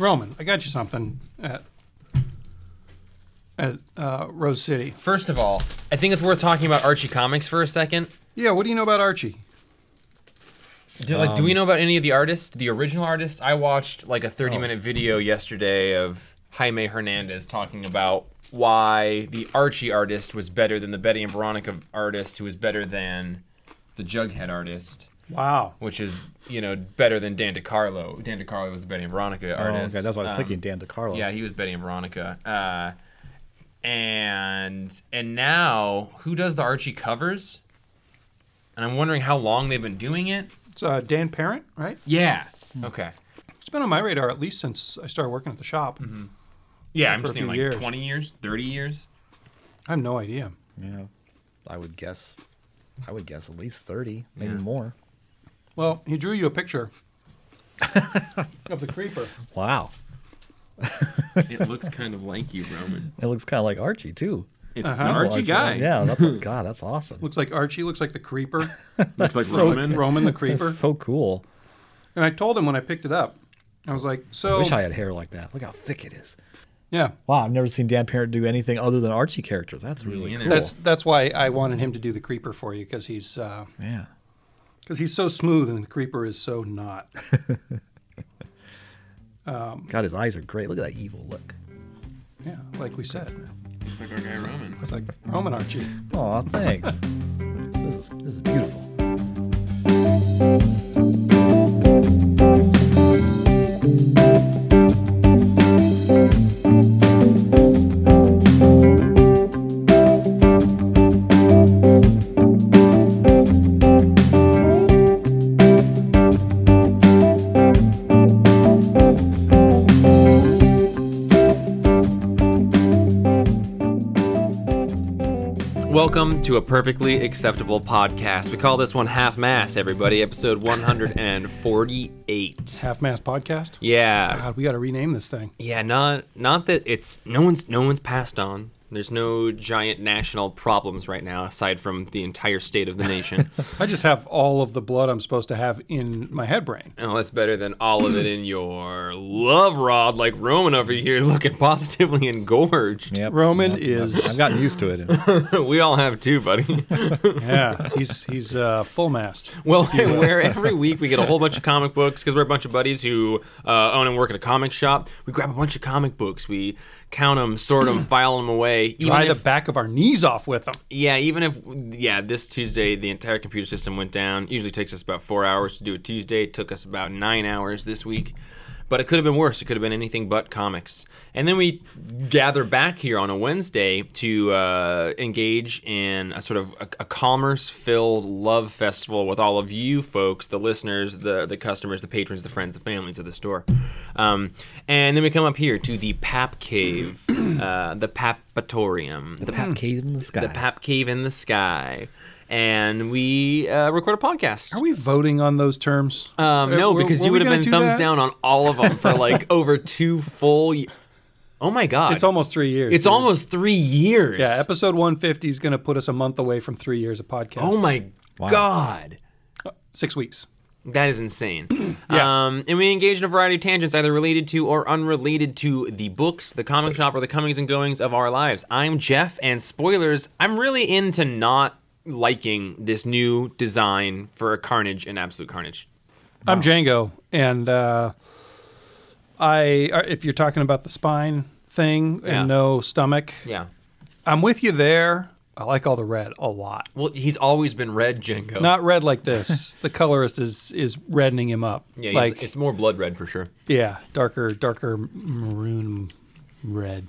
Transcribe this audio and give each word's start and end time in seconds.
Roman, 0.00 0.34
I 0.38 0.44
got 0.44 0.64
you 0.64 0.70
something 0.70 1.20
at 1.42 1.62
at 3.58 3.78
uh, 3.96 4.26
Rose 4.30 4.62
City. 4.62 4.94
First 4.96 5.28
of 5.28 5.38
all, 5.38 5.62
I 5.92 5.96
think 5.96 6.14
it's 6.14 6.22
worth 6.22 6.40
talking 6.40 6.66
about 6.66 6.82
Archie 6.84 7.08
comics 7.08 7.46
for 7.46 7.60
a 7.60 7.66
second. 7.66 8.08
Yeah, 8.34 8.52
what 8.52 8.62
do 8.64 8.70
you 8.70 8.74
know 8.74 8.82
about 8.82 9.00
Archie? 9.00 9.36
Do, 11.02 11.16
like, 11.16 11.30
Um, 11.30 11.36
do 11.36 11.42
we 11.42 11.52
know 11.52 11.62
about 11.62 11.78
any 11.78 11.96
of 11.98 12.02
the 12.02 12.12
artists? 12.12 12.48
The 12.50 12.70
original 12.70 13.04
artists? 13.04 13.40
I 13.40 13.52
watched 13.54 14.06
like 14.08 14.24
a 14.24 14.30
30 14.30 14.56
minute 14.58 14.78
video 14.78 15.18
yesterday 15.18 15.94
of 15.94 16.18
Jaime 16.52 16.86
Hernandez 16.86 17.44
talking 17.44 17.84
about 17.84 18.24
why 18.50 19.26
the 19.30 19.46
Archie 19.54 19.92
artist 19.92 20.34
was 20.34 20.48
better 20.50 20.80
than 20.80 20.90
the 20.90 20.98
Betty 20.98 21.22
and 21.22 21.30
Veronica 21.30 21.76
artist, 21.92 22.38
who 22.38 22.44
was 22.44 22.56
better 22.56 22.84
than 22.86 23.42
the 23.96 24.02
Jughead 24.02 24.48
artist, 24.48 25.06
Wow. 25.30 25.74
which 25.78 26.00
is 26.00 26.22
you 26.48 26.60
know 26.60 26.76
better 26.76 27.20
than 27.20 27.36
Dan 27.36 27.54
DeCarlo. 27.54 28.22
Dan 28.22 28.38
DeCarlo 28.44 28.70
was 28.72 28.80
the 28.80 28.86
Betty 28.86 29.04
and 29.04 29.12
Veronica 29.12 29.48
artist. 29.56 29.60
Oh, 29.60 29.74
artist. 29.76 29.96
okay, 29.96 30.02
that's 30.02 30.16
what 30.16 30.22
I 30.22 30.24
was 30.24 30.32
Um, 30.32 30.36
thinking. 30.38 30.60
Dan 30.60 30.78
DeCarlo. 30.80 31.16
Yeah, 31.16 31.30
he 31.30 31.42
was 31.42 31.52
Betty 31.52 31.72
and 31.72 31.82
Veronica. 31.82 32.38
Uh, 32.44 32.92
and 33.86 35.00
and 35.12 35.34
now 35.34 36.10
who 36.18 36.34
does 36.34 36.56
the 36.56 36.62
Archie 36.62 36.92
covers? 36.92 37.60
And 38.76 38.84
I'm 38.84 38.96
wondering 38.96 39.22
how 39.22 39.36
long 39.36 39.68
they've 39.68 39.80
been 39.82 39.96
doing 39.98 40.28
it. 40.28 40.50
It's 40.72 40.82
uh, 40.82 41.00
Dan 41.00 41.28
Parent, 41.28 41.64
right? 41.76 41.98
Yeah. 42.06 42.44
Okay. 42.84 43.10
It's 43.58 43.68
been 43.68 43.82
on 43.82 43.88
my 43.88 43.98
radar 44.00 44.30
at 44.30 44.40
least 44.40 44.60
since 44.60 44.96
I 45.02 45.06
started 45.06 45.30
working 45.30 45.52
at 45.52 45.58
the 45.58 45.64
shop. 45.64 46.00
Yeah, 46.92 47.12
I'm 47.12 47.20
just 47.20 47.34
thinking 47.34 47.48
like 47.48 47.56
years. 47.56 47.76
20 47.76 48.04
years, 48.06 48.32
30 48.42 48.62
years. 48.64 49.06
I 49.86 49.92
have 49.92 50.00
no 50.00 50.18
idea. 50.18 50.52
Yeah. 50.80 51.04
I 51.66 51.76
would 51.76 51.96
guess. 51.96 52.36
I 53.06 53.12
would 53.12 53.26
guess 53.26 53.48
at 53.48 53.56
least 53.56 53.86
thirty, 53.86 54.24
maybe 54.36 54.52
Yeah. 54.54 54.58
more. 54.58 54.94
Well, 55.76 56.02
he 56.06 56.16
drew 56.16 56.32
you 56.32 56.46
a 56.46 56.50
picture 56.50 56.90
of 58.70 58.80
the 58.80 58.86
creeper. 58.86 59.26
Wow. 59.54 59.90
it 61.36 61.68
looks 61.68 61.88
kind 61.88 62.14
of 62.14 62.22
like 62.22 62.52
you, 62.54 62.64
Roman. 62.80 63.12
It 63.20 63.26
looks 63.26 63.44
kind 63.44 63.58
of 63.58 63.64
like 63.64 63.78
Archie 63.78 64.12
too. 64.12 64.46
It's 64.74 64.86
Uh-huh. 64.86 65.04
the 65.04 65.10
Archie 65.10 65.36
Like, 65.36 65.46
guy. 65.46 65.74
Yeah, 65.74 66.04
that's 66.04 66.22
a, 66.22 66.30
God. 66.40 66.64
That's 66.66 66.82
awesome. 66.82 67.18
Looks 67.20 67.36
like 67.36 67.54
Archie. 67.54 67.82
Looks 67.82 68.00
like 68.00 68.12
the 68.12 68.18
creeper. 68.18 68.70
Looks 69.16 69.34
like 69.36 69.46
so- 69.46 69.66
Roman. 69.68 69.94
Roman 69.94 70.24
the 70.24 70.32
creeper. 70.32 70.66
That's 70.66 70.78
so 70.78 70.94
cool. 70.94 71.44
And 72.16 72.24
I 72.24 72.30
told 72.30 72.56
him 72.58 72.66
when 72.66 72.76
I 72.76 72.80
picked 72.80 73.04
it 73.04 73.12
up, 73.12 73.36
I 73.86 73.92
was 73.92 74.04
like, 74.04 74.24
"So." 74.30 74.48
I 74.48 74.50
so 74.52 74.58
wish 74.58 74.72
I 74.72 74.82
had 74.82 74.92
hair 74.92 75.12
like 75.12 75.30
that. 75.30 75.52
Look 75.54 75.62
how 75.62 75.70
thick 75.70 76.04
it 76.04 76.12
is. 76.12 76.36
yeah. 76.90 77.12
Wow, 77.26 77.44
I've 77.44 77.52
never 77.52 77.68
seen 77.68 77.86
Dan 77.86 78.04
Parent 78.06 78.30
do 78.32 78.44
anything 78.44 78.78
other 78.78 79.00
than 79.00 79.10
Archie 79.10 79.42
characters. 79.42 79.80
That's 79.82 80.04
really 80.04 80.36
cool. 80.36 80.48
That's 80.48 80.72
that's 80.72 81.04
why 81.04 81.28
I 81.34 81.48
wanted 81.50 81.78
him 81.78 81.92
to 81.92 81.98
do 81.98 82.12
the 82.12 82.20
creeper 82.20 82.52
for 82.52 82.74
you 82.74 82.84
because 82.84 83.06
he's 83.06 83.38
uh, 83.38 83.64
yeah. 83.80 84.06
Because 84.90 84.98
he's 84.98 85.14
so 85.14 85.28
smooth 85.28 85.70
and 85.70 85.84
the 85.84 85.86
creeper 85.86 86.26
is 86.26 86.36
so 86.36 86.62
not. 86.64 87.08
Um, 89.46 89.86
God, 89.88 90.04
his 90.04 90.12
eyes 90.14 90.36
are 90.36 90.42
great. 90.42 90.68
Look 90.68 90.78
at 90.78 90.84
that 90.84 91.00
evil 91.00 91.26
look. 91.28 91.54
Yeah, 92.46 92.58
like 92.78 92.96
we 92.96 93.02
said, 93.02 93.34
Looks 93.84 94.00
like 94.00 94.12
our 94.12 94.18
guy 94.18 94.36
Roman. 94.36 94.76
it's 94.80 94.92
like 94.92 95.02
Roman 95.26 95.54
Archie. 95.54 95.86
Aw, 96.14 96.42
thanks. 96.42 96.92
this 97.72 97.94
is 97.94 98.08
this 98.10 98.34
is 98.34 98.40
beautiful. 98.40 98.80
To 126.44 126.56
a 126.56 126.62
perfectly 126.62 127.24
acceptable 127.24 127.80
podcast. 127.80 128.50
We 128.50 128.56
call 128.56 128.76
this 128.76 128.92
one 128.92 129.06
Half 129.06 129.38
Mass, 129.38 129.76
everybody. 129.76 130.20
Episode 130.20 130.58
148. 130.58 132.78
Half 132.82 133.00
Mass 133.02 133.20
Podcast. 133.20 133.78
Yeah. 133.80 134.36
God, 134.36 134.56
we 134.56 134.64
got 134.64 134.72
to 134.72 134.80
rename 134.80 135.12
this 135.12 135.28
thing. 135.28 135.52
Yeah, 135.60 135.82
not 135.82 136.24
not 136.34 136.66
that 136.66 136.82
it's 136.86 137.20
no 137.24 137.42
one's 137.42 137.68
no 137.68 137.82
one's 137.82 138.00
passed 138.00 138.40
on. 138.40 138.72
There's 138.92 139.10
no 139.10 139.52
giant 139.52 140.00
national 140.00 140.50
problems 140.50 141.06
right 141.06 141.22
now 141.22 141.44
aside 141.44 141.78
from 141.80 142.06
the 142.06 142.24
entire 142.24 142.58
state 142.60 142.88
of 142.88 142.96
the 142.96 143.04
nation. 143.06 143.50
I 143.78 143.86
just 143.86 144.02
have 144.02 144.26
all 144.26 144.62
of 144.62 144.72
the 144.72 144.82
blood 144.82 145.08
I'm 145.08 145.20
supposed 145.20 145.48
to 145.48 145.56
have 145.56 145.80
in 145.88 146.28
my 146.30 146.44
head 146.44 146.64
brain. 146.64 146.92
oh, 146.98 147.14
that's 147.16 147.30
better 147.30 147.56
than 147.56 147.74
all 147.80 148.04
of 148.04 148.16
it 148.16 148.26
in 148.26 148.44
your 148.44 149.14
love 149.14 149.76
rod 149.76 150.16
like 150.16 150.34
Roman 150.36 150.74
over 150.74 150.92
here 150.92 151.20
looking 151.22 151.56
positively 151.56 152.26
engorged. 152.28 153.16
Yep. 153.16 153.32
Roman 153.32 153.70
Yep. 153.72 153.80
is- 153.80 154.26
I've 154.30 154.36
gotten 154.38 154.58
used 154.58 154.78
to 154.80 154.90
it. 154.90 155.60
we 155.66 155.78
all 155.80 155.96
have 155.96 156.18
too, 156.20 156.40
buddy. 156.40 156.84
Yeah, 157.42 157.88
he's 157.96 158.24
he's 158.24 158.56
uh, 158.56 158.84
full 158.84 159.08
mast. 159.08 159.56
Well, 159.64 159.84
where 159.84 160.40
every 160.42 160.74
week 160.74 161.00
we 161.00 161.08
get 161.08 161.18
a 161.18 161.24
whole 161.26 161.38
bunch 161.38 161.56
of 161.56 161.62
comic 161.62 161.94
books 161.94 162.22
because 162.22 162.34
we're 162.34 162.42
a 162.42 162.46
bunch 162.46 162.64
of 162.64 162.72
buddies 162.72 163.02
who 163.02 163.40
uh, 163.64 163.92
own 163.92 164.06
and 164.06 164.16
work 164.16 164.30
at 164.30 164.36
a 164.36 164.40
comic 164.40 164.72
shop. 164.72 165.08
We 165.26 165.32
grab 165.32 165.50
a 165.50 165.54
bunch 165.54 165.76
of 165.76 165.82
comic 165.82 166.16
books, 166.16 166.48
we 166.48 166.76
count 167.10 167.38
them, 167.38 167.58
sort 167.58 167.86
them, 167.86 168.04
file 168.06 168.36
them 168.36 168.48
away. 168.48 168.86
Even 168.98 169.06
Dry 169.06 169.24
the 169.24 169.32
if- 169.32 169.42
back 169.44 169.68
of 169.68 169.76
our 169.76 169.88
knees 169.88 170.22
off 170.24 170.46
with 170.46 170.64
them. 170.66 170.74
yeah, 170.90 171.16
even 171.16 171.42
if 171.42 171.60
yeah, 171.98 172.20
this 172.20 172.46
Tuesday 172.46 172.96
the 172.96 173.10
entire 173.10 173.38
computer 173.38 173.66
system 173.66 173.96
went 173.96 174.12
down. 174.12 174.46
Usually 174.48 174.70
takes 174.70 174.92
us 174.94 175.02
about 175.02 175.22
four 175.22 175.44
hours 175.44 175.78
to 175.78 175.84
do 175.84 175.94
a 175.94 175.98
Tuesday. 175.98 176.44
It 176.44 176.54
took 176.54 176.70
us 176.72 176.84
about 176.84 177.12
nine 177.12 177.44
hours 177.44 177.84
this 177.84 178.04
week. 178.06 178.34
But 178.90 179.00
it 179.00 179.04
could 179.04 179.16
have 179.16 179.24
been 179.24 179.36
worse. 179.36 179.62
It 179.62 179.64
could 179.64 179.76
have 179.78 179.82
been 179.82 179.92
anything 179.92 180.28
but 180.28 180.50
comics. 180.50 181.06
And 181.32 181.46
then 181.46 181.56
we 181.56 181.80
gather 182.28 182.64
back 182.64 182.98
here 182.98 183.18
on 183.18 183.30
a 183.30 183.36
Wednesday 183.36 184.02
to 184.02 184.52
uh, 184.52 185.12
engage 185.16 185.80
in 185.84 186.32
a 186.32 186.42
sort 186.42 186.58
of 186.58 186.74
a, 186.80 186.88
a 186.98 187.04
commerce-filled 187.04 188.24
love 188.24 188.72
festival 188.72 189.26
with 189.28 189.38
all 189.38 189.58
of 189.58 189.70
you 189.70 190.02
folks, 190.02 190.48
the 190.48 190.58
listeners, 190.58 191.18
the 191.18 191.46
the 191.46 191.56
customers, 191.56 192.00
the 192.00 192.08
patrons, 192.08 192.42
the 192.42 192.48
friends, 192.48 192.74
the 192.74 192.80
families 192.80 193.18
of 193.18 193.24
the 193.24 193.32
store. 193.32 193.64
Um, 194.16 194.50
and 194.88 195.16
then 195.16 195.22
we 195.22 195.30
come 195.30 195.44
up 195.44 195.56
here 195.56 195.78
to 195.78 195.96
the 195.96 196.14
Pap 196.14 196.58
Cave, 196.58 197.20
uh, 197.28 197.94
the 197.94 198.08
Papatorium, 198.08 199.38
The 199.38 199.52
Pap 199.52 199.76
Cave 199.76 199.98
in 199.98 200.12
the 200.12 200.24
sky. 200.24 200.40
the 200.40 200.48
Pap 200.48 200.80
Cave 200.82 201.08
in 201.08 201.22
the 201.22 201.30
sky, 201.30 202.08
and 202.50 203.10
we 203.10 203.68
uh, 203.68 203.90
record 203.90 204.14
a 204.14 204.16
podcast. 204.20 204.74
Are 204.74 204.80
we 204.80 204.92
voting 204.92 205.40
on 205.40 205.56
those 205.56 205.78
terms? 205.78 206.30
Um, 206.36 206.44
Uh, 206.44 206.66
no, 206.76 206.92
were- 206.92 207.02
because 207.02 207.20
were 207.20 207.26
you 207.26 207.32
would 207.32 207.42
have 207.42 207.50
been 207.50 207.62
do 207.62 207.70
thumbs 207.70 207.84
that? 207.86 207.98
down 207.98 208.18
on 208.18 208.32
all 208.44 208.68
of 208.68 208.76
them 208.76 208.98
for 208.98 209.14
like 209.14 209.46
over 209.50 209.78
two 209.78 210.20
full. 210.20 210.68
Y- 210.70 210.86
oh 211.60 211.70
my 211.70 211.86
god! 211.86 212.12
It's 212.12 212.24
almost 212.24 212.50
three 212.52 212.70
years. 212.70 212.92
It's 212.94 213.04
dude. 213.04 213.12
almost 213.12 213.48
three 213.50 213.72
years. 213.72 214.40
Yeah, 214.40 214.56
episode 214.58 214.94
150 214.96 215.48
is 215.48 215.58
going 215.58 215.72
to 215.72 215.78
put 215.78 215.96
us 215.96 216.08
a 216.08 216.12
month 216.12 216.38
away 216.38 216.60
from 216.60 216.74
three 216.76 216.98
years 216.98 217.20
of 217.20 217.28
podcast. 217.28 217.58
Oh 217.62 217.78
my 217.80 218.04
Wow. 218.38 218.48
god. 218.50 219.18
Six 219.92 220.14
weeks. 220.16 220.46
That 220.86 221.08
is 221.10 221.20
insane. 221.20 221.68
Yeah. 222.10 222.46
um, 222.46 222.64
and 222.66 222.76
we 222.78 222.90
engage 222.90 223.18
in 223.18 223.24
a 223.24 223.28
variety 223.28 223.54
of 223.56 223.60
tangents, 223.60 223.94
either 223.94 224.12
related 224.12 224.48
to 224.48 224.66
or 224.66 224.88
unrelated 224.88 225.54
to 225.58 225.88
the 225.92 226.08
books, 226.08 226.52
the 226.52 226.64
comic 226.64 226.96
shop, 226.96 227.14
or 227.14 227.20
the 227.20 227.28
comings 227.28 227.56
and 227.58 227.68
goings 227.68 228.00
of 228.00 228.12
our 228.14 228.30
lives. 228.30 228.64
I'm 228.68 228.98
Jeff, 228.98 229.38
and 229.44 229.62
spoilers, 229.62 230.28
I'm 230.40 230.58
really 230.58 230.90
into 230.90 231.24
not 231.24 231.78
liking 232.10 232.76
this 232.78 233.04
new 233.06 233.50
design 233.56 234.28
for 234.34 234.56
Carnage 234.56 235.06
and 235.06 235.18
Absolute 235.18 235.48
Carnage. 235.48 235.88
I'm 236.46 236.60
Django, 236.60 237.10
and 237.32 237.68
uh, 237.68 238.12
I. 239.38 239.90
uh, 239.92 240.02
If 240.06 240.24
you're 240.24 240.32
talking 240.32 240.62
about 240.62 240.84
the 240.84 240.90
spine 240.90 241.44
thing 241.68 242.20
Yeah. 242.24 242.40
and 242.40 242.48
no 242.48 242.80
stomach, 242.80 243.32
Yeah. 243.46 243.66
I'm 244.26 244.42
with 244.42 244.62
you 244.62 244.72
there. 244.72 245.30
I 245.56 245.64
like 245.64 245.86
all 245.86 245.96
the 245.96 246.04
red 246.04 246.32
a 246.38 246.48
lot. 246.48 246.88
Well, 246.94 247.12
he's 247.12 247.36
always 247.36 247.74
been 247.74 247.92
red, 247.92 248.22
Django. 248.22 248.60
Not 248.60 248.82
red 248.82 249.04
like 249.04 249.24
this. 249.24 249.74
the 249.82 249.90
colorist 249.90 250.38
is 250.38 250.72
is 250.72 250.96
reddening 251.08 251.48
him 251.50 251.62
up. 251.64 251.84
yeah, 251.96 252.12
like 252.12 252.42
it's 252.42 252.56
more 252.56 252.72
blood 252.72 252.96
red 252.98 253.18
for 253.18 253.26
sure. 253.26 253.48
yeah, 253.66 253.98
darker, 254.14 254.52
darker 254.52 254.96
maroon 255.12 256.12
red. 256.64 257.06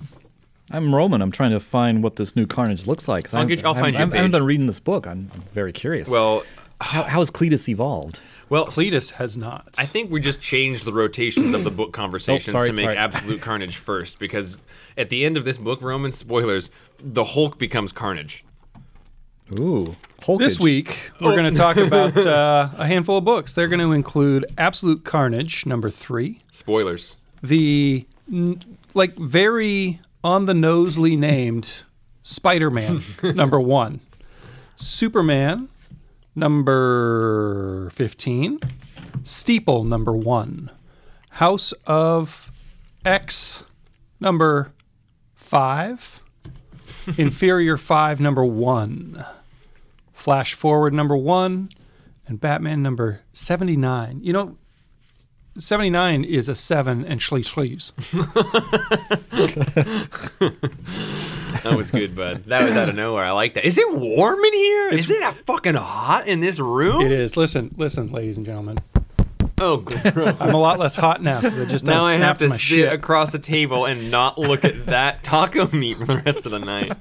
I'm 0.72 0.94
Roman. 0.94 1.20
I'm 1.22 1.30
trying 1.30 1.50
to 1.52 1.60
find 1.60 2.02
what 2.02 2.16
this 2.16 2.34
new 2.34 2.46
Carnage 2.46 2.86
looks 2.86 3.06
like. 3.08 3.32
I'll 3.34 3.40
I'm- 3.40 3.48
get 3.48 3.60
you- 3.60 3.66
I'll 3.66 3.74
I'm- 3.74 3.82
find 3.82 3.94
you 3.94 3.98
a 3.98 4.00
I'm- 4.02 4.12
I 4.12 4.16
haven't 4.16 4.30
page. 4.32 4.38
been 4.40 4.46
reading 4.46 4.66
this 4.66 4.80
book. 4.80 5.06
I'm, 5.06 5.30
I'm 5.34 5.42
very 5.52 5.72
curious. 5.72 6.08
Well, 6.08 6.42
how, 6.80 7.02
how 7.04 7.20
has 7.20 7.30
Cletus 7.30 7.68
evolved? 7.68 8.20
well, 8.48 8.66
Cletus 8.66 9.12
has 9.12 9.36
not. 9.38 9.68
I 9.78 9.86
think 9.86 10.10
we 10.10 10.20
just 10.20 10.40
changed 10.40 10.84
the 10.84 10.92
rotations 10.92 11.54
of 11.54 11.64
the 11.64 11.70
book 11.70 11.92
conversations 12.02 12.54
Oh, 12.54 12.58
sorry, 12.58 12.68
to 12.68 12.72
make 12.74 12.84
sorry. 12.86 12.96
Absolute 12.96 13.40
Carnage 13.40 13.76
first, 13.76 14.18
because 14.18 14.56
at 14.98 15.08
the 15.10 15.24
end 15.24 15.36
of 15.36 15.44
this 15.44 15.58
book, 15.58 15.80
Roman 15.82 16.10
spoilers, 16.12 16.68
the 17.02 17.24
Hulk 17.24 17.58
becomes 17.58 17.92
Carnage. 17.92 18.44
Ooh, 19.60 19.96
Hulkage. 20.22 20.38
This 20.38 20.58
week, 20.60 21.10
we're 21.20 21.36
going 21.36 21.52
to 21.52 21.58
talk 21.58 21.76
about 21.76 22.16
uh, 22.26 22.70
a 22.78 22.86
handful 22.86 23.18
of 23.18 23.24
books. 23.24 23.52
They're 23.52 23.68
going 23.68 23.80
to 23.80 23.92
include 23.92 24.46
Absolute 24.56 25.04
Carnage, 25.04 25.66
number 25.66 25.90
three, 25.90 26.40
Spoilers. 26.50 27.16
the 27.42 28.06
like 28.94 29.16
very 29.18 30.00
on 30.24 30.46
the 30.46 30.54
nosely 30.54 31.16
named 31.16 31.84
Spider-Man, 32.22 33.02
number 33.34 33.60
one, 33.60 34.00
Superman, 34.76 35.68
number 36.34 37.90
fifteen, 37.90 38.60
Steeple, 39.24 39.84
number 39.84 40.12
one, 40.12 40.70
House 41.30 41.72
of 41.86 42.50
X 43.04 43.64
number 44.20 44.72
five, 45.34 46.20
Inferior 47.18 47.76
five 47.76 48.20
number 48.20 48.44
one, 48.44 49.24
Flash 50.12 50.54
Forward 50.54 50.94
number 50.94 51.16
one, 51.16 51.68
and 52.26 52.40
Batman 52.40 52.82
number 52.82 53.20
79. 53.32 54.20
You 54.22 54.32
know, 54.32 54.56
79 55.58 56.24
is 56.24 56.48
a 56.48 56.54
seven 56.54 57.04
and 57.04 57.20
schlee 57.20 57.44
sleeves. 57.44 57.92
That 61.62 61.76
was 61.76 61.90
good, 61.90 62.16
bud. 62.16 62.44
That 62.46 62.64
was 62.64 62.74
out 62.74 62.88
of 62.88 62.96
nowhere. 62.96 63.24
I 63.24 63.30
like 63.30 63.54
that. 63.54 63.64
Is 63.64 63.78
it 63.78 63.94
warm 63.94 64.42
in 64.42 64.52
here? 64.52 64.88
Is 64.88 65.10
it 65.10 65.22
a 65.22 65.32
fucking 65.32 65.74
hot 65.74 66.26
in 66.26 66.40
this 66.40 66.58
room? 66.58 67.02
It 67.02 67.12
is. 67.12 67.36
Listen, 67.36 67.72
listen, 67.76 68.10
ladies 68.10 68.36
and 68.36 68.44
gentlemen. 68.44 68.78
Oh, 69.62 69.76
gross. 70.12 70.36
I'm 70.40 70.54
a 70.54 70.58
lot 70.58 70.78
less 70.78 70.96
hot 70.96 71.22
now 71.22 71.40
because 71.40 71.58
I 71.58 71.64
just 71.64 71.86
now 71.86 72.02
don't 72.02 72.10
I 72.10 72.16
have 72.16 72.38
to 72.38 72.48
my 72.48 72.56
sit 72.56 72.60
shit. 72.60 72.92
across 72.92 73.32
the 73.32 73.38
table 73.38 73.84
and 73.86 74.10
not 74.10 74.38
look 74.38 74.64
at 74.64 74.86
that 74.86 75.22
taco 75.24 75.68
meat 75.70 75.98
for 75.98 76.04
the 76.06 76.16
rest 76.18 76.46
of 76.46 76.52
the 76.52 76.58
night. 76.58 76.92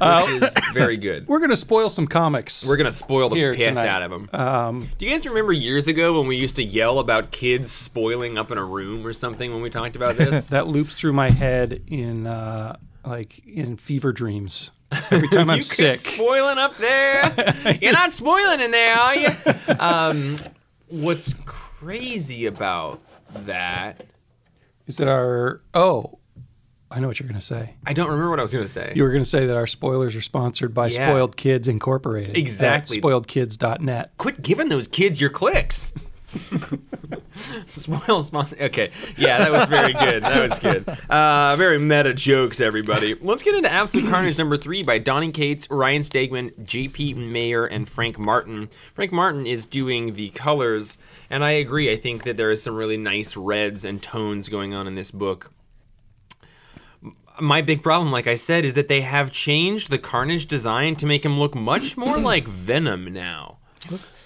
Uh, 0.00 0.26
Which 0.26 0.42
is 0.42 0.54
very 0.74 0.96
good. 0.96 1.26
We're 1.26 1.40
gonna 1.40 1.56
spoil 1.56 1.88
some 1.90 2.06
comics. 2.06 2.66
We're 2.68 2.76
gonna 2.76 2.92
spoil 2.92 3.30
the 3.30 3.36
Here 3.36 3.54
piss 3.54 3.66
tonight. 3.76 3.88
out 3.88 4.02
of 4.02 4.10
them. 4.10 4.28
um, 4.32 4.88
Do 4.98 5.06
you 5.06 5.12
guys 5.12 5.26
remember 5.26 5.52
years 5.52 5.88
ago 5.88 6.18
when 6.18 6.28
we 6.28 6.36
used 6.36 6.56
to 6.56 6.62
yell 6.62 6.98
about 6.98 7.30
kids 7.30 7.70
spoiling 7.72 8.36
up 8.38 8.50
in 8.50 8.58
a 8.58 8.64
room 8.64 9.06
or 9.06 9.12
something 9.12 9.52
when 9.52 9.62
we 9.62 9.70
talked 9.70 9.96
about 9.96 10.16
this? 10.16 10.46
that 10.48 10.66
loops 10.68 10.94
through 10.94 11.14
my 11.14 11.30
head 11.30 11.82
in 11.88 12.26
uh, 12.26 12.76
like 13.04 13.44
in 13.46 13.76
fever 13.76 14.12
dreams 14.12 14.70
every 15.10 15.28
time 15.28 15.48
I'm 15.50 15.56
you 15.58 15.62
sick. 15.62 15.96
Spoiling 15.98 16.58
up 16.58 16.76
there. 16.76 17.32
You're 17.80 17.92
not 17.92 18.12
spoiling 18.12 18.60
in 18.60 18.70
there, 18.70 18.94
are 18.96 19.16
you? 19.16 19.28
Um, 19.78 20.38
what's 20.88 21.34
crazy 21.44 22.46
about 22.46 23.00
that? 23.44 24.04
Is 24.86 24.96
that 24.98 25.08
our? 25.08 25.62
Oh, 25.74 26.18
I 26.90 27.00
know 27.00 27.08
what 27.08 27.18
you're 27.18 27.28
gonna 27.28 27.40
say. 27.40 27.74
I 27.84 27.92
don't 27.92 28.06
remember 28.08 28.30
what 28.30 28.38
I 28.38 28.42
was 28.42 28.52
gonna 28.52 28.68
say. 28.68 28.92
You 28.94 29.02
were 29.02 29.10
gonna 29.10 29.24
say 29.24 29.46
that 29.46 29.56
our 29.56 29.66
spoilers 29.66 30.14
are 30.14 30.20
sponsored 30.20 30.72
by 30.72 30.88
Yeah. 30.88 31.08
Spoiled 31.08 31.36
Kids 31.36 31.66
Incorporated. 31.68 32.36
Exactly. 32.36 32.98
At 32.98 33.02
spoiledkids.net. 33.02 34.12
Quit 34.18 34.42
giving 34.42 34.68
those 34.68 34.86
kids 34.86 35.20
your 35.20 35.30
clicks. 35.30 35.92
Sponsor. 37.66 38.56
Okay, 38.60 38.90
yeah, 39.16 39.38
that 39.38 39.52
was 39.52 39.68
very 39.68 39.92
good. 39.92 40.22
That 40.22 40.42
was 40.42 40.58
good. 40.58 40.88
Uh, 41.10 41.56
very 41.56 41.78
meta 41.78 42.14
jokes, 42.14 42.60
everybody. 42.60 43.14
Let's 43.20 43.42
get 43.42 43.54
into 43.54 43.70
Absolute 43.70 44.10
Carnage 44.10 44.38
number 44.38 44.56
three 44.56 44.82
by 44.82 44.98
Donny 44.98 45.32
Cates, 45.32 45.70
Ryan 45.70 46.02
Stegman, 46.02 46.64
J.P. 46.64 47.14
Mayer, 47.14 47.66
and 47.66 47.88
Frank 47.88 48.18
Martin. 48.18 48.68
Frank 48.94 49.12
Martin 49.12 49.46
is 49.46 49.66
doing 49.66 50.14
the 50.14 50.30
colors, 50.30 50.98
and 51.30 51.44
I 51.44 51.52
agree. 51.52 51.90
I 51.90 51.96
think 51.96 52.24
that 52.24 52.36
there 52.36 52.50
is 52.50 52.62
some 52.62 52.74
really 52.74 52.96
nice 52.96 53.36
reds 53.36 53.84
and 53.84 54.02
tones 54.02 54.48
going 54.48 54.74
on 54.74 54.86
in 54.86 54.94
this 54.94 55.10
book. 55.10 55.52
My 57.38 57.60
big 57.60 57.82
problem, 57.82 58.10
like 58.10 58.26
I 58.26 58.36
said, 58.36 58.64
is 58.64 58.74
that 58.74 58.88
they 58.88 59.02
have 59.02 59.30
changed 59.30 59.90
the 59.90 59.98
Carnage 59.98 60.46
design 60.46 60.96
to 60.96 61.06
make 61.06 61.24
him 61.24 61.38
look 61.38 61.54
much 61.54 61.96
more 61.96 62.18
like 62.18 62.48
Venom 62.48 63.12
now. 63.12 63.58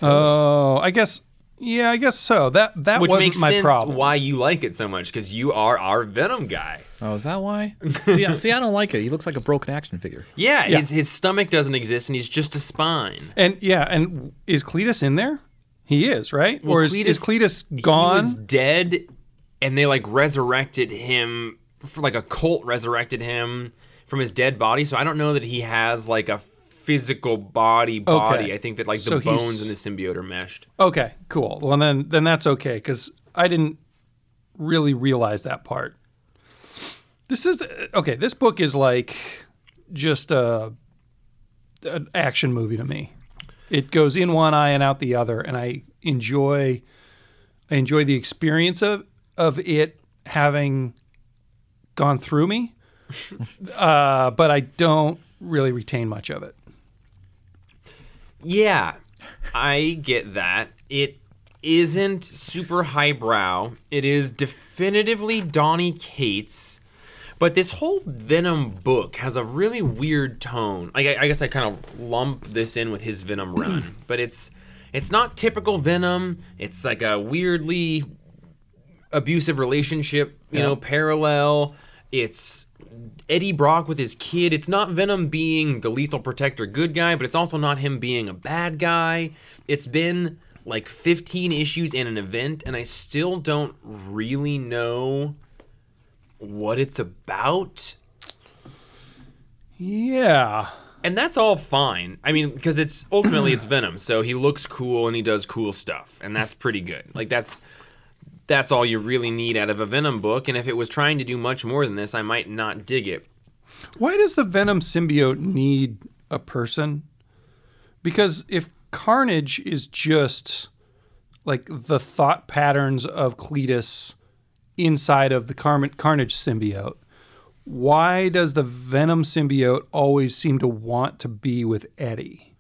Oh, 0.03 0.79
I 0.79 0.91
guess. 0.91 1.21
Yeah, 1.63 1.91
I 1.91 1.99
guess 1.99 2.19
so. 2.19 2.51
That 2.51 2.73
that 2.85 3.01
Which 3.01 3.11
wasn't 3.11 3.27
makes 3.29 3.39
my 3.39 3.51
sense 3.51 3.63
problem. 3.63 3.97
why 3.97 4.15
you 4.15 4.37
like 4.37 4.65
it 4.65 4.75
so 4.75 4.89
much 4.89 5.07
because 5.07 5.33
you 5.33 5.53
are 5.53 5.79
our 5.79 6.05
Venom 6.05 6.47
guy. 6.47 6.81
Oh, 7.03 7.15
is 7.15 7.25
that 7.25 7.37
why? 7.37 7.77
see, 8.07 8.25
I- 8.27 8.33
see, 8.35 8.51
I 8.51 8.59
don't 8.61 8.73
like 8.73 8.95
it. 8.95 9.03
He 9.03 9.11
looks 9.11 9.27
like 9.27 9.37
a 9.37 9.41
broken 9.41 9.73
action 9.75 9.99
figure. 9.99 10.25
Yeah, 10.37 10.67
Yeah. 10.67 10.79
His, 10.79 10.89
his 10.91 11.11
stomach 11.11 11.51
doesn't 11.51 11.75
exist 11.75 12.09
and 12.09 12.17
he's 12.17 12.29
just 12.29 12.55
a 12.55 12.61
spine. 12.61 13.33
And 13.37 13.57
yeah, 13.61 13.87
and 13.89 14.33
is 14.47 14.65
Cletus 14.65 15.03
in 15.03 15.17
there? 15.17 15.41
He 15.85 16.09
is, 16.11 16.33
right? 16.33 16.61
or 16.65 16.83
is 16.83 16.95
is 16.95 17.21
Cletus 17.21 17.65
He 17.69 17.83
gone? 17.83 18.17
was 18.17 18.35
dead, 18.35 19.07
and 19.61 19.77
they 19.77 19.87
like 19.87 20.03
resurrected 20.07 20.91
him 20.91 21.59
for 21.85 22.01
like 22.01 22.15
a 22.15 22.23
cult 22.23 22.65
resurrected 22.65 23.21
him 23.21 23.73
from 24.07 24.21
his 24.21 24.31
dead 24.31 24.59
body. 24.59 24.85
So 24.85 24.97
I 24.97 25.05
don't 25.05 25.19
know 25.19 25.33
that 25.35 25.43
he 25.43 25.61
has 25.63 26.07
like 26.09 26.29
a 26.29 26.41
physical 26.81 27.37
body 27.37 27.99
body. 27.99 28.45
Okay. 28.45 28.55
I 28.55 28.59
think 28.59 28.79
that 28.79 28.87
like 28.87 29.01
the 29.01 29.11
So 29.11 29.21
bones 29.21 29.61
and 29.61 29.71
the 29.71 29.75
symbiote 29.75 30.17
are 30.17 30.23
meshed. 30.23 30.67
Okay, 30.79 31.15
cool. 31.29 31.59
Well, 31.63 31.77
then 31.77 32.07
then 32.09 32.25
that's 32.25 32.47
okay 32.47 32.77
because 32.77 33.11
I 33.35 33.49
didn't 33.49 33.79
really 34.57 34.95
realize 34.95 35.43
that 35.43 35.65
part. 35.65 35.97
This 37.29 37.47
is 37.47 37.63
okay. 37.95 38.17
This 38.17 38.35
book 38.35 38.61
is 38.61 38.75
like 38.75 39.17
just 39.93 40.31
a 40.31 40.73
an 41.85 42.09
action 42.15 42.53
movie 42.53 42.77
to 42.77 42.85
me. 42.85 43.13
It 43.69 43.91
goes 43.91 44.17
in 44.17 44.33
one 44.33 44.55
eye 44.55 44.71
and 44.71 44.83
out 44.83 44.99
the 44.99 45.15
other, 45.15 45.41
and 45.41 45.57
I 45.57 45.83
enjoy 46.03 46.83
I 47.71 47.77
enjoy 47.77 48.05
the 48.05 48.15
experience 48.15 48.83
of 48.83 49.05
of 49.37 49.59
it 49.61 50.01
having 50.27 50.95
gone 51.95 52.19
through 52.19 52.47
me, 52.47 52.75
uh, 53.77 54.31
but 54.31 54.51
I 54.51 54.61
don't 54.61 55.21
really 55.41 55.73
retain 55.73 56.09
much 56.09 56.31
of 56.31 56.43
it. 56.43 56.55
Yeah, 58.43 58.95
I 59.55 59.99
get 60.03 60.35
that. 60.35 60.71
It 60.89 61.19
isn't 61.63 62.25
super 62.25 62.83
highbrow. 62.83 63.73
It 63.91 64.05
is 64.05 64.31
definitively 64.31 65.41
Donny 65.41 65.93
Cates, 65.93 66.81
but 67.39 67.55
this 67.55 67.71
whole 67.71 68.01
Venom 68.07 68.71
book 68.71 69.17
has 69.17 69.37
a 69.37 69.45
really 69.45 69.83
weird 69.83 70.41
tone. 70.41 70.91
Like 70.95 71.07
I, 71.07 71.23
I 71.23 71.27
guess 71.27 71.43
I 71.43 71.49
kind 71.49 71.67
of 71.77 72.01
lump 72.01 72.47
this 72.49 72.77
in 72.77 72.91
with 72.91 73.03
his 73.03 73.23
Venom 73.23 73.55
run, 73.55 73.97
but 74.07 74.21
it's 74.21 74.51
it's 74.93 75.11
not 75.11 75.37
typical 75.37 75.79
Venom. 75.79 76.39
It's 76.59 76.85
like 76.85 77.03
a 77.03 77.19
weirdly 77.19 78.05
abusive 79.13 79.59
relationship, 79.59 80.39
you 80.51 80.61
know, 80.61 80.77
parallel. 80.77 81.75
It's 82.13 82.67
Eddie 83.29 83.53
Brock 83.53 83.89
with 83.89 83.99
his 83.99 84.15
kid. 84.15 84.53
It's 84.53 84.69
not 84.69 84.91
Venom 84.91 85.29
being 85.29 85.81
the 85.81 85.91
lethal 85.91 86.21
protector 86.21 86.67
good 86.67 86.95
guy, 86.95 87.15
but 87.15 87.25
it's 87.25 87.35
also 87.35 87.57
not 87.57 87.79
him 87.79 87.99
being 87.99 88.29
a 88.29 88.35
bad 88.35 88.79
guy. 88.79 89.31
It's 89.69 89.87
been 89.87 90.39
like 90.65 90.89
15 90.89 91.53
issues 91.53 91.95
in 91.95 92.07
an 92.07 92.19
event, 92.19 92.63
and 92.67 92.77
I 92.77 92.83
still 92.83 93.39
don't 93.39 93.75
really 93.83 94.59
know 94.59 95.37
what 96.39 96.79
it's 96.79 96.99
about. 96.99 97.95
Yeah. 99.79 100.69
And 101.03 101.17
that's 101.17 101.37
all 101.37 101.57
fine. 101.57 102.19
I 102.23 102.33
mean, 102.33 102.51
because 102.51 102.79
it's 102.79 103.07
ultimately 103.11 103.53
it's 103.53 103.65
Venom, 103.65 103.99
so 103.99 104.23
he 104.23 104.35
looks 104.35 104.67
cool 104.67 105.07
and 105.07 105.17
he 105.17 105.23
does 105.23 105.47
cool 105.47 105.73
stuff, 105.73 106.19
and 106.21 106.37
that's 106.37 106.53
pretty 106.53 106.81
good. 106.81 107.05
Like 107.15 107.31
that's 107.31 107.63
that's 108.51 108.73
all 108.73 108.85
you 108.85 108.99
really 108.99 109.31
need 109.31 109.57
out 109.57 109.71
of 109.71 109.79
a 109.79 109.87
Venom 109.87 110.21
book. 110.21 110.49
And 110.49 110.59
if 110.59 110.67
it 110.67 110.77
was 110.77 110.89
trying 110.89 111.19
to 111.19 111.25
do 111.25 111.39
much 111.39 111.65
more 111.65 111.87
than 111.87 111.95
this, 111.95 112.17
I 112.17 112.23
might 112.23 112.51
not 112.51 112.85
dig 112.85 113.07
it. 113.07 113.25
Why 113.97 114.17
does 114.17 114.35
the 114.35 114.43
Venom 114.43 114.81
symbiote 114.81 115.39
need 115.39 115.99
a 116.33 116.41
person? 116.41 117.05
Because 118.03 118.45
if 118.49 118.69
Carnage 118.91 119.61
is 119.61 119.87
just 119.87 120.69
like 121.45 121.69
the 121.71 122.01
thought 122.01 122.49
patterns 122.49 123.07
of 123.07 123.37
Cletus 123.37 124.15
inside 124.77 125.31
of 125.31 125.47
the 125.47 125.55
Car- 125.55 125.89
Carnage 125.97 126.35
symbiote, 126.35 126.97
why 127.63 128.29
does 128.29 128.55
the 128.55 128.65
Venom 128.65 129.23
symbiote 129.23 129.87
always 129.93 130.35
seem 130.35 130.59
to 130.59 130.67
want 130.67 131.21
to 131.21 131.29
be 131.29 131.65
with 131.65 131.87
Eddie? 131.99 132.57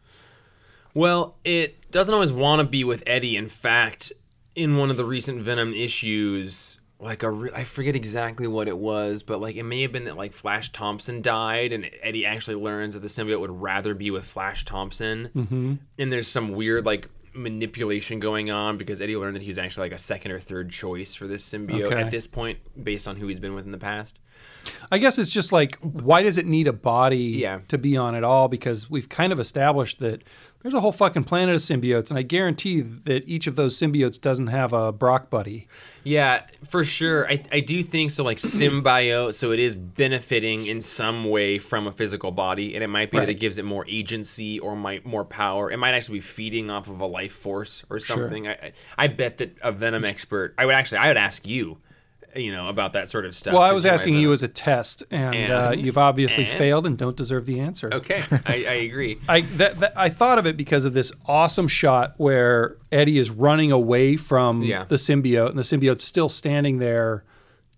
Well, 0.95 1.35
it 1.43 1.91
doesn't 1.91 2.15
always 2.15 2.31
want 2.31 2.61
to 2.61 2.65
be 2.65 2.85
with 2.85 3.03
Eddie. 3.09 3.37
In 3.37 3.49
fact, 3.49 4.13
in 4.55 4.77
one 4.77 4.91
of 4.91 4.97
the 4.97 5.05
recent 5.05 5.43
Venom 5.43 5.73
issues, 5.75 6.81
like 6.99 7.23
a 7.23 7.31
re- 7.31 7.51
I 7.55 7.65
forget 7.65 7.97
exactly 7.97 8.47
what 8.47 8.69
it 8.69 8.77
was, 8.79 9.23
but 9.23 9.41
like 9.41 9.57
it 9.57 9.63
may 9.63 9.83
have 9.83 9.93
been 9.93 10.05
that 10.05 10.17
like 10.17 10.33
Flash 10.33 10.73
Thompson 10.73 11.23
died, 11.23 11.73
and 11.73 11.89
Eddie 12.03 12.27
actually 12.27 12.57
learns 12.57 12.95
that 12.95 13.01
the 13.01 13.09
symbiote 13.09 13.41
would 13.41 13.51
rather 13.63 13.95
be 13.95 14.11
with 14.11 14.25
Flash 14.25 14.65
Thompson. 14.65 15.31
Mm-hmm. 15.35 15.75
And 15.99 16.13
there's 16.13 16.29
some 16.29 16.53
weird 16.53 16.85
like 16.85 17.09
manipulation 17.33 18.19
going 18.19 18.51
on 18.51 18.77
because 18.77 19.01
Eddie 19.01 19.17
learned 19.17 19.37
that 19.37 19.43
he 19.43 19.49
was 19.49 19.57
actually 19.59 19.87
like 19.89 19.97
a 19.97 20.03
second 20.03 20.33
or 20.33 20.41
third 20.41 20.71
choice 20.71 21.15
for 21.15 21.27
this 21.29 21.49
symbiote 21.49 21.85
Okay. 21.87 22.01
at 22.03 22.11
this 22.11 22.27
point, 22.27 22.59
based 22.83 23.07
on 23.07 23.17
who 23.17 23.29
he's 23.29 23.39
been 23.41 23.55
with 23.55 23.65
in 23.67 23.73
the 23.73 23.79
past. 23.79 24.19
I 24.91 24.99
guess 24.99 25.17
it's 25.19 25.31
just 25.31 25.53
like, 25.53 25.77
why 25.79 26.23
does 26.23 26.39
it 26.39 26.47
need 26.47 26.67
a 26.67 26.73
body 26.73 27.17
Yeah. 27.19 27.61
to 27.69 27.79
be 27.79 27.97
on 27.97 28.15
at 28.15 28.25
all? 28.25 28.49
Because 28.49 28.91
we've 28.91 29.09
kind 29.09 29.33
of 29.33 29.39
established 29.39 30.01
that 30.01 30.23
there's 30.63 30.75
a 30.75 30.81
whole 30.81 30.93
fucking 30.93 31.25
planet 31.25 31.55
of 31.55 31.61
symbiotes, 31.61 32.11
and 32.11 32.19
I 32.19 32.23
guarantee 32.23 32.81
that 32.81 33.27
each 33.27 33.47
of 33.47 33.57
those 33.57 33.79
symbiotes 33.79 34.21
doesn't 34.21 34.49
have 34.49 34.73
a 34.73 34.93
Brock 34.93 35.31
buddy. 35.31 35.67
Yeah, 36.05 36.45
for 36.69 36.85
sure. 36.85 37.27
I, 37.29 37.43
I 37.51 37.61
do 37.61 37.83
think 37.83 38.11
so, 38.11 38.25
like 38.25 38.39
symbiote, 38.39 39.35
so 39.35 39.53
it 39.53 39.59
is 39.59 39.75
benefiting 39.75 40.67
in 40.67 40.81
some 40.81 41.25
way 41.25 41.59
from 41.59 41.87
a 41.87 41.93
physical 41.93 42.31
body, 42.31 42.75
and 42.75 42.85
it 42.85 42.89
might 42.89 43.11
be 43.11 43.19
that 43.19 43.29
it 43.29 43.35
gives 43.35 43.59
it 43.59 43.65
more 43.65 43.87
agency 43.89 44.59
or 44.59 44.77
might 44.77 45.07
more 45.07 45.25
power. 45.25 45.71
It 45.71 45.79
might 45.79 45.95
actually 45.95 46.19
be 46.19 46.23
feeding 46.23 46.71
off 46.71 46.89
of 46.89 47.01
a 47.01 47.07
life 47.07 47.33
force 47.33 47.83
or 47.89 47.99
something. 47.99 48.49
I, 48.49 48.53
I 48.53 48.73
I 48.99 49.07
bet 49.09 49.39
that 49.39 49.57
a 49.63 49.73
venom 49.73 50.05
expert. 50.05 50.55
I 50.59 50.67
would 50.67 50.75
actually 50.75 50.99
I 50.99 51.09
would 51.09 51.17
ask 51.17 51.47
you, 51.47 51.79
you 52.37 52.53
know, 52.53 52.69
about 52.69 52.93
that 52.93 53.09
sort 53.09 53.25
of 53.27 53.35
stuff. 53.35 53.53
Well, 53.55 53.63
I 53.63 53.73
was 53.73 53.85
asking 53.85 54.15
you 54.17 54.33
as 54.33 54.43
a 54.43 54.49
test, 54.49 55.03
and, 55.11 55.51
uh, 55.53 55.75
you've 55.77 55.99
obviously 55.99 56.45
and- 56.45 56.53
failed 56.53 56.87
and 56.87 56.97
don't 56.97 57.17
deserve 57.17 57.47
the 57.47 57.61
answer. 57.61 57.91
Okay, 57.93 58.23
I, 58.47 58.55
I 58.69 58.73
agree. 58.85 59.19
I 59.29 59.41
that, 59.43 59.81
that 59.81 59.93
I 59.97 60.09
thought 60.09 60.39
of 60.39 60.47
it 60.47 60.57
because 60.57 60.85
of 60.85 60.93
this 60.95 61.13
awesome 61.27 61.69
shot 61.69 62.15
where 62.19 62.77
Eddie 62.93 63.19
is 63.19 63.31
running 63.31 63.73
away 63.73 64.17
from 64.17 64.63
Yeah. 64.63 64.85
the 64.85 64.97
symbiote, 64.97 65.51
and 65.51 65.59
the 65.59 65.63
symbiote's 65.63 66.05
still 66.05 66.29
standing 66.29 66.79
there 66.79 67.25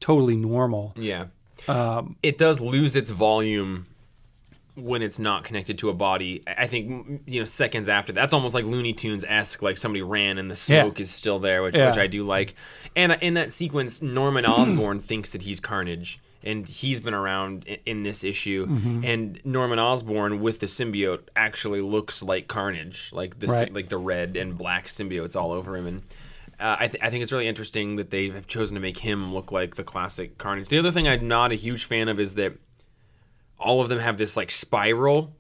totally 0.01 0.37
normal. 0.37 0.95
Yeah. 0.97 1.27
Um, 1.69 2.17
it 2.23 2.39
does 2.39 2.61
lose 2.61 2.97
its 2.97 3.11
volume 3.11 3.87
when 4.75 5.03
it's 5.03 5.19
not 5.19 5.45
connected 5.45 5.77
to 5.79 5.91
a 5.91 5.93
body. 5.93 6.43
I 6.47 6.67
think 6.67 7.23
you 7.27 7.41
know 7.41 7.45
seconds 7.45 7.89
after 7.89 8.13
that's 8.13 8.33
almost 8.33 8.55
like 8.55 8.65
Looney 8.65 8.93
Tunes 8.95 9.25
esque, 9.29 9.61
like 9.63 9.77
somebody 9.77 10.03
ran 10.03 10.39
and 10.39 10.51
the 10.51 10.55
Yeah. 10.73 10.83
smoke 10.83 10.99
is 11.01 11.11
still 11.11 11.39
there, 11.39 11.63
which 11.63 11.75
Yeah. 11.77 11.91
which 11.91 11.99
I 11.99 12.07
do 12.07 12.25
like. 12.27 12.55
And 12.97 13.17
in 13.21 13.35
that 13.35 13.53
sequence, 13.53 14.01
Norman 14.01 14.47
Osborn 14.47 15.01
thinks 15.01 15.33
that 15.33 15.43
he's 15.43 15.61
Carnage. 15.61 16.21
And 16.45 16.67
he's 16.67 16.99
been 16.99 17.15
around 17.15 17.67
in 17.87 18.03
this 18.03 18.25
issue, 18.25 18.67
Mm-hmm. 18.67 19.05
and 19.05 19.41
Norman 19.45 19.79
Osborn 19.79 20.41
with 20.41 20.59
the 20.59 20.67
symbiote 20.67 21.21
actually 21.37 21.81
looks 21.81 22.21
like 22.21 22.49
Carnage, 22.49 23.11
like 23.13 23.39
the 23.39 23.47
Right. 23.47 23.73
like 23.73 23.89
the 23.91 23.97
red 23.99 24.37
and 24.37 24.59
black 24.59 24.89
symbiotes 24.89 25.37
all 25.37 25.53
over 25.53 25.77
him. 25.77 25.87
And 25.87 26.03
uh, 26.59 26.77
I, 26.81 26.89
th- 26.89 27.01
I 27.01 27.11
think 27.11 27.23
it's 27.23 27.31
really 27.31 27.47
interesting 27.47 27.95
that 27.95 28.11
they 28.11 28.29
have 28.31 28.49
chosen 28.49 28.75
to 28.75 28.81
make 28.81 28.99
him 28.99 29.33
look 29.33 29.53
like 29.53 29.77
the 29.77 29.85
classic 29.85 30.37
Carnage. 30.37 30.69
The 30.69 30.79
other 30.81 30.91
thing 30.91 31.07
I'm 31.07 31.29
not 31.29 31.53
a 31.53 31.55
huge 31.55 31.85
fan 31.85 32.09
of 32.09 32.19
is 32.19 32.35
that 32.35 32.55
all 33.63 33.81
of 33.81 33.89
them 33.89 33.99
have 33.99 34.19
this 34.19 34.37
like 34.37 34.51
spiral, 34.51 35.35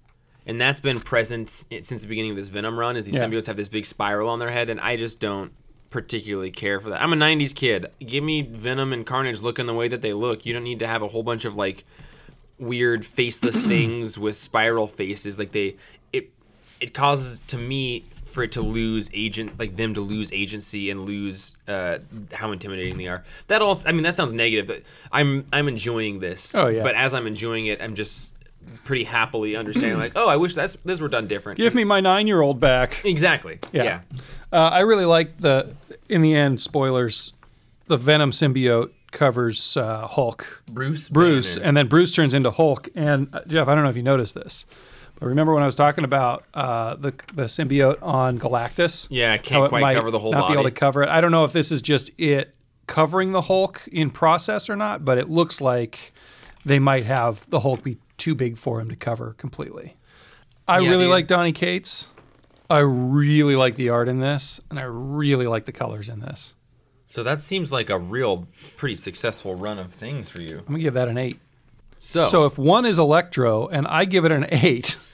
and 0.46 0.60
that's 0.60 0.80
been 0.80 1.00
present 1.00 1.48
since 1.50 2.00
the 2.02 2.06
beginning 2.06 2.30
of 2.32 2.36
this 2.36 2.48
Venom 2.48 2.78
run. 2.78 2.96
Is 2.96 3.04
these 3.04 3.14
Yeah. 3.14 3.24
symbiotes 3.24 3.46
have 3.46 3.56
this 3.56 3.68
big 3.68 3.84
spiral 3.86 4.28
on 4.28 4.38
their 4.38 4.50
head, 4.50 4.70
and 4.70 4.80
I 4.80 4.96
just 4.96 5.20
don't 5.20 5.52
particularly 5.90 6.50
care 6.50 6.80
for 6.80 6.90
that. 6.90 7.02
I'm 7.02 7.12
a 7.12 7.16
'90s 7.16 7.52
kid. 7.54 7.86
Give 8.04 8.24
me 8.24 8.42
Venom 8.42 8.92
and 8.92 9.04
Carnage 9.04 9.40
looking 9.42 9.66
the 9.66 9.74
way 9.74 9.88
that 9.88 10.00
they 10.00 10.12
look. 10.12 10.46
You 10.46 10.52
don't 10.54 10.64
need 10.64 10.78
to 10.78 10.86
have 10.86 11.02
a 11.02 11.08
whole 11.08 11.22
bunch 11.22 11.44
of 11.44 11.56
like 11.56 11.84
weird 12.58 13.04
faceless 13.04 13.62
things 13.72 14.18
with 14.18 14.36
spiral 14.36 14.86
faces. 14.86 15.38
Like 15.38 15.52
they, 15.52 15.76
it, 16.12 16.30
it 16.80 16.94
causes 16.94 17.40
to 17.48 17.58
me 17.58 18.04
for 18.32 18.42
it 18.42 18.52
to 18.52 18.62
lose 18.62 19.10
agent, 19.12 19.58
like 19.58 19.76
them 19.76 19.94
to 19.94 20.00
lose 20.00 20.32
agency 20.32 20.90
and 20.90 21.06
lose 21.06 21.54
uh, 21.68 21.98
how 22.32 22.52
intimidating 22.52 22.98
they 22.98 23.06
are. 23.06 23.24
That 23.48 23.62
also, 23.62 23.88
I 23.88 23.92
mean, 23.92 24.02
that 24.02 24.14
sounds 24.14 24.32
negative. 24.32 24.66
But 24.66 24.82
I'm 25.10 25.46
I'm 25.52 25.68
enjoying 25.68 26.20
this. 26.20 26.54
Oh, 26.54 26.68
yeah. 26.68 26.82
But 26.82 26.94
as 26.94 27.14
I'm 27.14 27.26
enjoying 27.26 27.66
it, 27.66 27.80
I'm 27.80 27.94
just 27.94 28.34
pretty 28.84 29.04
happily 29.04 29.56
understanding 29.56 29.98
like, 29.98 30.12
oh, 30.16 30.28
I 30.28 30.36
wish 30.36 30.54
that's 30.54 30.76
this 30.84 31.00
were 31.00 31.08
done 31.08 31.26
different. 31.26 31.58
Give 31.58 31.74
me 31.74 31.84
my 31.84 32.00
nine-year-old 32.00 32.60
back. 32.60 33.04
exactly. 33.04 33.58
Yeah. 33.72 33.84
yeah. 33.84 34.00
Uh, 34.52 34.70
I 34.72 34.80
really 34.80 35.06
like 35.06 35.38
the. 35.38 35.74
In 36.08 36.22
the 36.22 36.34
end, 36.34 36.60
spoilers. 36.60 37.34
The 37.86 37.96
Venom 37.96 38.30
symbiote 38.30 38.90
covers 39.10 39.76
uh, 39.76 40.06
Hulk. 40.06 40.62
Bruce. 40.68 41.08
Bruce, 41.08 41.54
Banner. 41.56 41.68
and 41.68 41.76
then 41.76 41.88
Bruce 41.88 42.12
turns 42.14 42.34
into 42.34 42.50
Hulk. 42.50 42.88
And 42.94 43.28
uh, 43.32 43.42
Jeff, 43.46 43.68
I 43.68 43.74
don't 43.74 43.84
know 43.84 43.90
if 43.90 43.96
you 43.96 44.02
noticed 44.02 44.34
this, 44.34 44.64
but 44.64 44.91
remember 45.28 45.54
when 45.54 45.62
I 45.62 45.66
was 45.66 45.76
talking 45.76 46.04
about 46.04 46.44
uh, 46.54 46.94
the 46.96 47.12
the 47.34 47.44
symbiote 47.44 47.98
on 48.02 48.38
Galactus? 48.38 49.06
Yeah, 49.10 49.36
can't 49.36 49.64
it 49.64 49.68
quite 49.68 49.80
might 49.80 49.94
cover 49.94 50.10
the 50.10 50.18
whole 50.18 50.32
not 50.32 50.48
be 50.48 50.54
able 50.54 50.64
to 50.64 50.70
cover 50.70 51.02
it. 51.02 51.08
I 51.08 51.20
don't 51.20 51.30
know 51.30 51.44
if 51.44 51.52
this 51.52 51.70
is 51.72 51.82
just 51.82 52.10
it 52.18 52.54
covering 52.86 53.32
the 53.32 53.42
Hulk 53.42 53.82
in 53.92 54.10
process 54.10 54.68
or 54.68 54.76
not, 54.76 55.04
but 55.04 55.18
it 55.18 55.28
looks 55.28 55.60
like 55.60 56.12
they 56.64 56.78
might 56.78 57.04
have 57.04 57.48
the 57.50 57.60
Hulk 57.60 57.82
be 57.82 57.98
too 58.18 58.34
big 58.34 58.56
for 58.58 58.80
him 58.80 58.88
to 58.88 58.96
cover 58.96 59.34
completely. 59.38 59.96
I 60.68 60.78
Yeah, 60.80 60.90
really 60.90 61.04
the- 61.04 61.10
like 61.10 61.26
Donny 61.26 61.52
Cates. 61.52 62.08
I 62.70 62.78
really 62.78 63.54
like 63.56 63.74
the 63.74 63.90
art 63.90 64.08
in 64.08 64.20
this, 64.20 64.58
and 64.70 64.78
I 64.78 64.84
really 64.84 65.46
like 65.46 65.66
the 65.66 65.72
colors 65.72 66.08
in 66.08 66.20
this. 66.20 66.54
So 67.06 67.22
that 67.22 67.42
seems 67.42 67.70
like 67.70 67.90
a 67.90 67.98
real 67.98 68.46
pretty 68.78 68.94
successful 68.94 69.54
run 69.54 69.78
of 69.78 69.92
things 69.92 70.30
for 70.30 70.40
you. 70.40 70.58
I'm 70.60 70.64
gonna 70.66 70.78
give 70.78 70.94
that 70.94 71.08
an 71.08 71.18
eight. 71.18 71.38
So, 71.98 72.24
So 72.24 72.46
if 72.46 72.56
one 72.58 72.86
is 72.86 72.98
Electro 72.98 73.68
and 73.68 73.86
I 73.86 74.06
give 74.06 74.24
it 74.24 74.32
an 74.32 74.46
eight, 74.50 74.96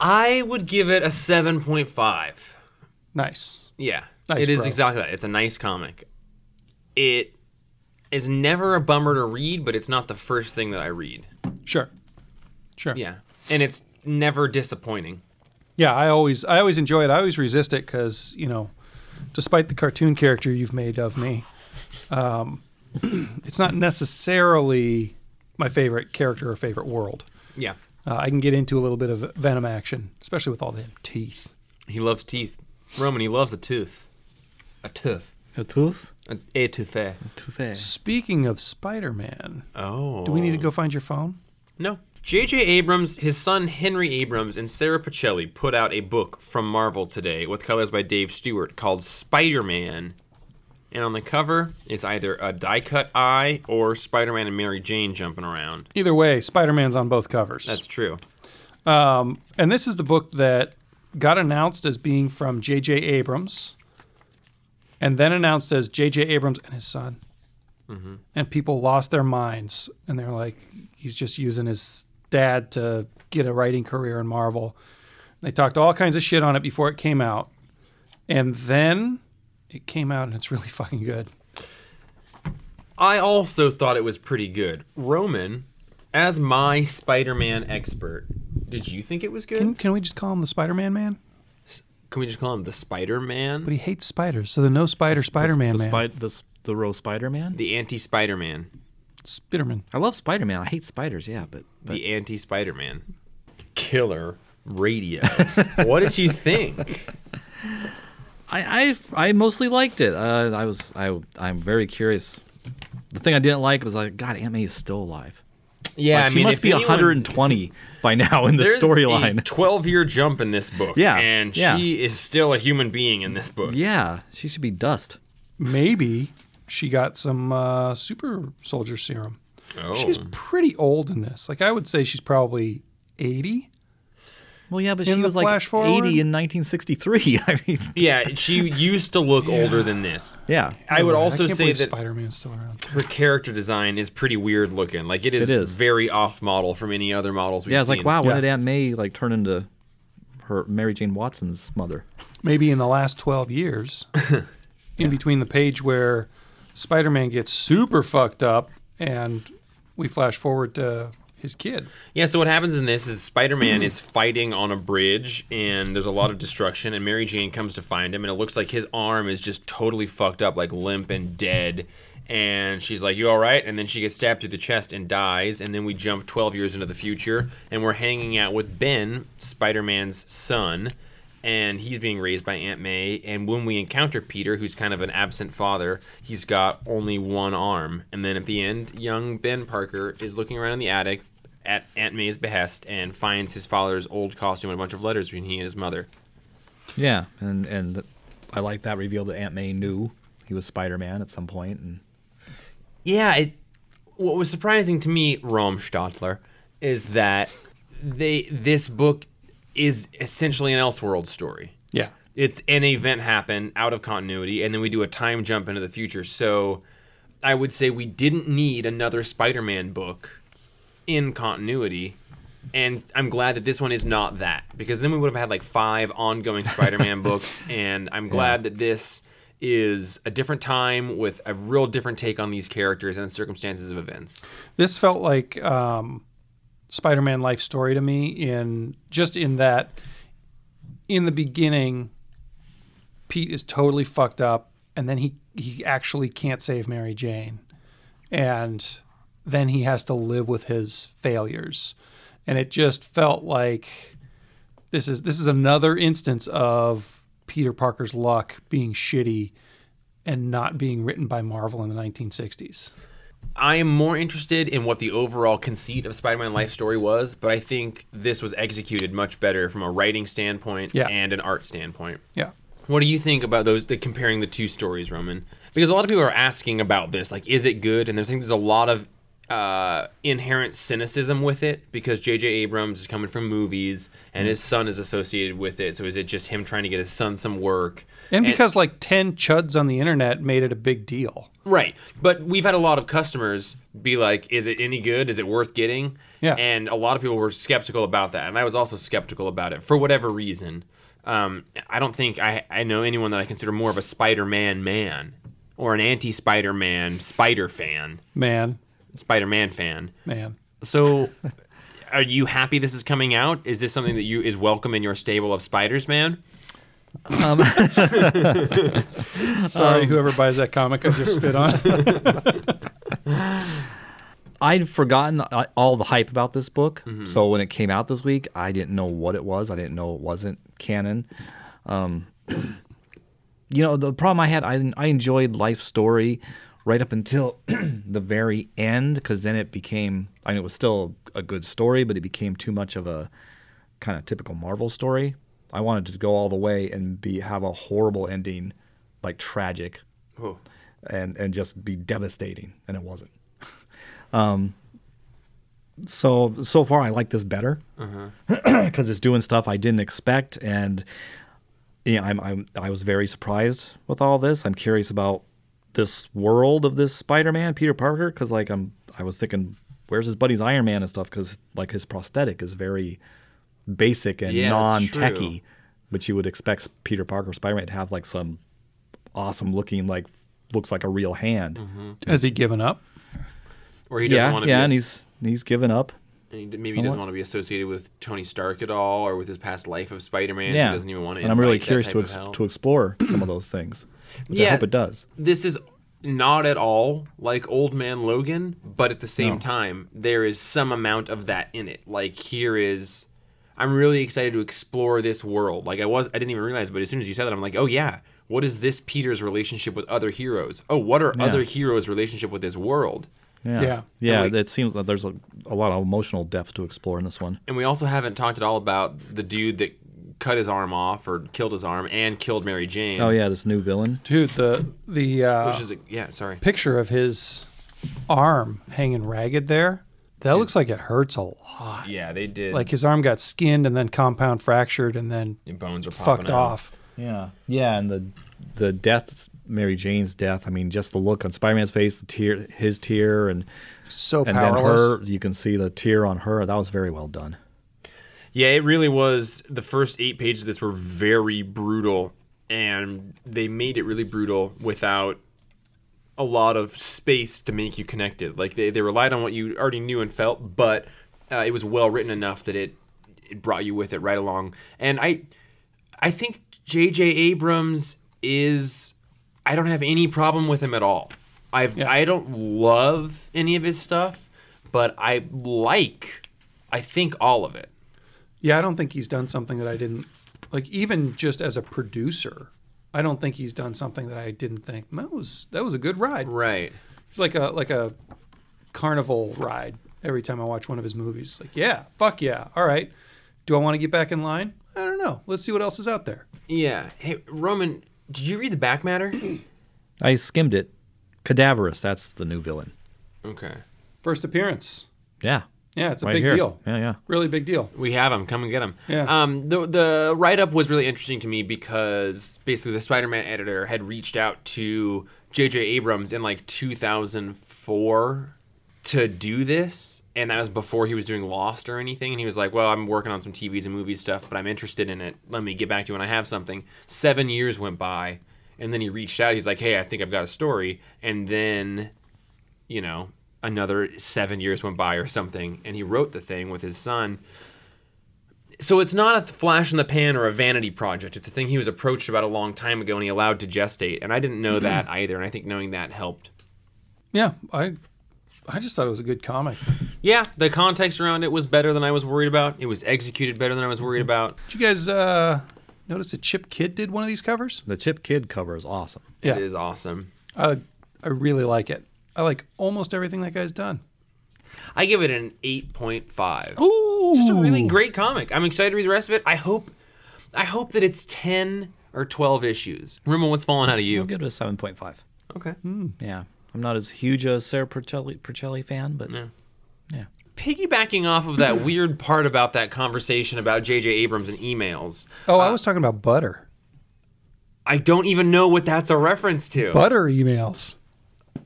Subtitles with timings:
[0.00, 2.34] I would give it a 7.5.
[3.14, 3.70] nice.
[3.76, 4.66] Yeah, Nice, it is bro.
[4.68, 5.10] exactly that.
[5.10, 6.06] It's a nice comic.
[6.94, 7.34] It
[8.10, 11.24] is never a bummer to read, but it's not the first thing that I read.
[11.64, 11.88] Sure.
[12.76, 12.94] Sure.
[12.96, 13.16] Yeah,
[13.48, 15.22] and it's never disappointing.
[15.76, 17.10] Yeah, I always I always enjoy it.
[17.10, 18.70] I always resist it because you know,
[19.32, 21.44] despite the cartoon character you've made of me,
[22.10, 22.62] um,
[23.44, 25.14] it's not necessarily
[25.58, 27.24] my favorite character or favorite world.
[27.56, 27.74] Yeah,
[28.10, 30.86] Uh, I can get into a little bit of Venom action, especially with all the
[31.04, 31.54] teeth.
[31.86, 32.58] he loves teeth.
[32.98, 34.08] Roman, he loves a tooth.
[34.82, 35.32] A tooth.
[35.56, 36.10] A tooth?
[36.28, 36.96] A, a tooth.
[37.36, 37.76] Tooth.
[37.76, 40.24] Speaking of Spider-Man, Oh.
[40.24, 41.38] do we need to go find your phone?
[41.78, 41.98] No.
[42.22, 42.58] J.J.
[42.58, 47.46] Abrams, his son Henry Abrams, and Sara Pichelli put out a book from Marvel today
[47.46, 50.14] with colors by Dave Stewart called Spider Man.
[50.92, 54.80] And on the cover, it's either a die cut eye or Spider Man and Mary
[54.80, 55.88] Jane jumping around.
[55.94, 57.66] Either way, Spider-Man's on both covers.
[57.66, 58.18] That's true.
[58.86, 60.74] Um, and this is the book that
[61.18, 62.94] got announced as being from J.J.
[62.94, 63.76] Abrams,
[65.00, 66.22] and then announced as J.J.
[66.22, 67.20] Abrams and his son.
[68.36, 70.54] And people lost their minds, and they're like,
[70.94, 74.76] he's just using his dad to get a writing career in Marvel.
[75.42, 77.50] They talked all kinds of shit on it before it came out,
[78.28, 79.18] and then
[79.70, 81.28] it came out, and it's really fucking good.
[82.98, 84.84] I also thought it was pretty good.
[84.94, 85.64] Roman,
[86.12, 88.26] as my Spider Man expert,
[88.68, 89.58] did you think it was good?
[89.58, 91.18] Can, Can, can we just call him the Spider-Man man?
[92.10, 93.64] Can we just call him the Spider Man?
[93.64, 95.88] But he hates spiders, so the no spider Spider-Man the, man.
[95.88, 97.56] Spi- the, s- the row Spider Man?
[97.56, 98.70] The anti Spider Man.
[99.24, 99.82] Spiderman.
[99.92, 100.60] I love Spider Man.
[100.60, 103.02] I hate spiders, yeah, but, but the anti Spider Man.
[103.74, 105.22] Killer radio.
[105.84, 107.00] what did you think?
[108.50, 110.14] I, I I mostly liked it.
[110.14, 112.40] Uh, I was I I'm very curious.
[113.12, 115.42] The thing I didn't like was like, God, Aunt May is still alive.
[115.96, 119.38] Yeah, Like, she must be anyone- 120 by now in the There's storyline.
[119.38, 120.96] a 12 year jump in this book.
[120.96, 121.76] Yeah, And yeah.
[121.76, 123.72] she is still a human being in this book.
[123.74, 125.18] Yeah, she should be dust.
[125.58, 126.32] maybe
[126.68, 129.40] she got some uh, super soldier serum.
[129.80, 129.94] Oh.
[129.94, 131.48] She's pretty old in this.
[131.48, 132.82] Like I would say she's probably
[133.18, 133.68] 80.
[134.70, 135.90] Well, yeah, but she was like flash 80 forward?
[136.06, 137.40] in 1963.
[137.46, 140.36] I mean, yeah, she used to look older than this.
[140.46, 140.74] yeah.
[140.88, 142.84] I would also I can't say that Spider-Man's still around.
[142.86, 145.06] her character design is pretty weird looking.
[145.06, 145.74] Like it is, It is.
[145.74, 147.98] very off model from any other models we've Yeah, it's seen.
[147.98, 148.28] like, wow, Yeah.
[148.28, 149.66] when did Aunt May like turn into
[150.44, 152.04] her Mary Jane Watson's mother?
[152.42, 154.06] Maybe in the last 12 years,
[154.98, 156.28] in between the page where
[156.74, 159.42] Spider-Man gets super fucked up and
[159.96, 161.88] we flash forward to his kid.
[162.14, 163.82] Yeah, so what happens in this is Spider Man mm-hmm.
[163.84, 167.74] is fighting on a bridge and there's a lot of destruction, and Mary Jane comes
[167.74, 170.72] to find him, and it looks like his arm is just totally fucked up, like
[170.72, 171.86] limp and dead.
[172.28, 173.66] And she's like, You alright?
[173.66, 175.60] And then she gets stabbed through the chest and dies.
[175.60, 179.26] And then we jump 12 years into the future, and we're hanging out with Ben,
[179.36, 180.88] Spider Man's son.
[181.42, 183.20] and he's being raised by Aunt May.
[183.24, 187.54] And when we encounter Peter, who's kind of an absent father, he's got only one
[187.54, 188.04] arm.
[188.12, 191.22] And then at the end, young Ben Parker is looking around in the attic
[191.64, 195.28] at Aunt May's behest and finds his father's old costume and a bunch of letters
[195.28, 196.08] between he and his mother.
[196.96, 198.02] Yeah, and and
[198.52, 200.10] I like that reveal that Aunt May knew
[200.46, 202.00] he was Spider Man at some point, and
[203.04, 203.52] Yeah, it,
[204.16, 206.38] what was surprising to me, Rom Stadler,
[206.80, 207.52] is that
[208.02, 209.26] they this book
[209.74, 211.72] is essentially an Elseworld story.
[211.92, 212.08] Yeah.
[212.34, 215.80] It's an event happen out of continuity, and then we do a time jump into
[215.80, 216.24] the future.
[216.24, 216.82] So
[217.42, 220.39] I would say we didn't need another Spider-Man book
[221.06, 222.16] in continuity.
[222.74, 225.50] And I'm glad that this one is not that because then we would have had
[225.50, 229.22] like five ongoing Spider-Man books, and I'm glad that this
[229.60, 233.98] is a different time with a real different take on these characters and circumstances of
[233.98, 234.44] events.
[234.76, 236.24] This felt like um,
[236.88, 240.00] Spider-Man life story to me in just in that
[241.08, 242.10] in the beginning
[243.28, 247.60] Pete is totally fucked up and then he he actually can't save Mary Jane.
[248.30, 249.00] And
[249.50, 251.94] then he has to live with his failures.
[252.46, 254.16] And it just felt like
[254.90, 259.52] this is this is another instance of Peter Parker's luck being shitty
[260.26, 262.92] and not being written by Marvel in the 1960s.
[263.56, 267.50] I am more interested in what the overall conceit of Spider-Man life story was, but
[267.50, 271.08] I think this was executed much better from a writing standpoint Yeah.
[271.08, 272.20] and an art standpoint.
[272.34, 272.50] Yeah.
[272.86, 275.46] What do you think about those the, comparing the two stories, Roman?
[275.74, 278.08] Because a lot of people are asking about this, like, is it good?
[278.08, 279.06] And there's I think there's a lot of
[279.50, 282.46] uh, inherent cynicism with it because J.J.
[282.46, 285.96] Abrams is coming from movies and his son is associated with it.
[285.96, 288.06] So is it just him trying to get his son some work?
[288.30, 291.50] And because like 10 chuds on the internet made it a big deal.
[291.64, 291.96] Right.
[292.22, 295.28] But we've had a lot of customers be like, is it any good?
[295.28, 296.16] Is it worth getting?
[296.40, 296.54] Yeah.
[296.54, 298.48] And a lot of people were skeptical about that.
[298.48, 300.84] And I was also skeptical about it for whatever reason.
[301.24, 304.46] Um, I don't think I, I know anyone that I consider more of a Spider
[304.46, 305.34] Man man
[305.76, 308.78] or an anti Spider Man Spider fan, Man,
[309.16, 310.10] Spider Man fan.
[310.24, 310.56] man.
[310.82, 311.30] So.
[312.12, 313.64] Are you happy this is coming out?
[313.64, 316.42] Is this something that you is welcome in your stable of spiders, man?
[319.68, 321.78] Sorry, whoever buys that comic I just spit on.
[324.62, 327.02] I'd forgotten uh, all the hype about this book.
[327.06, 327.26] Mm-hmm.
[327.26, 329.70] So when it came out this week, I didn't know what it was.
[329.70, 331.26] I didn't know it wasn't canon.
[331.86, 336.40] Um, you know, the problem I had, I, I enjoyed Life Story
[336.90, 341.14] right up until the very end because then it became, I mean, it was still
[341.36, 343.30] a good story, but it became too much of a
[344.00, 345.36] kind of typical Marvel story.
[345.72, 348.72] I wanted to go all the way and be have a horrible ending,
[349.22, 350.00] like tragic,
[350.42, 350.58] Oh.
[351.08, 353.30] and and just be devastating, and it wasn't.
[354.32, 354.74] um,
[356.06, 357.78] so so far, I like this better
[358.48, 361.04] because it's doing stuff I didn't expect, and
[362.04, 364.64] yeah, I'm, I'm I was very surprised with all this.
[364.66, 365.42] I'm curious about
[365.94, 369.76] this world of this Spider-Man, Peter Parker, because like I'm I was thinking,
[370.08, 371.28] where's his buddy's Iron Man and stuff?
[371.30, 373.18] Because like his prosthetic is very
[373.96, 375.60] basic and Yeah, non-techie, true.
[376.10, 378.58] but you would expect Peter Parker, Spider-Man, to have like some
[379.34, 380.26] awesome looking like
[380.72, 381.76] looks like a real hand.
[381.78, 382.12] Mm-hmm.
[382.30, 383.02] Has he given up?
[384.08, 386.12] Or he doesn't yeah, want to yeah, be and a- he's he's given up.
[386.52, 387.04] And he, maybe Somewhat.
[387.04, 390.10] doesn't want to be associated with Tony Stark at all, or with his past life
[390.10, 390.74] of Spider-Man.
[390.74, 391.42] Yeah, He doesn't even want to.
[391.44, 394.06] and I'm really curious to ex- to explore some of those things,
[394.48, 395.26] which I hope it does.
[395.38, 395.78] This is
[396.22, 399.58] not at all like Old Man Logan, but at the same No.
[399.58, 402.02] time, there is some amount of that in it.
[402.06, 403.26] Like here is,
[403.78, 405.86] I'm really excited to explore this world.
[405.86, 407.62] Like I was, I didn't even realize, but as soon as you said that, I'm
[407.62, 410.82] like, oh yeah, what is this Peter's relationship with other heroes?
[410.90, 411.44] Oh, what are Yeah.
[411.44, 413.28] other heroes' relationship with this world?
[413.64, 414.00] Yeah, Yeah.
[414.20, 414.42] yeah.
[414.46, 415.32] We- it seems that there's a,
[415.66, 417.60] a lot of emotional depth to explore in this one.
[417.68, 419.96] And we also haven't talked at all about the dude that
[420.38, 423.20] cut his arm off or killed his arm and killed Mary Jane.
[423.20, 424.20] Oh yeah, this new villain.
[424.24, 426.56] Dude, the the uh, Which is a, yeah, sorry.
[426.56, 427.66] picture of his
[428.28, 430.04] arm hanging ragged there,
[430.40, 432.08] that looks like it hurts a lot.
[432.08, 432.72] Yeah, they did.
[432.72, 436.46] Like his arm got skinned and then compound fractured and then Your bones are popping
[436.46, 436.54] fucked out.
[436.56, 436.92] off.
[437.18, 438.24] Yeah, yeah, and the
[438.76, 440.66] the death, Mary Jane's death.
[440.66, 443.64] I mean, just the look on Spider-Man's face, the tear, his tear, and
[444.08, 444.82] So and powerless.
[445.18, 445.24] then her.
[445.32, 446.64] You can see the tear on her.
[446.66, 447.56] That was very well done.
[448.52, 449.62] Yeah, it really was.
[449.70, 452.32] The first eight pages of this were very brutal,
[452.68, 455.38] and they made it really brutal without
[456.36, 458.58] a lot of space to make you connected.
[458.58, 461.06] Like they, they relied on what you already knew and felt, but
[461.52, 462.94] uh, it was well written enough that it
[463.48, 464.74] it brought you with it right along.
[464.98, 465.42] And I
[466.18, 467.22] I think J.J.
[467.24, 469.12] Abrams is
[469.70, 471.30] I don't have any problem with him at all.
[471.72, 472.10] I've Yeah.
[472.10, 474.50] I don't love any of his stuff,
[474.90, 476.48] but I like
[476.90, 477.88] I think all of it.
[478.60, 480.26] Yeah, I don't think he's done something that I didn't
[480.72, 482.70] Like even just as a producer,
[483.14, 485.98] I don't think he's done something that I didn't think that was that was a
[485.98, 486.48] good ride.
[486.48, 486.92] Right.
[487.28, 488.12] It's like a like a
[488.92, 491.58] carnival ride every time I watch one of his movies.
[491.60, 492.68] Like, yeah, fuck yeah.
[492.74, 493.12] All right.
[493.66, 494.74] Do I want to get back in line?
[494.96, 495.42] I don't know.
[495.46, 496.46] Let's see what else is out there.
[496.66, 497.10] Yeah.
[497.18, 499.32] Hey, Roman, did you read the back matter?
[500.22, 500.90] I skimmed it.
[501.44, 502.92] Cadaverous, that's the new villain.
[503.44, 503.74] okay.
[504.22, 505.06] First appearance.
[505.42, 505.62] Yeah.
[505.96, 506.54] Yeah, it's a right big here.
[506.54, 506.78] deal.
[506.86, 507.14] Yeah, yeah.
[507.26, 507.90] Really big deal.
[507.96, 508.46] We have him.
[508.46, 508.94] Come and get him.
[509.08, 509.24] Yeah.
[509.42, 513.44] Um, the the write up was really interesting to me because basically the Spider Man
[513.46, 515.80] editor had reached out to J.J.
[515.80, 518.54] Abrams in like 2004
[519.04, 522.32] to do this, and that was before he was doing Lost or anything.
[522.32, 524.66] And he was like, "Well, I'm working on some TVs and movie stuff, but I'm
[524.66, 525.36] interested in it.
[525.48, 528.40] Let me get back to you when I have something." Seven years went by,
[528.78, 529.54] and then he reached out.
[529.54, 532.10] He's like, "Hey, I think I've got a story," and then
[532.90, 533.28] you know,
[533.62, 537.38] another seven years went by or something, and he wrote the thing with his son.
[538.80, 541.36] So it's not a flash in the pan or a vanity project.
[541.36, 543.66] It's a thing he was approached about a long time ago and he allowed to
[543.66, 544.20] gestate.
[544.22, 546.50] And I didn't know that either, and I think knowing that helped.
[547.30, 547.94] Yeah, I
[548.72, 549.76] I just thought it was a good comic.
[550.22, 552.76] Yeah, the context around it was better than I was worried about.
[552.78, 554.56] It was executed better than I was worried about.
[554.68, 555.60] Did you guys uh,
[556.08, 557.82] notice that Chip Kidd did one of these covers?
[557.86, 559.22] The Chip Kidd cover is awesome.
[559.42, 559.56] Yeah.
[559.56, 560.32] It is awesome.
[560.56, 560.78] I
[561.22, 562.04] I really like it.
[562.36, 564.00] I like almost everything that guy's done.
[564.94, 566.80] I give it an 8.5.
[566.80, 568.54] Ooh, Just a really great comic.
[568.54, 569.42] I'm excited to read the rest of it.
[569.46, 569.90] I hope
[570.54, 573.20] I hope that it's 10 or 12 issues.
[573.24, 574.20] Remember what's falling out of you?
[574.20, 575.14] I'll give it a 7.5.
[575.56, 575.74] Okay.
[576.20, 576.44] Yeah.
[576.74, 579.46] I'm not as huge a Sarah Percelli, Percelli fan, but Yeah.
[580.12, 580.24] yeah.
[580.56, 584.08] piggybacking off of that weird part about that conversation about J.J.
[584.10, 586.68] Abrams and emails, Oh, I uh, was talking about butter.
[587.86, 589.92] I don't even know what that's a reference to.
[589.92, 590.94] Butter emails.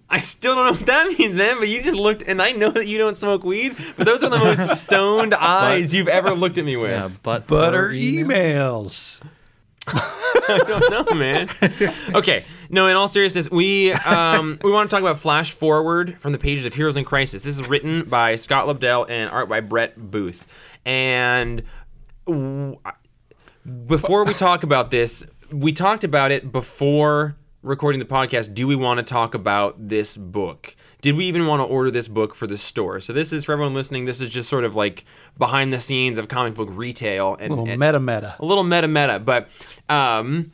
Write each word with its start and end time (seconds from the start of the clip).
I 0.08 0.20
still 0.20 0.54
don't 0.54 0.64
know 0.66 0.72
what 0.72 0.86
that 0.86 1.18
means, 1.18 1.36
man. 1.36 1.58
But 1.58 1.68
you 1.68 1.82
just 1.82 1.96
looked, 1.96 2.22
and 2.22 2.40
I 2.40 2.52
know 2.52 2.70
that 2.70 2.86
you 2.86 2.98
don't 2.98 3.16
smoke 3.16 3.42
weed, 3.44 3.76
but 3.96 4.06
those 4.06 4.22
are 4.22 4.30
the 4.30 4.38
most 4.38 4.76
stoned 4.80 5.34
eyes 5.34 5.92
you've 5.92 6.08
ever 6.08 6.30
looked 6.34 6.56
at 6.56 6.64
me 6.64 6.76
with. 6.76 6.90
Yeah, 6.92 7.10
but 7.22 7.46
Butter 7.46 7.90
email? 7.92 8.84
emails. 8.84 9.20
I 9.88 10.62
don't 10.66 10.88
know, 10.90 11.14
man. 11.14 11.48
Okay, 12.14 12.44
no. 12.70 12.86
In 12.86 12.96
all 12.96 13.08
seriousness, 13.08 13.50
we 13.50 13.92
um, 13.92 14.58
we 14.62 14.70
want 14.70 14.88
to 14.90 14.94
talk 14.94 15.02
about 15.02 15.18
Flash 15.18 15.52
Forward 15.52 16.20
from 16.20 16.32
the 16.32 16.38
pages 16.38 16.66
of 16.66 16.74
Heroes 16.74 16.96
in 16.96 17.04
Crisis. 17.04 17.44
This 17.44 17.58
is 17.58 17.66
written 17.68 18.04
by 18.08 18.36
Scott 18.36 18.66
Lobdell 18.66 19.08
and 19.08 19.30
art 19.30 19.48
by 19.48 19.60
Brett 19.60 19.96
Booth. 20.10 20.46
And 20.84 21.62
w- 22.26 22.76
before 23.86 24.24
we 24.24 24.34
talk 24.34 24.62
about 24.62 24.90
this, 24.90 25.24
we 25.50 25.72
talked 25.72 26.04
about 26.04 26.30
it 26.32 26.52
before 26.52 27.36
recording 27.62 27.98
the 27.98 28.04
podcast. 28.04 28.54
Do 28.54 28.66
we 28.66 28.76
want 28.76 28.98
to 28.98 29.02
talk 29.02 29.34
about 29.34 29.88
this 29.88 30.16
book? 30.16 30.76
Did 31.00 31.16
we 31.16 31.26
even 31.26 31.46
want 31.46 31.60
to 31.60 31.64
order 31.64 31.90
this 31.90 32.08
book 32.08 32.34
for 32.34 32.46
the 32.46 32.56
store? 32.56 32.98
So 33.00 33.12
this 33.12 33.30
is 33.32 33.44
for 33.44 33.52
everyone 33.52 33.74
listening. 33.74 34.06
This 34.06 34.20
is 34.22 34.30
just 34.30 34.48
sort 34.48 34.64
of 34.64 34.74
like 34.74 35.04
behind 35.38 35.70
the 35.72 35.80
scenes 35.80 36.16
of 36.18 36.28
comic 36.28 36.54
book 36.54 36.68
retail 36.72 37.34
and, 37.38 37.52
a 37.52 37.54
little 37.56 37.68
and- 37.70 37.78
meta 37.78 38.00
meta. 38.00 38.36
a 38.38 38.44
little 38.44 38.64
meta 38.64 38.88
meta, 38.88 39.18
but 39.18 39.48
um, 39.90 40.50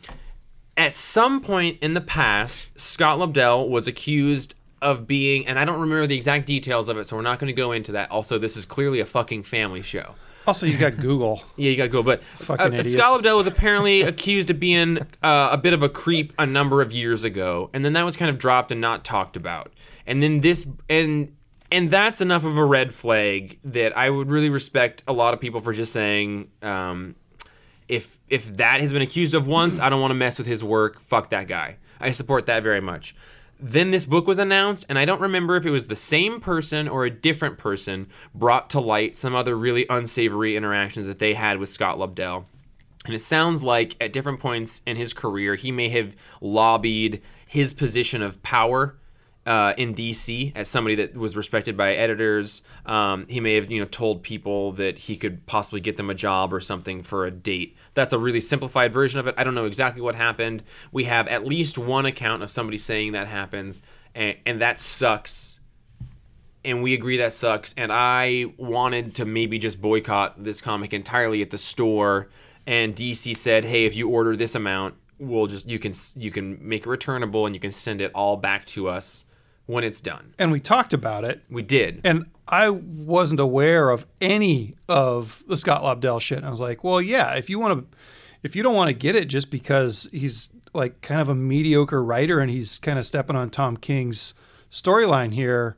at 0.81 0.95
some 0.95 1.43
point 1.43 1.77
in 1.83 1.93
the 1.93 2.01
past, 2.01 2.71
Scott 2.81 3.19
Lobdell 3.19 3.69
was 3.69 3.87
accused 3.87 4.55
of 4.81 5.07
being, 5.07 5.47
and 5.47 5.59
I 5.59 5.66
don't 5.66 5.79
remember 5.79 6.07
the 6.07 6.14
exact 6.14 6.47
details 6.47 6.88
of 6.88 6.97
it, 6.97 7.05
so 7.05 7.16
we're 7.16 7.23
not 7.23 7.38
going 7.38 7.49
to 7.49 7.53
go 7.53 7.73
into 7.73 7.93
that. 7.93 8.11
Also, 8.11 8.38
this 8.38 8.57
is 8.57 8.64
clearly 8.64 8.99
a 8.99 9.05
fucking 9.05 9.43
family 9.43 9.83
show. 9.83 10.14
Also, 10.47 10.64
you 10.64 10.79
got 10.79 10.97
Google. 10.97 11.43
Yeah, 11.57 11.71
you 11.71 11.77
got 11.77 11.90
Google. 11.90 12.05
But 12.05 12.25
Fucking 12.25 12.77
uh. 12.77 12.83
Scott 12.83 13.21
Lobdell 13.21 13.37
was 13.37 13.47
apparently 13.47 14.01
accused 14.12 14.49
of 14.49 14.59
being 14.59 15.01
uh, 15.23 15.51
a 15.53 15.59
bit 15.59 15.75
of 15.75 15.83
a 15.83 15.90
creep 15.90 16.33
a 16.38 16.47
number 16.47 16.81
of 16.81 16.93
years 16.93 17.25
ago, 17.25 17.69
and 17.75 17.85
then 17.85 17.93
that 17.93 18.07
was 18.07 18.16
kind 18.16 18.31
of 18.31 18.38
dropped 18.38 18.73
and 18.73 18.81
not 18.81 19.05
talked 19.05 19.37
about. 19.37 19.75
And 20.07 20.23
then 20.23 20.40
this, 20.40 20.66
and 20.88 21.37
and 21.71 21.90
that's 21.90 22.23
enough 22.23 22.45
of 22.45 22.57
a 22.57 22.64
red 22.64 22.95
flag 22.95 23.59
that 23.64 23.97
I 23.99 24.09
would 24.09 24.31
really 24.31 24.49
respect 24.49 25.03
a 25.07 25.12
lot 25.12 25.35
of 25.35 25.40
people 25.40 25.61
for 25.61 25.75
just 25.75 25.93
saying, 25.93 26.51
um, 26.62 27.16
if 27.90 28.20
if 28.29 28.57
that 28.57 28.81
has 28.81 28.92
been 28.92 29.03
accused 29.03 29.35
of 29.35 29.46
once, 29.46 29.81
I 29.81 29.90
don't 29.90 30.00
want 30.00 30.12
to 30.12 30.16
mess 30.16 30.38
with 30.38 30.46
his 30.46 30.62
work. 30.62 31.00
Fuck 31.00 31.31
that 31.31 31.48
guy. 31.48 31.76
I 32.00 32.12
support 32.12 32.46
that 32.46 32.62
very 32.62 32.81
much. 32.81 33.14
Then 33.59 33.90
this 33.90 34.07
book 34.07 34.26
was 34.26 34.38
announced, 34.38 34.87
and 34.88 34.98
I 34.98 35.05
don't 35.05 35.20
remember 35.20 35.57
if 35.57 35.66
it 35.66 35.70
was 35.70 35.87
the 35.87 35.96
same 35.96 36.40
person 36.40 36.88
or 36.88 37.05
a 37.05 37.11
different 37.11 37.59
person 37.59 38.09
brought 38.35 38.70
to 38.70 38.81
light 38.81 39.16
some 39.16 39.35
other 39.35 39.59
really 39.59 39.85
unsavory 39.90 40.57
interactions 40.57 41.05
that 41.05 41.18
they 41.18 41.35
had 41.35 41.59
with 41.59 41.68
Scott 41.68 41.98
Lobdell. 41.98 42.44
And 43.05 43.14
it 43.14 43.20
sounds 43.20 43.62
like 43.62 43.96
at 44.00 44.12
different 44.12 44.40
points 44.40 44.81
in 44.87 44.96
his 44.96 45.12
career, 45.12 45.57
he 45.57 45.72
may 45.72 45.88
have 45.90 46.14
lobbied 46.40 47.20
his 47.46 47.74
position 47.74 48.22
of 48.22 48.42
power 48.42 48.96
uh, 49.51 49.75
in 49.77 49.97
DC 49.97 50.53
as 50.55 50.69
somebody 50.69 50.95
that 50.95 51.17
was 51.17 51.37
respected 51.37 51.77
by 51.77 51.93
editors. 51.93 52.63
Um, 52.87 53.27
he 53.29 53.41
may 53.41 53.57
have, 53.57 53.69
you 53.69 53.81
know, 53.81 53.87
told 53.87 54.23
people 54.23 54.71
that 54.73 54.97
he 54.97 55.17
could 55.17 55.45
possibly 55.47 55.81
get 55.81 55.97
them 55.97 56.09
a 56.09 56.15
job 56.15 56.55
or 56.55 56.61
something 56.61 57.03
for 57.03 57.27
a 57.27 57.33
date. 57.33 57.77
That's 57.95 58.13
a 58.13 58.19
really 58.19 58.41
simplified 58.41 58.93
version 58.93 59.19
of 59.19 59.27
it. 59.27 59.35
I 59.37 59.43
don't 59.43 59.57
know 59.57 59.65
exactly 59.65 60.03
what 60.03 60.15
happened. 60.15 60.63
We 60.93 61.03
have 61.05 61.27
at 61.27 61.45
least 61.45 61.77
one 61.77 62.07
account 62.07 62.45
of 62.45 62.51
somebody 62.51 62.79
saying 62.79 63.11
that 63.13 63.27
happens, 63.27 63.81
and, 64.15 64.37
and 64.47 64.61
that 64.63 64.79
sucks 64.79 65.59
and 66.63 66.83
we 66.83 66.93
agree 66.93 67.17
that 67.17 67.33
sucks. 67.33 67.75
And 67.77 67.91
I 67.91 68.53
wanted 68.59 69.15
to 69.17 69.25
maybe 69.25 69.59
just 69.59 69.81
boycott 69.81 70.45
this 70.45 70.61
comic 70.61 70.93
entirely 70.93 71.41
at 71.41 71.49
the 71.49 71.59
store. 71.59 72.29
And 72.67 72.95
DC 72.95 73.35
said, 73.35 73.65
"Hey, 73.65 73.87
if 73.87 73.97
you 73.97 74.11
order 74.11 74.37
this 74.37 74.55
amount, 74.55 74.95
we'll 75.19 75.47
just 75.47 75.67
you 75.67 75.79
can 75.79 75.93
you 76.17 76.31
can 76.31 76.59
make 76.61 76.87
it 76.87 76.89
returnable 76.89 77.47
and 77.47 77.55
you 77.57 77.61
can 77.61 77.73
send 77.73 78.03
it 78.03 78.13
all 78.15 78.37
back 78.37 78.67
to 78.67 78.89
us 78.89 79.25
when 79.71 79.85
it's 79.85 80.01
done." 80.01 80.35
And 80.39 80.53
we 80.53 80.61
talked 80.61 80.93
about 80.93 81.25
it. 81.25 81.43
We 81.49 81.63
did. 81.63 82.01
And 82.05 82.27
I 82.51 82.69
wasn't 82.71 83.41
aware 83.41 83.91
of 83.91 84.07
any 84.21 84.75
of 84.89 85.45
the 85.47 85.57
Scott 85.57 85.83
Lobdell 85.83 86.21
shit. 86.21 86.39
And 86.39 86.47
I 86.47 86.51
was 86.51 86.61
like, 86.61 86.83
well, 86.83 87.01
yeah, 87.01 87.35
if 87.35 87.49
you 87.49 87.61
want 87.61 87.79
to, 87.79 87.97
if 88.43 88.57
you 88.57 88.65
don't 88.65 88.75
want 88.75 88.89
to 88.89 88.95
get 88.95 89.15
it 89.15 89.27
just 89.27 89.51
because 89.51 90.09
he's 90.13 90.51
like 90.75 91.01
kind 91.01 91.21
of 91.21 91.29
a 91.29 91.35
mediocre 91.35 92.03
writer 92.03 92.41
and 92.41 92.51
he's 92.51 92.81
kind 92.81 92.99
of 92.99 93.07
stepping 93.07 93.37
on 93.37 93.51
Tom 93.51 93.77
King's 93.77 94.35
storyline 94.69 95.33
here, 95.33 95.77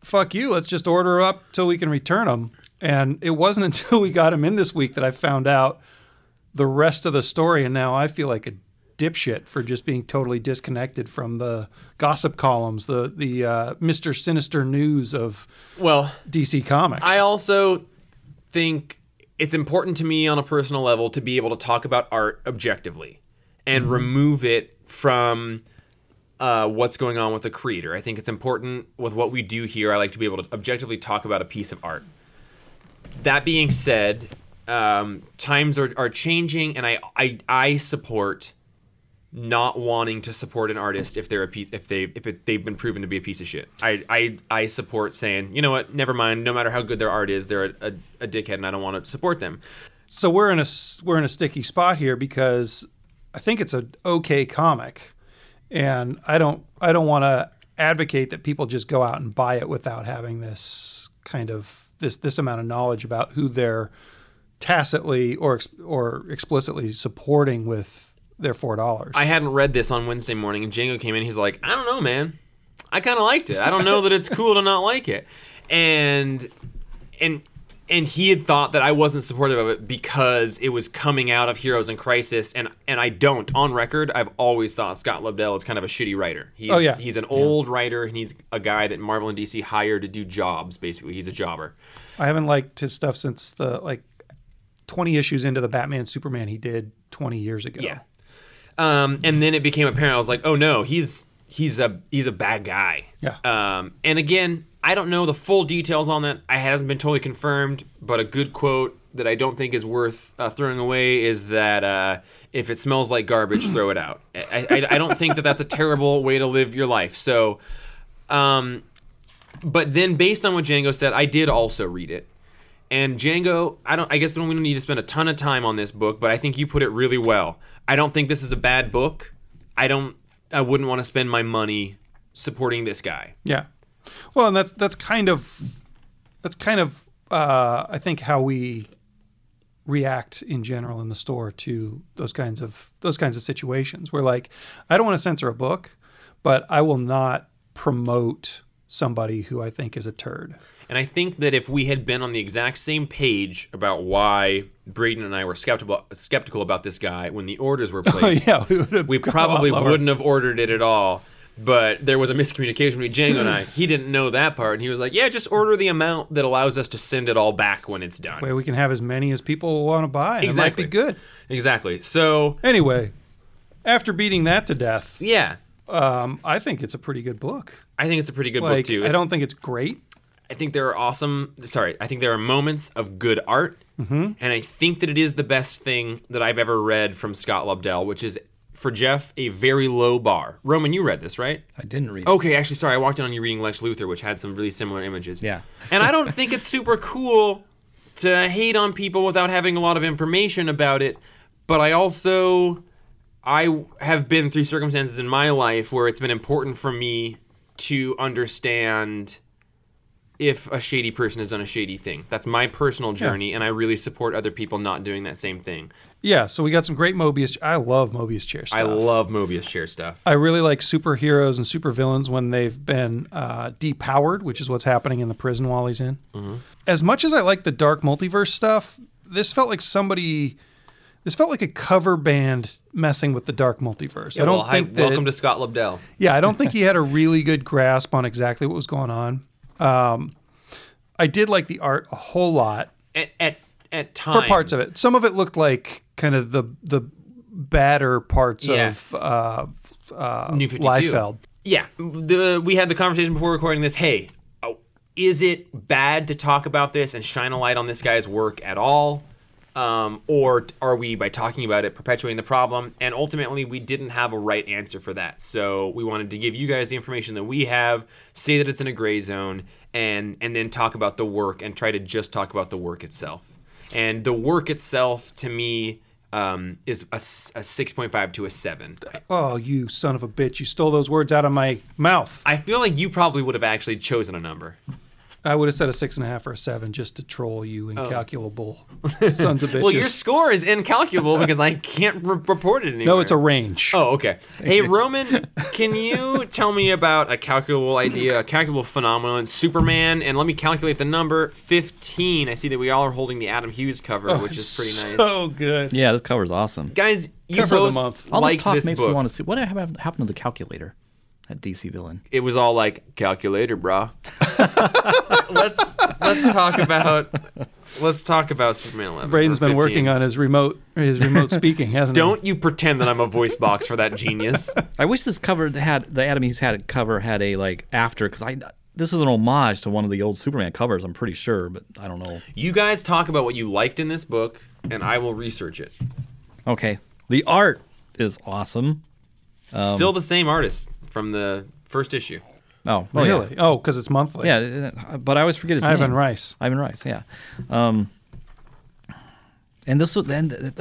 fuck 0.00 0.32
you. 0.32 0.50
Let's 0.50 0.68
just 0.68 0.86
order 0.86 1.20
up 1.20 1.50
till 1.50 1.66
we 1.66 1.76
can 1.76 1.88
return 1.88 2.28
them. 2.28 2.52
And 2.80 3.18
it 3.20 3.30
wasn't 3.30 3.64
until 3.66 4.00
we 4.00 4.10
got 4.10 4.32
him 4.32 4.44
in 4.44 4.54
this 4.54 4.72
week 4.72 4.94
that 4.94 5.04
I 5.04 5.10
found 5.10 5.48
out 5.48 5.80
the 6.54 6.66
rest 6.66 7.04
of 7.04 7.12
the 7.12 7.22
story. 7.22 7.64
And 7.64 7.74
now 7.74 7.96
I 7.96 8.06
feel 8.06 8.28
like 8.28 8.46
a 8.46 8.52
dipshit 9.00 9.46
for 9.46 9.62
just 9.62 9.86
being 9.86 10.04
totally 10.04 10.38
disconnected 10.38 11.08
from 11.08 11.38
the 11.38 11.68
gossip 11.96 12.36
columns, 12.36 12.86
the 12.86 13.12
the 13.14 13.44
uh, 13.44 13.74
Mister 13.80 14.12
Sinister 14.12 14.64
news 14.64 15.14
of 15.14 15.48
well, 15.78 16.12
DC 16.28 16.64
Comics. 16.64 17.02
I 17.04 17.18
also 17.18 17.86
think 18.50 19.00
it's 19.38 19.54
important 19.54 19.96
to 19.96 20.04
me 20.04 20.28
on 20.28 20.38
a 20.38 20.42
personal 20.42 20.82
level 20.82 21.08
to 21.10 21.20
be 21.20 21.38
able 21.38 21.50
to 21.50 21.56
talk 21.56 21.84
about 21.86 22.08
art 22.12 22.42
objectively 22.46 23.22
and 23.66 23.90
remove 23.90 24.44
it 24.44 24.76
from 24.84 25.62
uh, 26.38 26.68
what's 26.68 26.96
going 26.96 27.16
on 27.16 27.32
with 27.32 27.42
the 27.42 27.50
creator. 27.50 27.94
I 27.94 28.00
think 28.02 28.18
it's 28.18 28.28
important 28.28 28.86
with 28.98 29.14
what 29.14 29.30
we 29.30 29.40
do 29.40 29.64
here. 29.64 29.92
I 29.92 29.96
like 29.96 30.12
to 30.12 30.18
be 30.18 30.26
able 30.26 30.42
to 30.42 30.52
objectively 30.52 30.98
talk 30.98 31.24
about 31.24 31.40
a 31.40 31.46
piece 31.46 31.72
of 31.72 31.78
art. 31.82 32.04
That 33.22 33.44
being 33.44 33.70
said, 33.70 34.28
um, 34.68 35.22
times 35.38 35.78
are, 35.78 35.92
are 35.96 36.08
changing, 36.08 36.76
and 36.76 36.86
I, 36.86 36.98
I 37.16 37.38
I 37.48 37.76
support 37.76 38.52
not 39.32 39.78
wanting 39.78 40.22
to 40.22 40.32
support 40.32 40.70
an 40.70 40.76
artist 40.76 41.16
if 41.16 41.28
they're 41.28 41.44
a 41.44 41.48
piece 41.48 41.68
if 41.72 41.86
they 41.86 42.04
if 42.14 42.26
it, 42.26 42.46
they've 42.46 42.64
been 42.64 42.74
proven 42.74 43.02
to 43.02 43.08
be 43.08 43.16
a 43.16 43.20
piece 43.20 43.40
of 43.40 43.46
shit. 43.46 43.68
I, 43.80 44.04
I 44.08 44.38
I 44.50 44.66
support 44.66 45.14
saying 45.14 45.54
you 45.54 45.62
know 45.62 45.70
what, 45.70 45.94
never 45.94 46.12
mind. 46.12 46.42
No 46.42 46.52
matter 46.52 46.70
how 46.70 46.82
good 46.82 46.98
their 46.98 47.10
art 47.10 47.30
is, 47.30 47.46
they're 47.46 47.66
a, 47.66 47.72
a, 47.80 47.92
a 48.20 48.28
dickhead, 48.28 48.54
and 48.54 48.66
I 48.66 48.70
don't 48.70 48.82
want 48.82 49.04
to 49.04 49.10
support 49.10 49.38
them. 49.40 49.60
so 50.08 50.28
we're 50.28 50.50
in 50.50 50.58
a 50.58 50.66
we're 51.04 51.18
in 51.18 51.24
a 51.24 51.28
sticky 51.28 51.62
spot 51.62 51.98
here 51.98 52.16
because 52.16 52.84
I 53.32 53.38
think 53.38 53.60
it's 53.60 53.72
an 53.74 53.94
okay 54.04 54.44
comic, 54.46 55.12
and 55.70 56.20
I 56.26 56.38
don't 56.38 56.64
I 56.80 56.92
don't 56.92 57.06
want 57.06 57.22
to 57.22 57.50
advocate 57.78 58.30
that 58.30 58.42
people 58.42 58.66
just 58.66 58.88
go 58.88 59.02
out 59.02 59.20
and 59.20 59.34
buy 59.34 59.56
it 59.56 59.68
without 59.68 60.06
having 60.06 60.40
this 60.40 61.08
kind 61.24 61.50
of 61.50 61.90
this 62.00 62.16
this 62.16 62.38
amount 62.38 62.60
of 62.60 62.66
knowledge 62.66 63.04
about 63.04 63.32
who 63.34 63.48
they're 63.48 63.92
tacitly 64.58 65.36
or 65.36 65.60
or 65.84 66.26
explicitly 66.28 66.92
supporting 66.92 67.64
with 67.64 68.09
their 68.40 68.54
four 68.54 68.76
dollars. 68.76 69.12
I 69.14 69.24
hadn't 69.24 69.50
read 69.50 69.72
this 69.72 69.90
on 69.90 70.06
Wednesday 70.06 70.34
morning, 70.34 70.64
and 70.64 70.72
Django 70.72 70.98
came 71.00 71.14
in. 71.14 71.22
He's 71.22 71.36
like, 71.36 71.60
I 71.62 71.74
don't 71.74 71.86
know, 71.86 72.00
man. 72.00 72.38
I 72.92 73.00
kind 73.00 73.18
of 73.18 73.24
liked 73.24 73.50
it. 73.50 73.58
I 73.58 73.70
don't 73.70 73.84
know 73.84 74.00
that 74.02 74.12
it's 74.12 74.28
cool 74.38 74.54
to 74.54 74.62
not 74.62 74.80
like 74.80 75.08
it, 75.08 75.26
and 75.68 76.48
and 77.20 77.42
and 77.88 78.06
he 78.06 78.30
had 78.30 78.44
thought 78.46 78.70
that 78.72 78.82
I 78.82 78.92
wasn't 78.92 79.24
supportive 79.24 79.58
of 79.58 79.68
it 79.68 79.88
because 79.88 80.58
it 80.58 80.68
was 80.68 80.86
coming 80.86 81.28
out 81.30 81.48
of 81.48 81.56
Heroes 81.56 81.88
in 81.88 81.96
Crisis, 81.96 82.52
and 82.52 82.68
and 82.88 83.00
I 83.00 83.08
don't. 83.08 83.50
On 83.54 83.72
record, 83.72 84.10
I've 84.14 84.28
always 84.36 84.74
thought 84.74 84.98
Scott 85.00 85.22
Lobdell 85.22 85.56
is 85.56 85.64
kind 85.64 85.78
of 85.78 85.84
a 85.84 85.88
shitty 85.88 86.16
writer. 86.16 86.52
He's, 86.54 86.70
Oh, 86.70 86.78
yeah. 86.78 86.96
he's 86.96 87.16
an 87.16 87.24
old 87.26 87.68
writer, 87.68 88.04
and 88.04 88.16
he's 88.16 88.34
a 88.52 88.60
guy 88.60 88.86
that 88.88 88.98
Marvel 89.00 89.28
and 89.28 89.36
DC 89.36 89.62
hired 89.62 90.02
to 90.02 90.08
do 90.08 90.24
jobs. 90.24 90.76
Basically, 90.76 91.14
he's 91.14 91.26
a 91.28 91.32
jobber. 91.32 91.74
I 92.18 92.26
haven't 92.26 92.46
liked 92.46 92.80
his 92.80 92.92
stuff 92.92 93.16
since 93.16 93.52
the 93.52 93.78
like 93.80 94.02
twenty 94.86 95.16
issues 95.16 95.44
into 95.44 95.60
the 95.60 95.68
Batman 95.68 96.06
Superman 96.06 96.48
he 96.48 96.58
did 96.58 96.92
twenty 97.10 97.38
years 97.38 97.64
ago. 97.64 97.80
Yeah. 97.82 98.00
Um, 98.80 99.18
and 99.22 99.42
then 99.42 99.52
it 99.52 99.62
became 99.62 99.86
apparent. 99.86 100.14
I 100.14 100.16
was 100.16 100.28
like, 100.28 100.40
oh 100.44 100.56
no, 100.56 100.82
he's 100.82 101.26
he's 101.46 101.78
a 101.78 102.00
he's 102.10 102.26
a 102.26 102.32
bad 102.32 102.64
guy. 102.64 103.04
Yeah. 103.20 103.36
Um, 103.44 103.92
and 104.02 104.18
again, 104.18 104.64
I 104.82 104.94
don't 104.94 105.10
know 105.10 105.26
the 105.26 105.34
full 105.34 105.64
details 105.64 106.08
on 106.08 106.22
that. 106.22 106.40
I 106.48 106.56
hasn't 106.56 106.88
been 106.88 106.96
totally 106.96 107.20
confirmed, 107.20 107.84
but 108.00 108.20
a 108.20 108.24
good 108.24 108.54
quote 108.54 108.98
that 109.12 109.26
I 109.26 109.34
don't 109.34 109.58
think 109.58 109.74
is 109.74 109.84
worth 109.84 110.32
uh, 110.38 110.48
throwing 110.48 110.78
away 110.78 111.24
is 111.24 111.46
that 111.46 111.84
uh, 111.84 112.20
if 112.54 112.70
it 112.70 112.78
smells 112.78 113.10
like 113.10 113.26
garbage, 113.26 113.68
throw 113.70 113.90
it 113.90 113.98
out. 113.98 114.22
I, 114.34 114.66
I, 114.70 114.86
I 114.92 114.98
don't 114.98 115.18
think 115.18 115.34
that 115.36 115.42
that's 115.42 115.60
a 115.60 115.64
terrible 115.64 116.24
way 116.24 116.38
to 116.38 116.46
live 116.46 116.74
your 116.74 116.86
life. 116.86 117.16
So, 117.16 117.58
um, 118.30 118.82
but 119.62 119.92
then 119.92 120.14
based 120.14 120.46
on 120.46 120.54
what 120.54 120.64
Django 120.64 120.94
said, 120.94 121.12
I 121.12 121.26
did 121.26 121.50
also 121.50 121.84
read 121.86 122.10
it. 122.10 122.26
And 122.90 123.18
Django, 123.18 123.78
I 123.86 123.94
don't. 123.94 124.12
I 124.12 124.18
guess 124.18 124.36
we 124.36 124.42
don't 124.42 124.62
need 124.62 124.74
to 124.74 124.80
spend 124.80 124.98
a 124.98 125.04
ton 125.04 125.28
of 125.28 125.36
time 125.36 125.64
on 125.64 125.76
this 125.76 125.92
book, 125.92 126.18
but 126.18 126.30
I 126.30 126.36
think 126.36 126.58
you 126.58 126.66
put 126.66 126.82
it 126.82 126.88
really 126.88 127.18
well. 127.18 127.58
I 127.86 127.94
don't 127.94 128.12
think 128.12 128.28
this 128.28 128.42
is 128.42 128.50
a 128.50 128.56
bad 128.56 128.90
book. 128.90 129.32
I 129.76 129.86
don't. 129.86 130.16
I 130.52 130.60
wouldn't 130.60 130.88
want 130.88 130.98
to 130.98 131.04
spend 131.04 131.30
my 131.30 131.42
money 131.42 131.98
supporting 132.32 132.84
this 132.84 133.00
guy. 133.00 133.34
Yeah. 133.44 133.66
Well, 134.34 134.48
and 134.48 134.56
that's 134.56 134.72
that's 134.72 134.96
kind 134.96 135.28
of 135.28 135.60
that's 136.42 136.56
kind 136.56 136.80
of 136.80 137.04
uh, 137.30 137.86
I 137.88 137.98
think 137.98 138.20
how 138.20 138.40
we 138.40 138.88
react 139.86 140.42
in 140.42 140.62
general 140.62 141.00
in 141.00 141.08
the 141.08 141.14
store 141.14 141.50
to 141.50 142.02
those 142.16 142.32
kinds 142.32 142.60
of 142.60 142.92
those 143.00 143.16
kinds 143.16 143.36
of 143.36 143.42
situations. 143.42 144.12
We're 144.12 144.22
like, 144.22 144.50
I 144.88 144.96
don't 144.96 145.06
want 145.06 145.14
to 145.14 145.22
censor 145.22 145.48
a 145.48 145.54
book, 145.54 145.96
but 146.42 146.66
I 146.68 146.80
will 146.80 146.98
not 146.98 147.48
promote 147.74 148.62
somebody 148.88 149.42
who 149.42 149.62
I 149.62 149.70
think 149.70 149.96
is 149.96 150.06
a 150.06 150.12
turd. 150.12 150.56
And 150.90 150.98
I 150.98 151.04
think 151.04 151.36
that 151.36 151.54
if 151.54 151.68
we 151.68 151.84
had 151.84 152.04
been 152.04 152.20
on 152.20 152.32
the 152.32 152.40
exact 152.40 152.76
same 152.78 153.06
page 153.06 153.68
about 153.72 154.02
why 154.02 154.64
Braden 154.88 155.22
and 155.22 155.32
I 155.36 155.44
were 155.44 155.54
skeptical 155.54 156.04
skeptical 156.12 156.62
about 156.62 156.82
this 156.82 156.98
guy 156.98 157.30
when 157.30 157.46
the 157.46 157.56
orders 157.58 157.92
were 157.92 158.00
Oh 158.06 158.10
placed, 158.10 158.44
yeah, 158.44 158.66
we, 158.68 159.02
we 159.02 159.18
probably 159.20 159.70
wouldn't 159.70 160.08
have 160.08 160.20
ordered 160.20 160.58
it 160.58 160.68
at 160.68 160.82
all. 160.82 161.22
But 161.56 162.04
there 162.04 162.18
was 162.18 162.30
a 162.30 162.34
miscommunication 162.34 162.98
between 162.98 163.12
Django 163.12 163.38
and 163.38 163.48
I. 163.48 163.64
He 163.74 163.86
didn't 163.86 164.10
know 164.10 164.30
that 164.30 164.56
part, 164.56 164.74
and 164.74 164.82
he 164.82 164.88
was 164.88 164.98
like, 164.98 165.12
"Yeah, 165.12 165.28
just 165.28 165.52
order 165.52 165.76
the 165.76 165.86
amount 165.86 166.34
that 166.34 166.44
allows 166.44 166.76
us 166.76 166.88
to 166.88 166.98
send 166.98 167.28
it 167.28 167.36
all 167.36 167.52
back 167.52 167.88
when 167.88 168.02
it's 168.02 168.18
done." 168.18 168.40
way 168.40 168.52
we 168.52 168.64
can 168.64 168.74
have 168.74 168.90
as 168.90 169.00
many 169.00 169.30
as 169.30 169.40
people 169.40 169.86
want 169.86 170.02
to 170.02 170.08
buy. 170.08 170.40
Exactly. 170.40 170.50
It 170.50 170.56
might 170.56 170.76
be 170.76 170.84
good. 170.86 171.16
Exactly. 171.48 172.00
So, 172.00 172.58
Anyway, 172.64 173.12
after 173.84 174.12
beating 174.12 174.44
that 174.44 174.66
to 174.66 174.74
death, 174.74 175.20
yeah, 175.22 175.56
um, 175.88 176.40
I 176.44 176.58
think 176.58 176.82
it's 176.82 176.94
a 176.94 176.98
pretty 176.98 177.22
good 177.22 177.38
book. 177.38 177.74
I 177.98 178.08
think 178.08 178.20
it's 178.20 178.30
a 178.30 178.32
pretty 178.32 178.50
good 178.50 178.62
Like, 178.62 178.86
book 178.86 178.86
too. 178.86 179.04
I 179.04 179.12
don't 179.12 179.28
think 179.28 179.42
it's 179.42 179.54
great. 179.54 180.00
I 180.50 180.54
think 180.54 180.72
there 180.72 180.88
are 180.88 180.96
awesome. 180.96 181.54
Sorry, 181.64 181.96
I 182.00 182.06
think 182.06 182.20
there 182.20 182.32
are 182.32 182.38
moments 182.38 182.90
of 182.96 183.18
good 183.18 183.40
art, 183.46 183.84
mm-hmm. 183.98 184.32
and 184.40 184.52
I 184.52 184.60
think 184.60 185.00
that 185.00 185.08
it 185.08 185.16
is 185.16 185.34
the 185.34 185.44
best 185.44 185.82
thing 185.82 186.20
that 186.28 186.42
I've 186.42 186.58
ever 186.58 186.82
read 186.82 187.16
from 187.16 187.34
Scott 187.34 187.66
Lobdell, 187.66 188.04
which 188.04 188.22
is 188.22 188.38
for 188.72 188.90
Jeff 188.90 189.32
a 189.36 189.48
very 189.48 189.88
low 189.88 190.18
bar. 190.18 190.58
Roman, 190.64 190.92
you 190.92 191.02
read 191.02 191.20
this, 191.20 191.38
right? 191.38 191.62
I 191.78 191.82
didn't 191.82 192.10
read. 192.10 192.22
It. 192.22 192.28
Okay, 192.28 192.56
actually, 192.56 192.76
sorry, 192.76 192.94
I 192.94 192.96
walked 192.96 193.18
in 193.18 193.24
on 193.24 193.32
you 193.32 193.40
reading 193.40 193.60
Lex 193.60 193.80
Luthor, 193.80 194.08
which 194.08 194.22
had 194.22 194.38
some 194.38 194.56
really 194.56 194.70
similar 194.70 195.02
images. 195.02 195.42
Yeah. 195.42 195.60
and 195.90 196.02
I 196.02 196.10
don't 196.10 196.32
think 196.34 196.52
it's 196.52 196.66
super 196.66 196.96
cool 196.96 197.62
to 198.16 198.48
hate 198.48 198.76
on 198.76 198.92
people 198.92 199.24
without 199.24 199.50
having 199.50 199.76
a 199.76 199.80
lot 199.80 199.96
of 199.96 200.02
information 200.02 200.68
about 200.68 201.02
it, 201.02 201.16
but 201.66 201.80
I 201.80 201.92
also 201.92 202.82
I 203.44 203.84
have 204.00 204.28
been 204.28 204.50
through 204.50 204.64
circumstances 204.64 205.18
in 205.18 205.28
my 205.28 205.50
life 205.50 205.92
where 205.92 206.08
it's 206.08 206.20
been 206.20 206.30
important 206.30 206.76
for 206.76 206.92
me 206.92 207.36
to 207.78 208.14
understand 208.18 209.38
if 210.40 210.72
a 210.72 210.80
shady 210.80 211.10
person 211.10 211.38
has 211.38 211.50
done 211.50 211.60
a 211.60 211.66
shady 211.66 211.98
thing. 211.98 212.24
That's 212.30 212.46
my 212.46 212.66
personal 212.66 213.12
journey, 213.12 213.52
and 213.52 213.62
I 213.62 213.66
really 213.66 213.96
support 213.96 214.34
other 214.34 214.50
people 214.50 214.78
not 214.78 215.04
doing 215.04 215.24
that 215.24 215.36
same 215.36 215.60
thing. 215.60 215.92
Yeah, 216.22 216.46
so 216.46 216.62
we 216.62 216.70
got 216.70 216.86
some 216.86 216.94
great 216.94 217.14
Mobius. 217.14 217.58
I 217.60 217.76
love 217.76 218.12
Mobius 218.12 218.46
chair 218.46 218.64
stuff. 218.64 218.80
I 218.80 218.84
love 218.84 219.28
Mobius 219.28 219.64
chair 219.64 219.86
stuff. 219.86 220.18
I 220.24 220.32
really 220.32 220.62
like 220.62 220.80
superheroes 220.80 221.58
and 221.58 221.66
supervillains 221.66 222.30
when 222.30 222.50
they've 222.50 222.84
been 222.84 223.28
uh, 223.30 223.72
depowered, 223.72 224.40
which 224.40 224.62
is 224.62 224.70
what's 224.70 224.84
happening 224.84 225.20
in 225.20 225.28
the 225.28 225.34
prison 225.34 225.68
while 225.68 225.86
he's 225.86 226.00
in. 226.00 226.16
Mm-hmm. 226.32 226.56
As 226.86 227.02
much 227.02 227.22
as 227.22 227.34
I 227.34 227.42
like 227.42 227.64
the 227.64 227.72
dark 227.72 228.00
multiverse 228.00 228.48
stuff, 228.48 228.98
this 229.26 229.52
felt 229.52 229.68
like 229.68 229.82
somebody. 229.82 230.56
This 231.22 231.34
felt 231.34 231.50
like 231.50 231.60
a 231.60 231.68
cover 231.68 232.16
band 232.16 232.78
messing 232.94 233.34
with 233.34 233.44
the 233.44 233.52
dark 233.52 233.80
multiverse. 233.80 234.40
I 234.40 234.46
don't 234.46 234.56
well, 234.56 234.62
hi- 234.62 234.72
think 234.72 234.94
that. 234.94 235.02
welcome 235.02 235.26
to 235.26 235.32
Scott 235.32 235.58
Lobdell. 235.58 235.98
yeah, 236.16 236.34
I 236.34 236.40
don't 236.40 236.56
think 236.56 236.72
he 236.72 236.80
had 236.80 236.96
a 236.96 237.00
really 237.18 237.42
good 237.42 237.62
grasp 237.62 238.14
on 238.14 238.24
exactly 238.24 238.66
what 238.66 238.74
was 238.74 238.86
going 238.86 239.10
on. 239.10 239.44
Um, 239.80 240.36
I 241.18 241.26
did 241.26 241.48
like 241.48 241.66
the 241.66 241.78
art 241.80 242.06
a 242.12 242.16
whole 242.16 242.52
lot 242.52 242.90
At 243.14 243.30
at, 243.40 243.58
at 243.92 244.14
times 244.14 244.42
for 244.42 244.48
parts 244.48 244.72
of 244.72 244.80
it. 244.80 244.96
Some 244.98 245.14
of 245.14 245.24
it 245.24 245.34
looked 245.34 245.56
like 245.56 246.04
kind 246.16 246.34
of 246.34 246.50
the 246.52 246.64
the 246.82 247.02
badder 247.52 248.20
parts 248.20 248.66
Yeah. 248.68 248.88
of 248.88 249.14
uh, 249.14 249.66
uh, 250.14 250.52
New 250.54 250.68
52. 250.68 250.86
Liefeld. 251.12 251.38
yeah, 251.64 251.86
the 251.98 252.60
we 252.64 252.76
had 252.76 252.88
the 252.88 252.94
conversation 252.94 253.34
before 253.34 253.52
recording 253.52 253.82
this. 253.82 253.94
Hey, 253.96 254.28
oh, 254.62 254.78
is 255.16 255.42
it 255.42 255.88
bad 255.88 256.28
to 256.28 256.34
talk 256.34 256.66
about 256.66 256.92
this 256.92 257.14
and 257.14 257.24
shine 257.24 257.52
a 257.52 257.58
light 257.58 257.76
on 257.76 257.86
this 257.86 258.00
guy's 258.02 258.26
work 258.28 258.64
at 258.64 258.78
all? 258.78 259.22
Um, 259.76 260.22
or 260.26 260.66
are 260.82 260.96
we, 260.96 261.14
by 261.14 261.28
talking 261.28 261.64
about 261.64 261.84
it, 261.84 261.94
perpetuating 261.94 262.36
the 262.36 262.42
problem? 262.42 262.94
And 263.00 263.14
ultimately, 263.14 263.64
we 263.64 263.78
didn't 263.78 264.10
have 264.10 264.32
a 264.32 264.38
right 264.38 264.66
answer 264.68 265.00
for 265.00 265.14
that. 265.14 265.40
So 265.40 265.90
we 265.90 266.02
wanted 266.02 266.30
to 266.30 266.38
give 266.38 266.56
you 266.56 266.66
guys 266.66 266.88
the 266.88 266.96
information 266.96 267.34
that 267.36 267.44
we 267.44 267.66
have, 267.66 268.06
say 268.32 268.58
that 268.58 268.68
it's 268.68 268.80
in 268.80 268.86
a 268.86 268.92
gray 268.92 269.20
zone, 269.20 269.62
and 269.94 270.36
and 270.40 270.54
then 270.54 270.70
talk 270.70 270.94
about 270.94 271.16
the 271.16 271.24
work 271.24 271.62
and 271.62 271.76
try 271.76 271.90
to 271.92 271.98
just 271.98 272.32
talk 272.32 272.50
about 272.50 272.70
the 272.70 272.76
work 272.76 273.04
itself. 273.04 273.42
And 273.92 274.24
the 274.24 274.32
work 274.32 274.70
itself, 274.70 275.34
to 275.36 275.48
me, 275.48 276.00
um, 276.32 276.78
is 276.86 277.02
a 277.12 277.16
6.5 277.16 278.32
to 278.34 278.44
a 278.44 278.50
7. 278.50 278.98
Oh, 279.28 279.56
you 279.56 279.88
son 279.88 280.14
of 280.14 280.22
a 280.22 280.28
bitch! 280.28 280.60
You 280.60 280.66
stole 280.66 280.90
those 280.90 281.10
words 281.10 281.32
out 281.32 281.44
of 281.44 281.52
my 281.52 281.78
mouth. 281.96 282.42
I 282.46 282.56
feel 282.56 282.78
like 282.78 282.96
you 282.96 283.10
probably 283.10 283.42
would 283.42 283.54
have 283.54 283.64
actually 283.64 283.96
chosen 283.96 284.34
a 284.34 284.40
number. 284.40 284.76
I 285.44 285.54
would 285.54 285.68
have 285.68 285.74
said 285.74 285.88
a 285.88 285.92
six 285.92 286.16
and 286.16 286.26
a 286.26 286.28
half 286.28 286.46
or 286.46 286.52
a 286.52 286.56
seven 286.56 286.92
just 286.92 287.16
to 287.16 287.22
troll 287.22 287.64
you, 287.64 287.86
oh. 287.86 287.90
incalculable 287.90 288.86
sons 289.30 289.62
of 289.62 289.70
bitches. 289.70 289.80
Oh. 289.80 289.84
Well, 289.84 289.92
your 289.92 290.02
score 290.02 290.52
is 290.52 290.62
incalculable 290.62 291.38
because 291.40 291.58
I 291.58 291.74
can't 291.74 292.24
re- 292.24 292.38
report 292.46 292.84
it 292.84 292.94
anymore. 292.94 293.16
no, 293.16 293.20
it's 293.20 293.30
a 293.30 293.36
range. 293.36 293.92
Oh, 293.94 294.10
okay. 294.10 294.38
Hey, 294.58 294.82
Roman, 294.82 295.46
can 295.72 295.94
you 295.94 296.44
tell 296.46 296.72
me 296.72 296.90
about 296.90 297.32
a 297.32 297.38
calculable 297.38 297.96
idea, 297.96 298.40
a 298.40 298.44
calculable 298.44 298.84
phenomenon, 298.84 299.46
Superman, 299.46 300.22
and 300.22 300.36
let 300.36 300.46
me 300.46 300.54
calculate 300.54 300.98
the 300.98 301.06
number 301.06 301.48
15. 301.48 302.48
I 302.48 302.54
see 302.54 302.68
that 302.68 302.78
we 302.78 302.90
all 302.90 303.04
are 303.04 303.12
holding 303.12 303.38
the 303.38 303.48
Adam 303.48 303.70
Hughes 303.70 304.00
cover, 304.00 304.30
oh, 304.30 304.42
which 304.42 304.58
is 304.58 304.74
pretty 304.76 304.90
nice. 304.90 305.16
So 305.16 305.48
good. 305.48 305.94
Yeah, 305.94 306.12
this 306.12 306.20
cover's 306.20 306.50
awesome. 306.50 306.88
Guys, 306.88 307.30
you 307.48 307.56
Cover 307.56 307.76
of 307.76 307.82
the 307.86 307.92
month. 307.92 308.28
All 308.30 308.46
this 308.46 308.62
talk 308.62 308.74
this 308.74 308.84
makes 308.84 309.00
book. 309.00 309.08
me 309.08 309.14
want 309.14 309.28
to 309.28 309.34
see 309.34 309.42
what 309.42 309.58
happened 309.58 309.96
happened 309.96 310.28
to 310.28 310.32
the 310.32 310.38
calculator 310.38 310.94
at 311.50 311.60
DC 311.60 311.90
Villain. 311.90 312.22
It 312.30 312.40
was 312.40 312.56
all 312.56 312.74
like 312.74 313.16
calculator, 313.16 313.76
brah. 313.76 314.10
let's 315.50 315.96
let's 316.20 316.44
talk 316.52 316.78
about 316.78 317.34
let's 318.00 318.22
talk 318.22 318.52
about 318.52 318.76
Superman 318.76 319.08
11. 319.08 319.30
Braden's 319.30 319.58
or 319.58 319.60
been 319.60 319.68
15. 319.70 319.76
working 319.76 320.08
on 320.08 320.20
his 320.20 320.38
remote 320.38 320.80
his 320.94 321.20
remote 321.20 321.50
speaking, 321.50 321.90
hasn't 321.90 322.16
he? 322.16 322.20
Don't 322.20 322.44
you 322.44 322.54
pretend 322.54 323.00
that 323.00 323.08
I'm 323.08 323.20
a 323.20 323.26
voice 323.26 323.56
box 323.56 323.86
for 323.86 323.96
that 323.96 324.14
genius. 324.14 324.70
I 324.98 325.04
wish 325.04 325.24
this 325.24 325.38
cover 325.38 325.68
had 325.68 326.14
the 326.14 326.24
Adam 326.24 326.44
Hughes 326.44 326.60
had 326.60 326.86
cover 326.86 327.20
had 327.20 327.42
a 327.42 327.56
like 327.56 327.86
after 327.92 328.26
because 328.26 328.42
I 328.42 328.58
this 328.94 329.12
is 329.12 329.20
an 329.20 329.28
homage 329.28 329.80
to 329.82 329.90
one 329.90 330.04
of 330.04 330.10
the 330.10 330.22
old 330.22 330.38
Superman 330.38 330.70
covers. 330.70 331.02
I'm 331.02 331.14
pretty 331.14 331.34
sure, 331.34 331.68
but 331.68 331.82
I 331.98 332.06
don't 332.06 332.20
know. 332.20 332.40
You 332.54 332.70
guys 332.70 333.02
talk 333.02 333.28
about 333.28 333.44
what 333.44 333.56
you 333.56 333.70
liked 333.70 333.98
in 333.98 334.08
this 334.08 334.24
book, 334.24 334.60
and 334.88 335.02
I 335.02 335.18
will 335.18 335.34
research 335.34 335.80
it. 335.80 335.92
Okay, 336.66 336.98
the 337.28 337.42
art 337.44 337.82
is 338.18 338.38
awesome. 338.46 339.02
Still 339.94 340.12
the 340.12 340.20
same 340.20 340.48
artist 340.48 340.89
from 341.10 341.32
the 341.32 341.66
first 341.84 342.14
issue. 342.14 342.40
Oh, 342.86 343.06
oh, 343.14 343.22
yeah. 343.24 343.32
really? 343.32 343.54
Oh, 343.58 343.76
because 343.76 343.98
it's 343.98 344.08
monthly. 344.08 344.48
Yeah, 344.48 344.90
uh, 345.10 345.18
but 345.18 345.36
I 345.36 345.42
always 345.42 345.56
forget 345.58 345.74
his 345.76 345.84
Ivan 345.84 346.10
name. 346.10 346.18
Reis. 346.18 346.54
Ivan 346.62 346.78
Reis, 346.78 347.02
yeah. 347.04 347.22
Um, 347.68 348.10
and 349.86 350.00
this 350.00 350.16
was 350.16 350.26
then. 350.26 350.72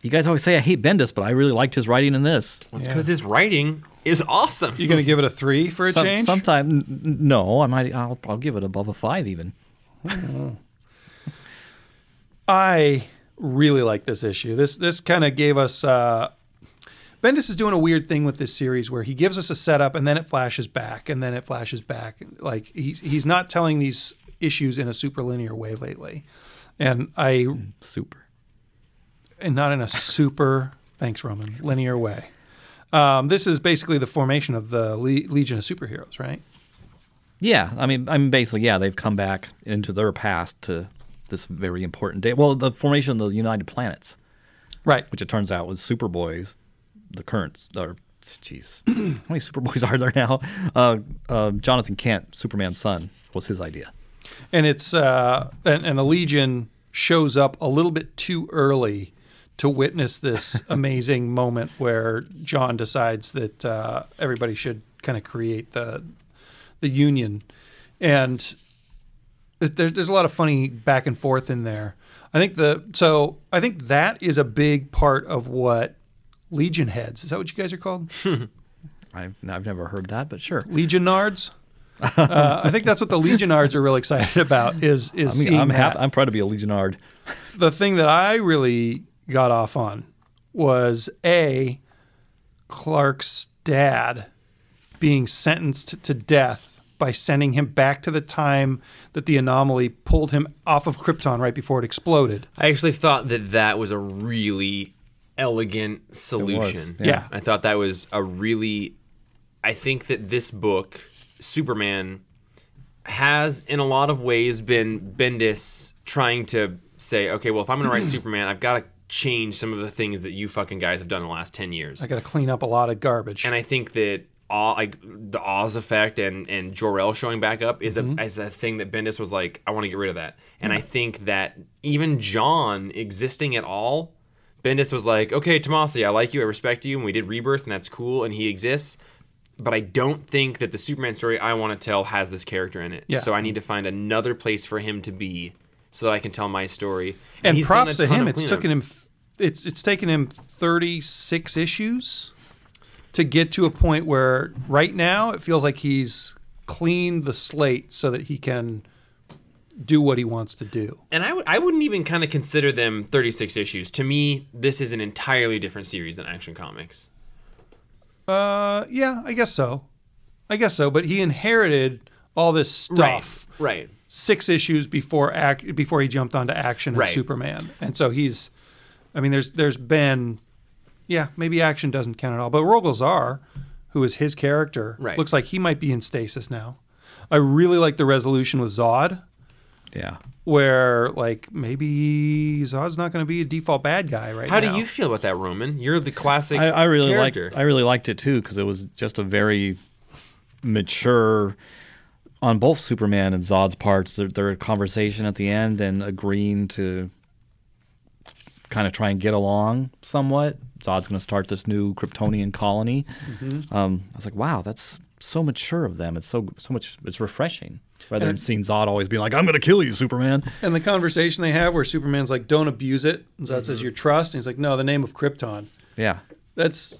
You 0.00 0.10
guys 0.10 0.26
always 0.26 0.42
say 0.42 0.56
I 0.56 0.60
hate 0.60 0.82
Bendis, 0.82 1.14
but 1.14 1.22
I 1.22 1.30
really 1.30 1.52
liked 1.52 1.74
his 1.76 1.86
writing 1.86 2.14
in 2.14 2.22
this. 2.24 2.58
It's 2.72 2.82
Yeah. 2.82 2.88
because 2.88 3.06
his 3.06 3.22
writing 3.22 3.84
is 4.04 4.22
awesome. 4.26 4.74
You're 4.78 4.88
gonna 4.88 5.02
give 5.04 5.18
it 5.20 5.24
a 5.24 5.30
three 5.30 5.68
for 5.70 5.86
a 5.86 5.92
Some, 5.92 6.04
change? 6.04 6.24
sometime 6.26 6.70
n- 6.70 6.84
n- 7.04 7.16
no, 7.20 7.60
I 7.60 7.66
might. 7.66 7.94
I'll, 7.94 8.18
I'll 8.26 8.36
give 8.36 8.56
it 8.56 8.64
above 8.64 8.88
a 8.88 8.94
five 8.94 9.28
even. 9.28 9.52
I 12.48 13.04
really 13.36 13.82
like 13.82 14.04
this 14.06 14.24
issue. 14.24 14.56
This 14.56 14.76
this 14.76 15.00
kind 15.00 15.24
of 15.24 15.36
gave 15.36 15.56
us. 15.56 15.84
Uh, 15.84 16.30
Bendis 17.22 17.48
is 17.48 17.56
doing 17.56 17.72
a 17.72 17.78
weird 17.78 18.08
thing 18.08 18.24
with 18.24 18.38
this 18.38 18.52
series 18.52 18.90
where 18.90 19.04
he 19.04 19.14
gives 19.14 19.38
us 19.38 19.48
a 19.48 19.54
setup 19.54 19.94
and 19.94 20.06
then 20.06 20.16
it 20.18 20.26
flashes 20.28 20.66
back 20.66 21.08
and 21.08 21.22
then 21.22 21.34
it 21.34 21.44
flashes 21.44 21.80
back. 21.80 22.16
Like 22.40 22.66
he's 22.74 23.00
he's 23.00 23.24
not 23.24 23.48
telling 23.48 23.78
these 23.78 24.14
issues 24.40 24.78
in 24.78 24.88
a 24.88 24.92
super 24.92 25.22
linear 25.22 25.54
way 25.54 25.74
lately, 25.76 26.24
and 26.78 27.12
I 27.16 27.46
Super. 27.80 28.18
and 29.40 29.54
not 29.54 29.70
in 29.72 29.80
a 29.80 29.86
super 29.88 30.72
thanks 30.98 31.22
Roman 31.22 31.56
linear 31.60 31.96
way. 31.96 32.24
Um, 32.92 33.28
this 33.28 33.46
is 33.46 33.58
basically 33.60 33.98
the 33.98 34.06
formation 34.06 34.54
of 34.54 34.70
the 34.70 34.96
Le- 34.96 35.26
Legion 35.32 35.56
of 35.58 35.64
Superheroes, 35.64 36.18
right? 36.18 36.42
Yeah, 37.40 37.70
I 37.78 37.86
mean, 37.86 38.08
I 38.08 38.18
mean, 38.18 38.30
basically, 38.30 38.60
yeah, 38.60 38.76
they've 38.78 38.94
come 38.94 39.16
back 39.16 39.48
into 39.64 39.92
their 39.92 40.12
past 40.12 40.60
to 40.62 40.88
this 41.28 41.46
very 41.46 41.82
important 41.82 42.22
day. 42.22 42.34
Well, 42.34 42.54
the 42.54 42.70
formation 42.70 43.12
of 43.20 43.30
the 43.30 43.34
United 43.36 43.66
Planets, 43.66 44.16
Right. 44.84 45.10
which 45.10 45.22
it 45.22 45.28
turns 45.28 45.50
out 45.50 45.66
was 45.66 45.80
Superboys, 45.80 46.54
the 47.14 47.22
current, 47.22 47.68
or 47.76 47.96
jeez, 48.22 48.82
how 48.86 48.94
many 49.28 49.40
Superboys 49.40 49.86
are 49.90 49.98
there 49.98 50.12
now? 50.14 50.40
Uh, 50.74 50.98
uh, 51.28 51.50
Jonathan 51.52 51.96
Kent, 51.96 52.34
Superman's 52.34 52.78
son, 52.78 53.10
was 53.34 53.46
his 53.46 53.60
idea. 53.60 53.92
and 54.52 54.66
it's 54.66 54.94
uh, 54.94 55.50
and, 55.64 55.84
and 55.84 55.98
the 55.98 56.04
Legion 56.04 56.68
shows 56.90 57.36
up 57.36 57.56
a 57.60 57.68
little 57.68 57.90
bit 57.90 58.16
too 58.16 58.48
early 58.52 59.12
to 59.56 59.68
witness 59.68 60.18
this 60.18 60.62
amazing 60.68 61.30
moment 61.30 61.70
where 61.78 62.22
John 62.42 62.76
decides 62.76 63.32
that 63.32 63.64
uh, 63.64 64.04
everybody 64.18 64.54
should 64.54 64.82
kind 65.02 65.16
of 65.16 65.24
create 65.24 65.72
the 65.72 66.02
the 66.80 66.88
Union, 66.88 67.42
and 68.00 68.54
there, 69.60 69.90
there's 69.90 70.08
a 70.08 70.12
lot 70.12 70.24
of 70.24 70.32
funny 70.32 70.68
back 70.68 71.06
and 71.06 71.16
forth 71.16 71.48
in 71.48 71.64
there. 71.64 71.94
I 72.34 72.38
think 72.38 72.54
the 72.54 72.82
so 72.92 73.36
I 73.52 73.60
think 73.60 73.88
that 73.88 74.22
is 74.22 74.38
a 74.38 74.44
big 74.44 74.90
part 74.90 75.26
of 75.26 75.48
what 75.48 75.94
Legion 76.52 76.88
heads 76.88 77.24
is 77.24 77.30
that 77.30 77.38
what 77.38 77.50
you 77.50 77.56
guys 77.56 77.72
are 77.72 77.78
called? 77.78 78.10
I've, 79.14 79.34
I've 79.48 79.66
never 79.66 79.88
heard 79.88 80.06
that, 80.06 80.28
but 80.28 80.40
sure. 80.40 80.62
Legionards. 80.62 81.50
uh, 82.00 82.62
I 82.64 82.70
think 82.70 82.84
that's 82.84 83.00
what 83.00 83.10
the 83.10 83.18
Legionards 83.18 83.74
are 83.74 83.82
really 83.82 83.98
excited 83.98 84.40
about. 84.40 84.82
Is 84.82 85.12
is 85.14 85.34
I 85.34 85.38
mean, 85.38 85.48
seeing 85.48 85.60
I'm 85.60 85.68
that. 85.68 85.76
happy. 85.76 85.98
I'm 85.98 86.10
proud 86.10 86.26
to 86.26 86.30
be 86.30 86.40
a 86.40 86.46
Legionard. 86.46 86.96
the 87.56 87.70
thing 87.70 87.96
that 87.96 88.08
I 88.08 88.36
really 88.36 89.04
got 89.28 89.50
off 89.50 89.76
on 89.76 90.04
was 90.52 91.08
a 91.24 91.80
Clark's 92.68 93.48
dad 93.64 94.26
being 94.98 95.26
sentenced 95.26 96.02
to 96.02 96.14
death 96.14 96.80
by 96.98 97.10
sending 97.10 97.52
him 97.54 97.66
back 97.66 98.02
to 98.02 98.10
the 98.10 98.20
time 98.20 98.80
that 99.12 99.26
the 99.26 99.36
anomaly 99.36 99.88
pulled 99.88 100.30
him 100.30 100.46
off 100.66 100.86
of 100.86 100.98
Krypton 100.98 101.40
right 101.40 101.54
before 101.54 101.80
it 101.80 101.84
exploded. 101.84 102.46
I 102.56 102.68
actually 102.68 102.92
thought 102.92 103.28
that 103.28 103.50
that 103.50 103.78
was 103.78 103.90
a 103.90 103.98
really 103.98 104.94
elegant 105.42 106.14
solution. 106.14 106.96
yeah. 107.00 107.28
I 107.30 107.40
thought 107.40 107.62
that 107.62 107.76
was 107.78 108.06
a 108.12 108.22
really. 108.22 108.96
I 109.64 109.74
think 109.74 110.06
that 110.06 110.28
this 110.28 110.50
book, 110.50 111.00
Superman, 111.40 112.22
has 113.06 113.64
in 113.66 113.78
a 113.78 113.84
lot 113.84 114.10
of 114.10 114.20
ways 114.20 114.60
been 114.60 115.14
Bendis 115.16 115.92
trying 116.04 116.46
to 116.46 116.78
say, 116.96 117.30
okay, 117.30 117.50
well, 117.50 117.62
if 117.62 117.70
I'm 117.70 117.78
going 117.78 117.90
to 117.90 117.94
write 117.96 118.06
Superman, 118.10 118.48
I've 118.48 118.60
got 118.60 118.78
to 118.78 118.84
change 119.08 119.56
some 119.56 119.72
of 119.72 119.80
the 119.80 119.90
things 119.90 120.22
that 120.22 120.32
you 120.32 120.48
fucking 120.48 120.78
guys 120.78 121.00
have 121.00 121.08
done 121.08 121.22
in 121.22 121.28
the 121.28 121.32
last 121.32 121.52
10 121.54 121.72
years. 121.72 122.00
I 122.00 122.06
got 122.06 122.16
to 122.16 122.22
clean 122.22 122.48
up 122.48 122.62
a 122.62 122.66
lot 122.66 122.90
of 122.90 122.98
garbage. 122.98 123.44
And 123.44 123.54
I 123.54 123.62
think 123.62 123.92
that 123.92 124.24
all 124.48 124.74
like 124.74 124.98
the 125.02 125.40
Oz 125.40 125.76
effect 125.76 126.18
and 126.18 126.48
and 126.48 126.74
Jor-El 126.74 127.14
showing 127.14 127.40
back 127.40 127.62
up 127.62 127.82
is 127.82 127.96
a 127.96 128.02
mm-hmm. 128.02 128.18
is 128.18 128.38
a 128.38 128.50
thing 128.50 128.76
that 128.76 128.92
Bendis 128.92 129.18
was 129.18 129.32
like, 129.32 129.62
I 129.66 129.70
want 129.70 129.84
to 129.84 129.88
get 129.88 129.96
rid 129.96 130.10
of 130.10 130.16
that. 130.16 130.38
And 130.60 130.72
I 130.72 130.80
think 130.80 131.24
that 131.24 131.58
even 131.82 132.20
John 132.20 132.92
existing 132.94 133.56
at 133.56 133.64
all, 133.64 134.14
Bendis 134.64 134.92
was 134.92 135.04
like, 135.04 135.32
okay, 135.32 135.58
Tomasi, 135.58 136.06
I 136.06 136.10
like 136.10 136.34
you, 136.34 136.40
I 136.40 136.44
respect 136.44 136.84
you, 136.84 136.96
and 136.96 137.04
we 137.04 137.12
did 137.12 137.26
Rebirth, 137.26 137.64
and 137.64 137.72
that's 137.72 137.88
cool, 137.88 138.24
and 138.24 138.32
he 138.32 138.48
exists. 138.48 138.96
But 139.58 139.74
I 139.74 139.80
don't 139.80 140.26
think 140.26 140.58
that 140.58 140.72
the 140.72 140.78
Superman 140.78 141.14
story 141.14 141.38
I 141.38 141.52
want 141.54 141.78
to 141.78 141.84
tell 141.84 142.04
has 142.04 142.30
this 142.30 142.44
character 142.44 142.80
in 142.80 142.92
it. 142.92 143.04
Yeah. 143.06 143.20
So 143.20 143.32
I 143.32 143.40
need 143.40 143.56
to 143.56 143.60
find 143.60 143.86
another 143.86 144.34
place 144.34 144.64
for 144.64 144.78
him 144.78 145.02
to 145.02 145.12
be 145.12 145.52
so 145.90 146.06
that 146.06 146.12
I 146.12 146.18
can 146.20 146.32
tell 146.32 146.48
my 146.48 146.66
story. 146.66 147.16
and 147.44 147.56
done 147.58 147.66
props 147.66 147.96
to 147.98 148.06
him, 148.06 148.28
it's 148.28 148.42
taken 148.42 148.70
him 148.70 148.82
it's 149.38 149.66
it's 149.66 149.82
taken 149.82 150.08
him 150.08 150.26
36 150.26 151.56
issues 151.56 152.32
to 153.12 153.24
get 153.24 153.52
to 153.52 153.64
a 153.64 153.70
point 153.70 154.06
where 154.06 154.52
right 154.68 154.94
now 154.94 155.30
it 155.30 155.42
feels 155.42 155.62
like 155.62 155.78
he's 155.78 156.34
cleaned 156.66 157.24
the 157.24 157.32
slate 157.32 157.92
so 157.92 158.10
that 158.10 158.22
he 158.22 158.38
can 158.38 158.82
do 159.84 160.00
what 160.00 160.18
he 160.18 160.24
wants 160.24 160.54
to 160.56 160.64
do. 160.64 160.98
And 161.10 161.22
I 161.24 161.28
w- 161.28 161.44
I 161.46 161.58
wouldn't 161.58 161.82
even 161.82 162.04
kind 162.04 162.22
of 162.22 162.30
consider 162.30 162.70
them 162.72 163.04
36 163.04 163.56
issues. 163.56 163.90
To 163.92 164.04
me, 164.04 164.48
this 164.52 164.80
is 164.80 164.92
an 164.92 165.00
entirely 165.00 165.58
different 165.58 165.86
series 165.86 166.16
than 166.16 166.26
Action 166.26 166.54
Comics. 166.54 167.08
Uh, 168.28 168.84
yeah, 168.90 169.22
I 169.24 169.32
guess 169.32 169.52
so. 169.52 169.84
I 170.48 170.56
guess 170.56 170.74
so. 170.74 170.90
But 170.90 171.04
he 171.06 171.20
inherited 171.20 172.10
all 172.36 172.52
this 172.52 172.70
stuff 172.70 173.46
Right. 173.58 173.88
six 174.08 174.48
issues 174.48 174.86
before 174.86 175.32
act 175.32 175.74
before 175.74 176.00
he 176.00 176.08
jumped 176.08 176.34
onto 176.34 176.52
action 176.52 176.94
and 176.94 177.00
Right. 177.00 177.08
Superman, 177.08 177.70
and 177.80 177.96
so 177.96 178.10
he's. 178.10 178.50
I 179.14 179.20
mean, 179.20 179.32
there's 179.32 179.52
there's 179.52 179.76
been, 179.76 180.38
yeah, 181.06 181.28
maybe 181.36 181.60
action 181.60 181.90
doesn't 181.90 182.14
count 182.16 182.34
at 182.34 182.40
all, 182.40 182.50
but 182.50 182.62
Rogol 182.62 182.94
Zaar, 182.94 183.40
who 183.90 184.02
is 184.04 184.16
his 184.16 184.34
character, 184.34 184.96
Right. 184.98 185.18
looks 185.18 185.32
like 185.32 185.46
he 185.46 185.58
might 185.58 185.80
be 185.80 185.92
in 185.92 186.00
stasis 186.00 186.50
now. 186.50 186.76
I 187.30 187.36
really 187.36 187.78
like 187.78 187.96
the 187.98 188.06
resolution 188.06 188.60
with 188.60 188.70
Zod, 188.70 189.22
Yeah. 189.94 190.16
where 190.44 191.10
like 191.10 191.52
maybe 191.52 192.62
Zod's 192.62 192.96
not 192.96 193.12
going 193.12 193.22
to 193.22 193.26
be 193.26 193.42
a 193.42 193.44
default 193.44 193.82
bad 193.82 194.10
guy 194.10 194.32
right 194.32 194.48
How 194.48 194.60
now. 194.60 194.72
do 194.72 194.78
you 194.78 194.86
feel 194.86 195.06
about 195.06 195.22
that, 195.22 195.36
Roman? 195.36 195.78
You're 195.78 196.00
the 196.00 196.10
classic 196.12 196.58
I, 196.60 196.68
I 196.70 196.84
really 196.84 197.14
liked. 197.14 197.34
character. 197.34 197.58
I 197.58 197.62
really 197.62 197.82
liked 197.82 198.08
it 198.08 198.16
too 198.18 198.40
because 198.40 198.56
it 198.58 198.62
was 198.64 198.86
just 198.96 199.18
a 199.18 199.22
very 199.22 199.78
mature 200.62 201.56
on 202.40 202.58
both 202.58 202.78
Superman 202.80 203.34
and 203.34 203.44
Zod's 203.44 203.74
parts. 203.74 204.16
Their, 204.16 204.28
their 204.28 204.56
conversation 204.56 205.26
at 205.26 205.34
the 205.36 205.48
end 205.48 205.80
and 205.80 206.02
agreeing 206.02 206.68
to 206.68 207.10
kind 208.68 208.86
of 208.86 208.92
try 208.92 209.10
and 209.10 209.20
get 209.20 209.34
along 209.34 209.90
somewhat. 210.00 210.56
Zod's 210.80 211.06
going 211.08 211.18
to 211.18 211.22
start 211.22 211.48
this 211.48 211.66
new 211.66 211.94
Kryptonian 211.94 212.52
colony. 212.52 213.04
Um, 213.70 214.04
I 214.12 214.16
was 214.16 214.24
like, 214.24 214.34
wow, 214.34 214.62
that's 214.62 214.98
so 215.20 215.42
mature 215.42 215.84
of 215.84 215.98
them. 215.98 216.16
It's 216.16 216.26
so 216.26 216.48
so 216.58 216.72
much. 216.72 216.98
It's 217.04 217.20
refreshing 217.20 217.78
rather 218.10 218.26
than 218.26 218.36
seeing 218.36 218.60
Zod 218.62 218.86
always 218.88 219.08
being 219.08 219.20
like, 219.20 219.34
"I'm 219.34 219.44
going 219.44 219.54
to 219.54 219.60
kill 219.60 219.82
you, 219.82 219.92
Superman." 219.94 220.42
And 220.62 220.74
the 220.74 220.80
conversation 220.80 221.42
they 221.42 221.52
have 221.52 221.74
where 221.74 221.84
Superman's 221.84 222.30
like, 222.30 222.46
"Don't 222.48 222.68
abuse 222.68 223.04
it," 223.04 223.24
and 223.38 223.46
Zod 223.48 223.64
says, 223.66 223.82
"Your 223.82 223.90
trust," 223.92 224.34
and 224.34 224.40
he's 224.40 224.46
like, 224.46 224.58
"No, 224.58 224.76
the 224.76 224.84
name 224.84 225.02
of 225.04 225.14
Krypton." 225.14 225.66
Yeah. 225.96 226.18
That's 226.54 226.98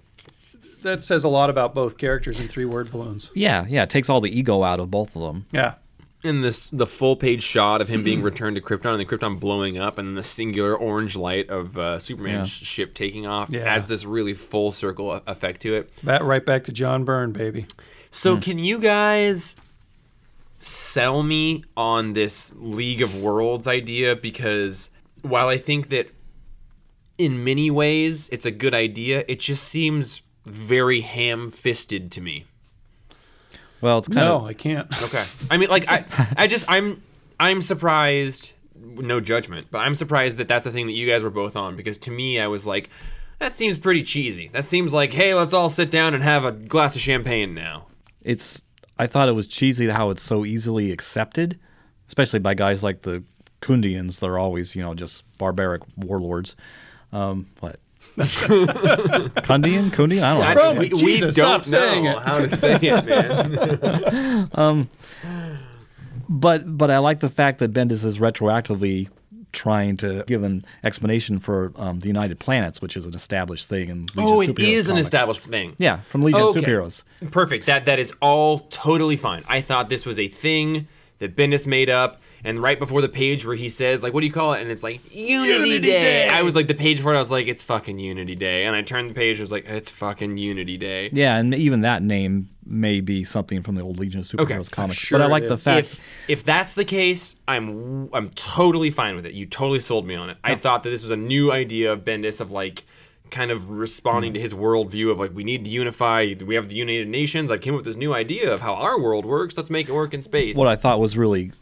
that 0.83 1.05
says 1.05 1.23
a 1.25 1.29
lot 1.29 1.49
about 1.51 1.75
both 1.75 1.97
characters 1.97 2.41
in 2.41 2.49
three 2.49 2.65
word 2.65 2.91
balloons. 2.91 3.31
Yeah, 3.35 3.67
yeah, 3.69 3.85
it 3.85 3.91
takes 3.91 4.09
all 4.09 4.21
the 4.21 4.37
ego 4.37 4.63
out 4.65 4.81
of 4.81 4.91
both 4.91 5.15
of 5.15 5.23
them. 5.23 5.47
Yeah. 5.53 5.75
in 6.25 6.41
this 6.41 6.71
the 6.71 6.87
full 6.87 7.17
page 7.17 7.43
shot 7.43 7.81
of 7.81 7.89
him 7.89 8.03
being 8.05 8.23
returned 8.31 8.57
to 8.57 8.63
Krypton 8.63 8.91
and 8.93 9.01
the 9.01 9.05
Krypton 9.05 9.39
blowing 9.41 9.77
up 9.79 9.99
and 9.99 10.17
the 10.17 10.23
singular 10.23 10.75
orange 10.77 11.17
light 11.17 11.51
of 11.51 11.77
uh, 11.77 11.99
Superman's 11.99 12.49
ship 12.51 12.95
taking 12.95 13.27
off 13.27 13.51
Yeah. 13.51 13.61
adds 13.63 13.87
this 13.89 14.05
really 14.05 14.35
full 14.35 14.71
circle 14.73 15.13
effect 15.27 15.63
to 15.63 15.75
it. 15.75 15.93
That 16.05 16.23
right 16.25 16.45
back 16.47 16.65
to 16.65 16.73
John 16.73 17.05
Byrne, 17.05 17.33
baby. 17.33 17.67
So 18.11 18.37
can 18.39 18.59
you 18.59 18.79
guys 18.79 19.57
sell 20.65 21.23
me 21.23 21.65
on 21.77 22.13
this 22.13 22.55
League 22.57 23.03
of 23.03 23.21
Worlds 23.21 23.67
idea 23.67 24.15
because 24.17 24.91
while 25.23 25.49
I 25.49 25.59
think 25.59 25.89
that 25.91 26.09
in 27.19 27.45
many 27.45 27.71
ways 27.71 28.29
it's 28.31 28.47
a 28.47 28.51
good 28.51 28.75
idea, 28.75 29.25
it 29.29 29.41
just 29.41 29.65
seems 29.65 30.23
very 30.45 31.01
ham-fisted 31.03 32.11
to 32.13 32.21
me. 32.21 32.47
Well, 33.81 33.99
it's 33.99 34.09
kind 34.09 34.27
No, 34.27 34.37
of 34.37 34.43
No, 34.43 34.49
I 34.49 34.55
can't. 34.55 34.89
Okay. 35.05 35.25
I 35.51 35.57
mean, 35.57 35.69
like 35.69 35.89
I, 35.89 36.05
I 36.37 36.47
just 36.47 36.65
I'm 36.69 37.03
I'm 37.41 37.63
surprised. 37.63 38.51
No 38.75 39.21
judgment, 39.21 39.69
but 39.71 39.79
I'm 39.79 39.95
surprised 39.95 40.39
that 40.39 40.49
that's 40.49 40.67
a 40.67 40.71
thing 40.73 40.87
that 40.87 40.93
you 40.93 41.07
guys 41.09 41.23
were 41.23 41.31
both 41.31 41.55
on 41.57 41.77
because 41.77 41.99
to 41.99 42.11
me, 42.11 42.41
I 42.41 42.49
was 42.49 42.67
like, 42.67 42.91
that 43.39 43.53
seems 43.53 43.77
pretty 43.79 44.03
cheesy. 44.03 44.49
That 44.53 44.65
seems 44.65 44.93
like, 44.93 45.13
hey, 45.13 45.35
let's 45.35 45.53
all 45.53 45.71
sit 45.71 45.91
down 45.91 46.15
and 46.15 46.23
have 46.23 46.45
a 46.45 46.51
glass 46.53 46.95
of 46.97 47.01
champagne 47.01 47.55
now. 47.55 47.87
it's 48.23 48.61
I 49.03 49.09
thought 49.09 49.29
it 49.29 49.33
was 49.33 49.49
cheesy 49.49 49.89
how 49.89 50.11
it's 50.11 50.23
so 50.23 50.45
easily 50.45 50.93
accepted, 50.93 51.59
especially 52.07 52.39
by 52.39 52.55
guys 52.55 52.85
like 52.85 53.03
the 53.03 53.25
Khundians. 53.61 54.21
They're 54.21 54.39
always, 54.39 54.77
you 54.77 54.83
know, 54.83 54.95
just 54.95 55.25
barbaric 55.39 55.83
warlords. 55.97 56.55
Um, 57.13 57.47
what? 57.59 57.81
Khundian? 58.17 59.91
Khundian? 59.91 60.23
I 60.23 60.35
don't 60.35 60.39
know. 60.39 60.43
I- 60.43 60.55
Roman, 60.55 60.79
we, 60.83 60.89
we 60.91 60.99
Jesus, 61.17 61.35
don't 61.35 61.65
stop 61.65 61.65
saying 61.65 62.05
know 62.05 62.19
it. 62.21 62.23
how 62.23 62.39
to 62.47 62.57
say 62.57 62.79
it, 62.81 63.83
man. 63.83 64.51
um, 64.55 64.89
but 66.29 66.79
but 66.79 66.89
I 66.93 66.99
like 66.99 67.19
the 67.19 67.29
fact 67.29 67.59
that 67.59 67.73
Bendis 67.73 68.05
is 68.05 68.21
retroactively 68.21 69.09
trying 69.53 69.97
to 69.99 70.25
give 70.27 70.43
an 70.43 70.65
explanation 70.83 71.39
for 71.39 71.73
um, 71.77 72.01
the 72.01 72.07
United 72.09 72.39
Planets, 72.39 72.81
which 72.81 72.97
is 72.97 73.07
an 73.07 73.15
established 73.15 73.69
thing 73.69 73.89
in 73.91 74.01
Legion 74.15 74.17
Oh, 74.19 74.41
it 74.41 74.49
Superheroes 74.55 74.89
an 74.89 74.99
established 74.99 75.43
thing. 75.43 75.75
Yeah, 75.79 76.01
from 76.09 76.23
Legion 76.23 76.41
Okay. 76.43 76.59
of 76.61 76.65
Superheroes. 76.65 77.03
Perfect. 77.31 77.67
That 77.67 77.87
that 77.87 77.99
is 77.99 78.13
all 78.21 78.61
totally 78.71 79.17
fine. 79.17 79.45
I 79.47 79.61
thought 79.61 79.89
this 79.89 80.05
was 80.07 80.19
a 80.19 80.29
thing 80.29 80.89
that 81.19 81.37
Bendis 81.37 81.67
made 81.67 81.89
up, 81.91 82.21
and 82.45 82.59
right 82.59 82.79
before 82.79 83.01
the 83.01 83.09
page 83.09 83.47
where 83.47 83.57
he 83.57 83.69
says 83.69 84.03
like, 84.03 84.13
"What 84.13 84.21
do 84.21 84.27
you 84.27 84.33
call 84.33 84.53
it?" 84.55 84.63
and 84.63 84.71
it's 84.71 84.83
like 84.83 85.01
Unity, 85.15 85.53
Unity 85.53 85.79
Day. 85.79 86.01
Day. 86.01 86.29
I 86.29 86.43
was 86.43 86.55
like 86.55 86.69
the 86.69 86.75
page 86.75 86.99
before 86.99 87.13
it, 87.13 87.17
I 87.17 87.19
was 87.19 87.31
like, 87.31 87.47
"It's 87.47 87.63
fucking 87.63 87.99
Unity 87.99 88.35
Day," 88.35 88.65
and 88.65 88.75
I 88.75 88.83
turned 88.83 89.11
the 89.11 89.15
page, 89.15 89.37
and 89.37 89.41
was 89.41 89.53
like, 89.53 89.65
"It's 89.67 89.91
fucking 89.91 90.37
Unity 90.37 90.77
Day." 90.77 91.11
Yeah, 91.13 91.37
and 91.37 91.55
even 91.55 91.83
that 91.83 92.03
name 92.03 92.49
may 92.65 93.01
be 93.01 93.25
something 93.25 93.63
from 93.63 93.75
the 93.75 93.83
old 93.83 93.99
Legion 93.99 94.21
of 94.21 94.27
Superheroes 94.27 94.67
Okay. 94.67 94.71
comics. 94.71 94.99
sure 94.99 95.19
but 95.19 95.25
I 95.25 95.29
like 95.29 95.47
the 95.49 95.59
fact. 95.59 95.87
If 95.87 96.01
if 96.29 96.45
that's 96.45 96.75
the 96.75 96.85
case, 96.85 97.37
I'm 97.49 98.09
I'm 98.13 98.29
totally 98.31 98.91
fine 98.91 99.17
with 99.17 99.27
it. 99.27 99.35
You 99.35 99.47
totally 99.47 99.81
sold 99.81 100.07
me 100.07 100.15
on 100.15 100.31
it. 100.31 100.39
I 100.45 100.55
thought 100.55 100.83
that 100.85 100.91
this 100.91 101.03
was 101.03 101.11
a 101.11 101.17
new 101.17 101.53
idea 101.53 101.93
of 101.93 102.05
Bendis 102.05 102.41
of 102.41 102.51
like 102.51 102.85
kind 103.31 103.51
of 103.51 103.71
responding 103.71 104.33
mm. 104.33 104.35
to 104.35 104.41
his 104.41 104.53
worldview 104.53 105.11
of 105.11 105.19
like 105.19 105.35
we 105.35 105.43
need 105.43 105.65
to 105.65 105.71
unify. 105.71 106.35
We 106.45 106.55
have 106.55 106.69
the 106.69 106.77
United 106.77 107.09
Nations. 107.09 107.51
I 107.51 107.59
came 107.59 107.75
up 107.75 107.79
with 107.79 107.87
this 107.87 107.97
new 107.97 108.15
idea 108.15 108.53
of 108.53 108.61
how 108.61 108.75
our 108.75 109.01
world 109.01 109.25
works. 109.25 109.57
Let's 109.57 109.71
make 109.71 109.89
it 109.89 109.93
work 109.93 110.15
in 110.15 110.23
space. 110.23 110.57
what 110.57 110.69
I 110.69 110.77
thought 110.77 111.01
was 111.01 111.17
really 111.17 111.53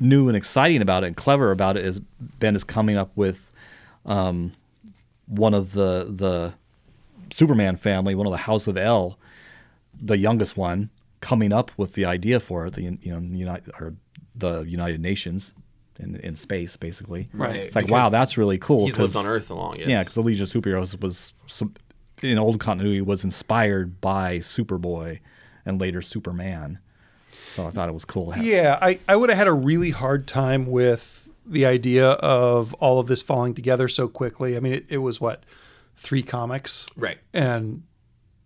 new 0.00 0.28
and 0.28 0.36
exciting 0.36 0.82
about 0.82 1.04
it 1.04 1.08
and 1.08 1.16
clever 1.16 1.50
about 1.50 1.76
it 1.76 1.84
is 1.84 2.00
Bendis 2.40 2.66
coming 2.66 2.96
up 2.96 3.10
with 3.16 3.50
um, 4.06 4.52
one 5.26 5.54
of 5.54 5.72
the 5.72 6.06
the 6.08 6.54
Superman 7.32 7.76
family, 7.76 8.14
one 8.14 8.26
of 8.26 8.32
the 8.32 8.36
House 8.38 8.66
of 8.66 8.76
El, 8.76 9.18
the 10.00 10.18
youngest 10.18 10.56
one, 10.56 10.90
coming 11.20 11.52
up 11.52 11.70
with 11.76 11.94
the 11.94 12.04
idea 12.04 12.40
for 12.40 12.66
it. 12.66 12.74
The 12.74 12.82
you 12.82 12.98
know 13.04 13.20
United 13.20 13.70
or 13.78 13.94
the 14.34 14.62
United 14.62 15.00
Nations 15.00 15.52
in 15.98 16.16
in 16.16 16.34
space, 16.36 16.76
basically. 16.76 17.28
Right. 17.32 17.56
It's 17.56 17.76
like 17.76 17.86
Because 17.86 17.92
wow, 17.92 18.08
that's 18.08 18.36
really 18.38 18.58
cool. 18.58 18.86
He's 18.86 18.98
lived 18.98 19.12
'cause- 19.14 19.24
on 19.24 19.30
Earth 19.30 19.50
along. 19.50 19.76
Yes. 19.78 19.88
Yeah, 19.88 20.00
because 20.00 20.14
the 20.14 20.22
Legion 20.22 20.44
of 20.44 20.50
Superheroes 20.50 21.00
was 21.00 21.32
some, 21.46 21.74
in 22.22 22.38
old 22.38 22.58
continuity 22.58 23.00
was 23.00 23.22
inspired 23.24 24.00
by 24.00 24.38
Superboy 24.38 25.20
and 25.66 25.80
later 25.80 26.00
Superman. 26.02 26.78
So 27.54 27.66
I 27.66 27.70
thought 27.70 27.88
it 27.88 27.92
was 27.92 28.04
cool. 28.04 28.26
to 28.26 28.36
have- 28.36 28.44
Yeah, 28.44 28.78
I, 28.80 28.98
I 29.08 29.16
would 29.16 29.28
have 29.30 29.38
had 29.38 29.48
a 29.48 29.52
really 29.52 29.90
hard 29.90 30.26
time 30.26 30.66
with 30.66 31.28
the 31.46 31.66
idea 31.66 32.10
of 32.10 32.74
all 32.74 33.00
of 33.00 33.06
this 33.06 33.22
falling 33.22 33.54
together 33.54 33.88
so 33.88 34.06
quickly. 34.08 34.56
I 34.56 34.60
mean, 34.60 34.72
it, 34.72 34.86
it 34.88 34.98
was 34.98 35.20
what, 35.20 35.42
three 35.96 36.22
comics? 36.22 36.86
Right. 36.96 37.18
And 37.32 37.82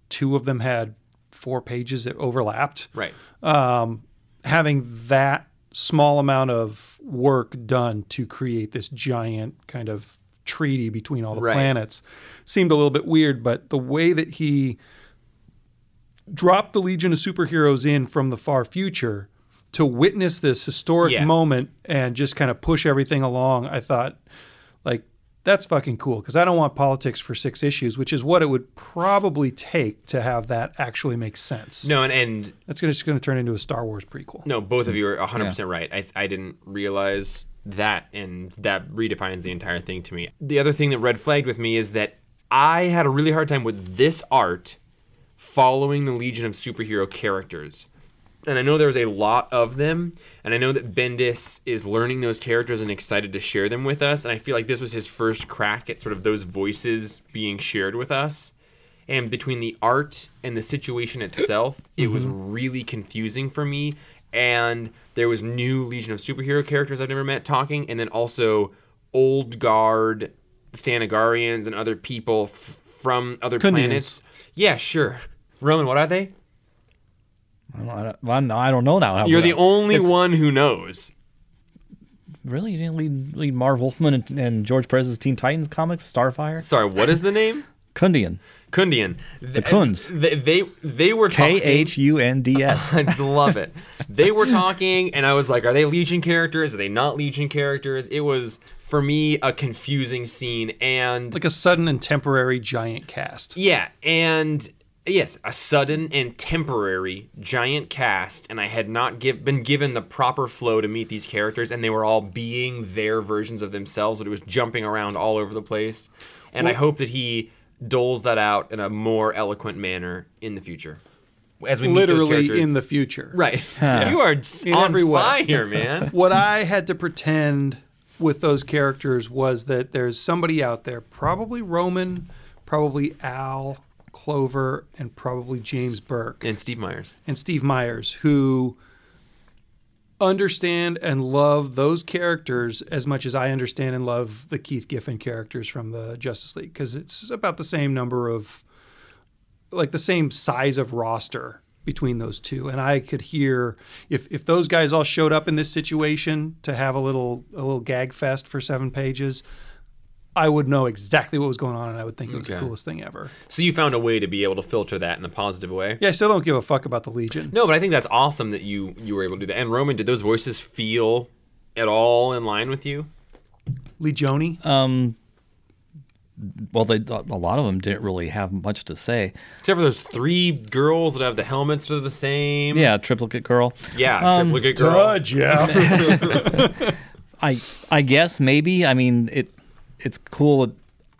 two 0.08 0.36
of 0.36 0.44
them 0.46 0.60
had 0.60 0.94
four 1.30 1.60
pages 1.60 2.04
that 2.04 2.16
overlapped. 2.16 2.88
Right. 2.94 3.12
Um, 3.42 4.04
having 4.44 4.84
that 5.08 5.48
small 5.72 6.18
amount 6.18 6.50
of 6.50 6.98
work 7.02 7.56
done 7.66 8.04
to 8.08 8.26
create 8.26 8.72
this 8.72 8.88
giant 8.88 9.66
kind 9.66 9.88
of 9.88 10.16
treaty 10.44 10.88
between 10.88 11.24
all 11.24 11.34
the 11.34 11.40
Right. 11.40 11.54
planets 11.54 12.02
seemed 12.44 12.70
a 12.70 12.74
little 12.74 12.90
bit 12.90 13.06
weird, 13.06 13.42
but 13.42 13.70
the 13.70 13.78
way 13.78 14.12
that 14.12 14.32
he 14.32 14.78
dropped 16.32 16.72
the 16.72 16.80
Legion 16.80 17.12
of 17.12 17.18
Superheroes 17.18 17.84
in 17.84 18.06
from 18.06 18.28
the 18.28 18.36
far 18.36 18.64
future 18.64 19.28
to 19.72 19.84
witness 19.84 20.38
this 20.38 20.64
historic 20.64 21.12
Yeah. 21.12 21.24
moment 21.24 21.70
and 21.84 22.14
just 22.14 22.36
kind 22.36 22.50
of 22.50 22.60
push 22.60 22.86
everything 22.86 23.22
along, 23.22 23.66
I 23.66 23.80
thought, 23.80 24.18
like, 24.84 25.02
that's 25.42 25.66
fucking 25.66 25.98
cool 25.98 26.20
because 26.20 26.36
I 26.36 26.44
don't 26.46 26.56
want 26.56 26.74
politics 26.74 27.20
for 27.20 27.34
six 27.34 27.62
issues, 27.62 27.98
which 27.98 28.12
is 28.12 28.24
what 28.24 28.40
it 28.40 28.46
would 28.46 28.74
probably 28.76 29.50
take 29.50 30.06
to 30.06 30.22
have 30.22 30.46
that 30.46 30.72
actually 30.78 31.16
make 31.16 31.36
sense. 31.36 31.86
No, 31.86 32.02
and, 32.02 32.12
and 32.12 32.52
That's 32.66 32.80
gonna, 32.80 32.92
just 32.92 33.04
going 33.04 33.18
to 33.18 33.22
turn 33.22 33.36
into 33.36 33.52
a 33.52 33.58
Star 33.58 33.84
Wars 33.84 34.04
prequel. 34.06 34.46
no, 34.46 34.60
both 34.62 34.88
of 34.88 34.94
you 34.96 35.06
are 35.08 35.16
100% 35.18 35.68
right. 35.68 35.92
I, 35.92 36.06
I 36.16 36.26
didn't 36.28 36.56
realize 36.64 37.46
that, 37.66 38.06
and 38.14 38.52
that 38.52 38.88
redefines 38.90 39.42
the 39.42 39.50
entire 39.50 39.80
thing 39.80 40.02
to 40.04 40.14
me. 40.14 40.30
The 40.40 40.58
other 40.60 40.72
thing 40.72 40.90
that 40.90 40.98
red 40.98 41.20
flagged 41.20 41.46
with 41.46 41.58
me 41.58 41.76
is 41.76 41.92
that 41.92 42.16
I 42.50 42.84
had 42.84 43.04
a 43.04 43.10
really 43.10 43.32
hard 43.32 43.48
time 43.48 43.64
with 43.64 43.96
this 43.96 44.22
art 44.30 44.76
following 45.54 46.04
the 46.04 46.10
Legion 46.10 46.44
of 46.44 46.52
Superhero 46.52 47.08
characters. 47.08 47.86
And 48.44 48.58
I 48.58 48.62
know 48.62 48.76
there's 48.76 48.96
a 48.96 49.04
lot 49.04 49.50
of 49.52 49.76
them, 49.76 50.14
and 50.42 50.52
I 50.52 50.58
know 50.58 50.72
that 50.72 50.92
Bendis 50.92 51.60
is 51.64 51.86
learning 51.86 52.20
those 52.22 52.40
characters 52.40 52.80
and 52.80 52.90
excited 52.90 53.32
to 53.32 53.38
share 53.38 53.68
them 53.68 53.84
with 53.84 54.02
us. 54.02 54.24
And 54.24 54.32
I 54.32 54.38
feel 54.38 54.56
like 54.56 54.66
this 54.66 54.80
was 54.80 54.90
his 54.90 55.06
first 55.06 55.46
crack 55.46 55.88
at 55.88 56.00
sort 56.00 56.12
of 56.12 56.24
those 56.24 56.42
voices 56.42 57.22
being 57.32 57.58
shared 57.58 57.94
with 57.94 58.10
us. 58.10 58.52
And 59.06 59.30
between 59.30 59.60
the 59.60 59.76
art 59.80 60.28
and 60.42 60.56
the 60.56 60.62
situation 60.62 61.22
itself, 61.22 61.80
it 61.96 62.08
was 62.08 62.24
mm-hmm. 62.24 62.50
really 62.50 62.82
confusing 62.82 63.48
for 63.48 63.64
me. 63.64 63.94
And 64.32 64.90
there 65.14 65.28
was 65.28 65.40
new 65.40 65.84
Legion 65.84 66.12
of 66.12 66.18
Superhero 66.18 66.66
characters 66.66 67.00
I've 67.00 67.10
never 67.10 67.22
met 67.22 67.44
talking, 67.44 67.88
and 67.88 68.00
then 68.00 68.08
also 68.08 68.72
old 69.12 69.60
guard 69.60 70.32
Thanagarians 70.72 71.66
and 71.66 71.76
other 71.76 71.94
people 71.94 72.50
f- 72.52 72.76
from 73.00 73.38
other 73.40 73.60
planets. 73.60 74.20
Yeah, 74.54 74.74
sure. 74.74 75.20
Roman, 75.64 75.86
what 75.86 75.96
are 75.98 76.06
they? 76.06 76.32
I 77.74 77.78
don't, 77.78 77.88
I 77.88 78.02
don't, 78.04 78.22
well, 78.22 78.40
no, 78.40 78.56
I 78.56 78.70
don't 78.70 78.84
know 78.84 78.98
now. 78.98 79.26
You're 79.26 79.40
the 79.40 79.54
only 79.54 79.96
it's- 79.96 80.08
one 80.10 80.32
who 80.34 80.50
knows. 80.50 81.12
Really, 82.44 82.72
you 82.72 82.78
didn't 82.78 82.96
lead, 82.96 83.36
read 83.36 83.54
Marv 83.54 83.80
Wolfman 83.80 84.12
and, 84.12 84.30
and 84.38 84.66
George 84.66 84.86
Perez's 84.86 85.16
Teen 85.16 85.34
Titans 85.34 85.66
comics, 85.66 86.10
Starfire, 86.12 86.60
Sorry, 86.60 86.84
what 86.84 87.08
is 87.08 87.22
the 87.22 87.32
name? 87.32 87.64
Khundian, 87.94 88.38
Khundian. 88.72 89.16
The 89.40 89.62
Kuns. 89.62 90.08
They, 90.20 90.34
they 90.34 90.62
they 90.82 91.12
were 91.12 91.28
K 91.30 91.54
talking. 91.60 91.68
H 91.68 91.96
U 91.96 92.18
N 92.18 92.42
D 92.42 92.60
S. 92.62 92.90
I 92.92 93.02
love 93.18 93.56
it. 93.56 93.72
They 94.08 94.30
were 94.32 94.46
talking, 94.46 95.14
and 95.14 95.24
I 95.24 95.32
was 95.32 95.48
like, 95.48 95.64
"Are 95.64 95.72
they 95.72 95.84
Legion 95.84 96.20
characters? 96.20 96.74
Are 96.74 96.76
they 96.76 96.88
not 96.88 97.16
Legion 97.16 97.48
characters?" 97.48 98.08
It 98.08 98.20
was 98.20 98.58
for 98.80 99.00
me 99.00 99.38
a 99.42 99.52
confusing 99.52 100.26
scene, 100.26 100.70
and 100.80 101.32
Like 101.32 101.44
a 101.44 101.50
sudden 101.50 101.86
and 101.86 102.02
temporary 102.02 102.58
giant 102.58 103.06
cast. 103.06 103.56
yeah, 103.56 103.88
and 104.02 104.68
yes, 105.06 105.38
a 105.44 105.52
sudden 105.52 106.08
and 106.12 106.36
temporary 106.38 107.28
giant 107.38 107.90
cast, 107.90 108.46
and 108.48 108.60
I 108.60 108.68
had 108.68 108.88
not 108.88 109.18
give, 109.18 109.44
been 109.44 109.62
given 109.62 109.94
the 109.94 110.02
proper 110.02 110.48
flow 110.48 110.80
to 110.80 110.88
meet 110.88 111.08
these 111.08 111.26
characters, 111.26 111.70
and 111.70 111.82
they 111.84 111.90
were 111.90 112.04
all 112.04 112.20
being 112.20 112.84
their 112.94 113.20
versions 113.20 113.62
of 113.62 113.72
themselves, 113.72 114.18
but 114.18 114.26
it 114.26 114.30
was 114.30 114.40
jumping 114.40 114.84
around 114.84 115.16
all 115.16 115.36
over 115.36 115.52
the 115.52 115.62
place. 115.62 116.08
And 116.52 116.68
I 116.68 116.72
hope 116.72 116.98
that 116.98 117.08
he 117.10 117.50
doles 117.86 118.22
that 118.22 118.38
out 118.38 118.70
in 118.72 118.80
a 118.80 118.88
more 118.88 119.34
eloquent 119.34 119.76
manner 119.76 120.26
in 120.40 120.54
the 120.54 120.60
future, 120.60 121.00
as 121.66 121.80
we 121.80 121.88
Literally 121.88 122.60
in 122.60 122.72
the 122.72 122.82
future. 122.82 123.30
right. 123.34 123.60
you 123.82 124.20
are 124.20 124.32
In 124.64 124.74
on 124.74 124.86
every 124.86 125.02
fire, 125.02 125.66
man. 125.68 126.08
What 126.08 126.32
I 126.32 126.62
had 126.62 126.86
to 126.86 126.94
pretend 126.94 127.78
with 128.18 128.40
those 128.40 128.62
characters 128.62 129.28
was 129.28 129.64
that 129.64 129.92
there's 129.92 130.18
somebody 130.18 130.62
out 130.62 130.84
there, 130.84 131.00
probably 131.00 131.60
Roman, 131.60 132.30
probably 132.64 133.16
Al, 133.22 133.83
Clover, 134.14 134.86
and 134.96 135.14
probably 135.14 135.60
James 135.60 136.00
Burke 136.00 136.44
and 136.44 136.58
Steve 136.58 136.78
Myers. 136.78 137.18
and 137.26 137.36
Steve 137.36 137.62
Myers, 137.62 138.12
who 138.12 138.78
understand 140.20 140.98
and 141.02 141.20
love 141.20 141.74
those 141.74 142.02
characters 142.02 142.80
as 142.82 143.06
much 143.06 143.26
as 143.26 143.34
I 143.34 143.50
understand 143.50 143.96
and 143.96 144.06
love 144.06 144.48
the 144.48 144.58
Keith 144.58 144.86
Giffen 144.88 145.18
characters 145.18 145.68
from 145.68 145.90
the 145.90 146.16
Justice 146.16 146.54
League 146.56 146.72
because 146.72 146.94
it's 146.94 147.28
about 147.28 147.56
the 147.56 147.64
same 147.64 147.92
number 147.92 148.28
of 148.28 148.64
like 149.72 149.90
the 149.90 149.98
same 149.98 150.30
size 150.30 150.78
of 150.78 150.92
roster 150.92 151.62
between 151.84 152.18
those 152.18 152.38
two 152.38 152.68
and 152.68 152.80
I 152.80 153.00
could 153.00 153.20
hear 153.20 153.76
if 154.08 154.28
if 154.30 154.44
those 154.44 154.68
guys 154.68 154.92
all 154.92 155.04
showed 155.04 155.32
up 155.32 155.48
in 155.48 155.56
this 155.56 155.70
situation 155.70 156.56
to 156.62 156.74
have 156.74 156.94
a 156.94 157.00
little 157.00 157.44
a 157.52 157.56
little 157.56 157.80
gag 157.80 158.12
fest 158.12 158.46
for 158.46 158.60
7 158.60 158.92
pages 158.92 159.42
I 160.36 160.48
would 160.48 160.66
know 160.68 160.86
exactly 160.86 161.38
what 161.38 161.46
was 161.46 161.56
going 161.56 161.76
on 161.76 161.90
and 161.90 161.98
I 161.98 162.04
would 162.04 162.16
think 162.16 162.32
it 162.32 162.36
was 162.36 162.48
the 162.48 162.58
coolest 162.58 162.84
thing 162.84 163.02
ever. 163.02 163.30
So 163.48 163.62
you 163.62 163.72
found 163.72 163.94
a 163.94 163.98
way 163.98 164.18
to 164.18 164.26
be 164.26 164.42
able 164.42 164.56
to 164.56 164.62
filter 164.62 164.98
that 164.98 165.18
in 165.18 165.24
a 165.24 165.28
positive 165.28 165.70
way. 165.70 165.98
Yeah, 166.00 166.08
I 166.08 166.12
still 166.12 166.28
don't 166.28 166.44
give 166.44 166.56
a 166.56 166.62
fuck 166.62 166.84
about 166.86 167.04
the 167.04 167.10
Legion. 167.10 167.50
No, 167.52 167.66
but 167.66 167.74
I 167.74 167.80
think 167.80 167.92
that's 167.92 168.06
awesome 168.10 168.50
that 168.50 168.62
you 168.62 168.94
you 168.98 169.14
were 169.14 169.22
able 169.24 169.36
to 169.36 169.40
do 169.40 169.46
that. 169.46 169.56
And 169.58 169.70
Roman, 169.70 169.96
did 169.96 170.06
those 170.06 170.22
voices 170.22 170.58
feel 170.58 171.28
at 171.76 171.88
all 171.88 172.32
in 172.32 172.44
line 172.44 172.68
with 172.68 172.84
you? 172.84 173.06
Legioni. 174.00 174.64
Um, 174.66 175.16
well, 176.72 176.84
they 176.84 176.96
a 176.96 177.22
lot 177.22 177.60
of 177.60 177.64
them 177.64 177.80
didn't 177.80 178.02
really 178.02 178.28
have 178.28 178.52
much 178.52 178.84
to 178.86 178.96
say. 178.96 179.32
Except 179.60 179.76
for 179.78 179.82
those 179.82 180.00
three 180.00 180.50
girls 180.50 181.14
that 181.14 181.22
have 181.22 181.36
the 181.36 181.44
helmets 181.44 181.86
that 181.86 181.94
are 181.96 182.00
the 182.00 182.10
same. 182.10 182.76
Yeah, 182.76 182.96
triplicate 182.96 183.44
girl. 183.44 183.72
Yeah, 183.96 184.18
Um, 184.38 184.50
triplicate 184.50 184.76
girl. 184.78 185.18
Jeff. 185.20 185.70
I 187.42 187.58
I 187.90 188.02
guess 188.02 188.40
maybe. 188.40 188.84
I 188.84 188.94
mean, 188.94 189.28
it 189.32 189.53
it's 190.04 190.18
cool. 190.18 190.72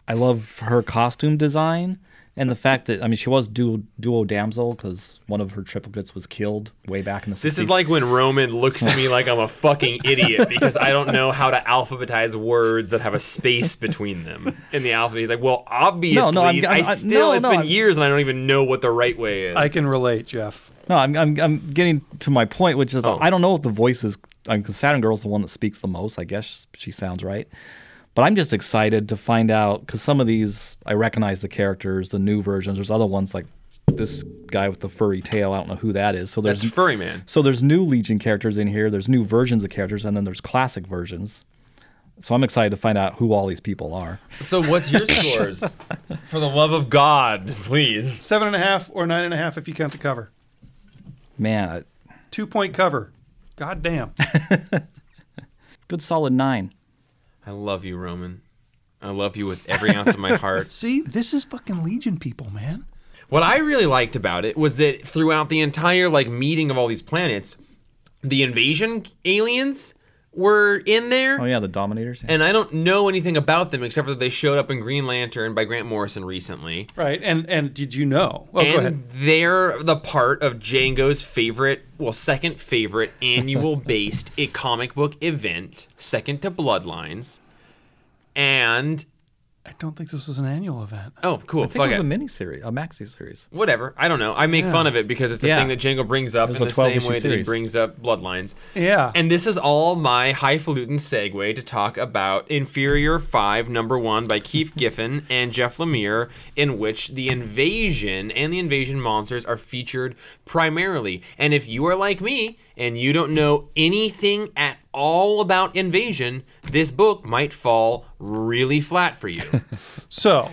I 0.07 0.12
love 0.12 0.59
her 0.61 0.82
costume 0.82 1.37
design, 1.39 1.99
and 2.37 2.51
the 2.51 2.55
fact 2.55 2.87
that 2.87 3.03
I 3.03 3.09
mean 3.09 3.16
she 3.16 3.30
was 3.30 3.49
duo 3.49 3.82
duo 3.99 4.24
damsel 4.24 4.74
because 4.74 5.18
one 5.28 5.41
of 5.41 5.53
her 5.53 5.62
triplets 5.62 6.14
was 6.14 6.26
killed 6.26 6.72
way 6.87 7.01
back 7.01 7.24
in 7.24 7.30
the. 7.30 7.37
60s. 7.37 7.41
This 7.41 7.59
is 7.59 7.70
like 7.70 7.89
when 7.89 8.05
Roman 8.05 8.51
looks 8.53 8.82
at 8.85 8.97
me 8.97 9.09
like 9.16 9.28
I'm 9.28 9.39
a 9.39 9.49
fucking 9.49 10.01
idiot 10.05 10.49
because 10.51 10.76
I 10.76 10.91
don't 10.91 11.11
know 11.12 11.32
how 11.32 11.51
to 11.51 11.57
alphabetize 11.59 12.35
words 12.35 12.91
that 12.91 13.01
have 13.01 13.14
a 13.14 13.18
space 13.18 13.76
between 13.76 14.24
them 14.24 14.55
in 14.72 14.82
the 14.82 14.93
alphabet. 14.93 15.20
He's 15.20 15.28
like, 15.30 15.41
well, 15.43 15.64
obviously, 15.66 16.20
I'm- 16.43 16.64
I'm- 16.66 16.70
I 16.87 16.91
I- 16.91 16.95
still, 16.97 17.30
no, 17.30 17.32
it's 17.32 17.43
no, 17.43 17.51
been 17.51 17.59
I'm- 17.61 17.66
years 17.68 17.97
and 17.97 18.05
I 18.05 18.09
don't 18.09 18.20
even 18.20 18.47
know 18.47 18.62
what 18.64 18.82
the 18.82 18.91
right 18.91 19.18
way 19.18 19.47
is. 19.47 19.57
I 19.57 19.68
can 19.70 19.87
relate, 19.87 20.26
Jeff. 20.26 20.70
no, 20.91 20.97
I'm, 20.97 21.16
I'm 21.16 21.41
I'm 21.41 21.70
getting 21.72 22.03
to 22.20 22.30
my 22.30 22.45
point, 22.45 22.76
which 22.76 22.93
is 22.93 23.07
Oh. 23.07 23.16
I 23.22 23.30
don't 23.30 23.41
know 23.41 23.55
if 23.55 23.62
the 23.62 23.70
voice 23.70 24.05
is 24.05 24.18
because 24.47 24.76
Saturn 24.76 25.01
Girl's 25.01 25.22
the 25.22 25.28
one 25.28 25.41
that 25.41 25.49
speaks 25.49 25.80
the 25.80 25.89
most. 25.89 26.18
I 26.18 26.24
guess 26.24 26.66
she 26.74 26.91
sounds 26.91 27.24
right. 27.24 27.49
But 28.15 28.23
I'm 28.23 28.37
just 28.37 28.53
excited 28.53 29.09
to 29.09 29.17
find 29.17 29.51
out 29.51 29.81
because 29.81 30.01
some 30.03 30.21
of 30.21 30.27
these 30.27 30.77
I 30.87 30.93
recognize 30.95 31.41
the 31.41 31.49
characters, 31.49 32.11
the 32.11 32.19
new 32.19 32.43
versions. 32.43 32.77
There's 32.77 32.91
other 32.91 33.07
ones 33.07 33.35
like 33.35 33.47
this 33.87 34.23
guy 34.47 34.69
with 34.69 34.81
the 34.81 34.89
furry 34.89 35.21
tail. 35.21 35.53
I 35.53 35.59
don't 35.59 35.69
know 35.69 35.75
who 35.77 35.93
that 35.93 36.15
is. 36.15 36.31
So 36.31 36.41
there's 36.41 36.62
That's 36.62 36.73
Furry 36.73 36.97
Man. 36.97 37.25
So 37.27 37.43
there's 37.43 37.62
new 37.62 37.83
Legion 37.85 38.19
characters 38.19 38.57
in 38.57 38.69
here. 38.69 38.89
There's 38.91 39.09
new 39.09 39.25
versions 39.25 39.65
of 39.65 39.71
characters, 39.71 40.05
and 40.05 40.17
then 40.17 40.25
there's 40.25 40.41
classic 40.41 40.87
versions. 40.87 41.45
So 42.23 42.35
I'm 42.35 42.45
excited 42.45 42.71
to 42.71 42.77
find 42.77 42.97
out 42.97 43.15
who 43.17 43.33
all 43.33 43.47
these 43.47 43.61
people 43.61 43.93
are. 43.93 44.21
So 44.41 44.62
what's 44.62 44.93
your 44.93 45.07
scores? 45.09 45.77
For 46.27 46.39
the 46.39 46.49
love 46.49 46.73
of 46.73 46.89
God, 46.89 47.49
please. 47.49 48.21
Seven 48.21 48.47
and 48.47 48.57
a 48.57 48.61
half 48.61 48.89
or 48.93 49.07
nine 49.07 49.25
and 49.25 49.35
a 49.35 49.37
half 49.37 49.59
if 49.59 49.67
you 49.67 49.75
count 49.75 49.91
the 49.93 49.99
cover. 49.99 50.31
Man, 51.37 51.69
I, 51.69 51.83
Two 52.31 52.47
point 52.47 52.75
cover. 52.75 53.12
God 53.57 53.83
damn. 53.83 54.12
good 55.89 56.03
solid 56.03 56.33
nine. 56.33 56.73
I 57.47 57.51
love 57.51 57.84
you, 57.84 57.97
Roman. 57.97 58.42
I 59.03 59.11
love 59.11 59.36
you 59.36 59.47
with 59.47 59.68
every 59.68 59.90
ounce 59.95 60.14
of 60.14 60.18
my 60.18 60.36
heart. 60.36 60.68
See, 60.68 61.03
this 61.03 61.34
is 61.34 61.45
fucking 61.45 61.84
Legion 61.84 62.18
people, 62.18 62.51
man. 62.51 62.86
What 63.28 63.42
I 63.42 63.59
really 63.59 63.86
liked 63.86 64.16
about 64.16 64.45
it 64.45 64.57
was 64.57 64.76
that 64.76 65.07
throughout 65.07 65.49
the 65.49 65.61
entire 65.61 66.09
like 66.09 66.28
meeting 66.28 66.70
of 66.70 66.78
all 66.78 66.88
these 66.88 67.03
planets, 67.03 67.57
the 68.22 68.42
invasion 68.42 69.05
aliens 69.24 69.95
were 70.37 70.76
in 70.85 71.11
there. 71.11 71.41
Oh 71.41 71.45
yeah, 71.45 71.61
the 71.61 71.68
Dominators. 71.68 72.22
And 72.26 72.43
I 72.43 72.53
don't 72.53 72.72
know 72.72 73.09
anything 73.09 73.37
about 73.37 73.70
them 73.70 73.82
except 73.82 74.07
for 74.07 74.12
that 74.12 74.20
they 74.20 74.28
showed 74.28 74.59
up 74.59 74.70
in 74.70 74.80
Green 74.80 75.07
Lantern 75.07 75.55
by 75.55 75.64
Grant 75.64 75.87
Morrison 75.87 76.24
recently. 76.24 76.89
Right. 76.97 77.20
And 77.22 77.49
and 77.49 77.72
did 77.74 77.95
you 77.95 78.05
know? 78.07 78.49
Oh, 78.55 78.62
go 78.62 78.78
ahead. 78.78 78.85
and 78.85 79.05
they're 79.12 79.82
the 79.82 79.97
part 79.97 80.43
of 80.43 80.59
Django's 80.59 81.22
favorite, 81.22 81.82
well, 81.99 82.12
second 82.12 82.61
favorite 82.61 83.12
annual 83.22 83.76
based 83.95 84.30
a 84.37 84.47
comic 84.49 84.95
book 84.95 85.14
event, 85.22 85.87
second 85.97 86.43
to 86.43 86.51
Bloodlines. 86.51 87.41
And 88.37 89.05
I 89.67 89.71
don't 89.79 89.97
think 89.97 90.11
this 90.11 90.29
was 90.29 90.39
an 90.39 90.45
annual 90.45 90.83
event. 90.83 91.15
oh, 91.23 91.39
cool, 91.47 91.62
I 91.62 91.65
think 91.69 91.73
fuck 91.77 91.85
it 91.87 91.89
was 91.89 91.97
it. 91.97 92.01
a 92.01 92.05
mini 92.05 92.29
series, 92.29 92.62
a 92.65 92.69
maxi 92.71 93.07
series. 93.09 93.49
Whatever. 93.51 93.95
I 93.97 94.09
don't 94.09 94.19
know. 94.19 94.35
I 94.35 94.47
make 94.47 94.67
fun 94.67 94.87
of 94.87 94.95
it 94.95 95.09
because 95.09 95.33
it's 95.33 95.43
a 95.43 95.47
Yeah. 95.49 95.59
thing 95.59 95.69
that 95.69 95.79
Django 95.79 96.07
brings 96.07 96.35
up 96.35 96.51
was 96.51 96.59
in 96.59 96.65
a 96.65 96.67
the 96.67 96.71
same 96.71 97.01
12 97.01 97.05
way 97.09 97.15
that 97.15 97.15
he 97.15 97.21
series. 97.31 97.47
brings 97.47 97.75
up 97.75 98.01
Bloodlines. 98.03 98.55
Yeah. 98.75 99.11
And 99.15 99.31
this 99.31 99.47
is 99.47 99.57
all 99.57 99.97
my 99.97 100.33
highfalutin 100.33 100.97
segue 100.99 101.57
to 101.57 101.62
talk 101.62 101.97
about 101.97 102.51
Inferior 102.51 103.19
5, 103.19 103.71
number 103.71 103.99
one, 103.99 104.27
by 104.27 104.39
Keith 104.39 104.73
Giffen 104.77 105.25
and 105.31 105.51
Jeff 105.51 105.79
Lemire, 105.79 106.29
in 106.57 106.79
which 106.79 107.09
the 107.15 107.29
invasion 107.29 108.31
and 108.33 108.53
the 108.53 108.59
invasion 108.59 109.01
monsters 109.01 109.47
are 109.47 109.57
featured 109.57 110.15
primarily. 110.45 111.23
And 111.39 111.55
if 111.55 111.67
you 111.67 111.87
are 111.87 111.97
like 111.97 112.21
me 112.21 112.59
and 112.77 112.99
you 112.99 113.15
don't 113.15 113.33
know 113.33 113.71
anything 113.77 114.51
at 114.57 114.77
all 114.95 115.40
about 115.40 115.74
invasion, 115.76 116.42
this 116.70 116.90
book 116.90 117.24
might 117.24 117.53
fall 117.53 118.07
really 118.18 118.80
flat 118.80 119.16
for 119.16 119.28
you. 119.28 119.42
So, 120.09 120.51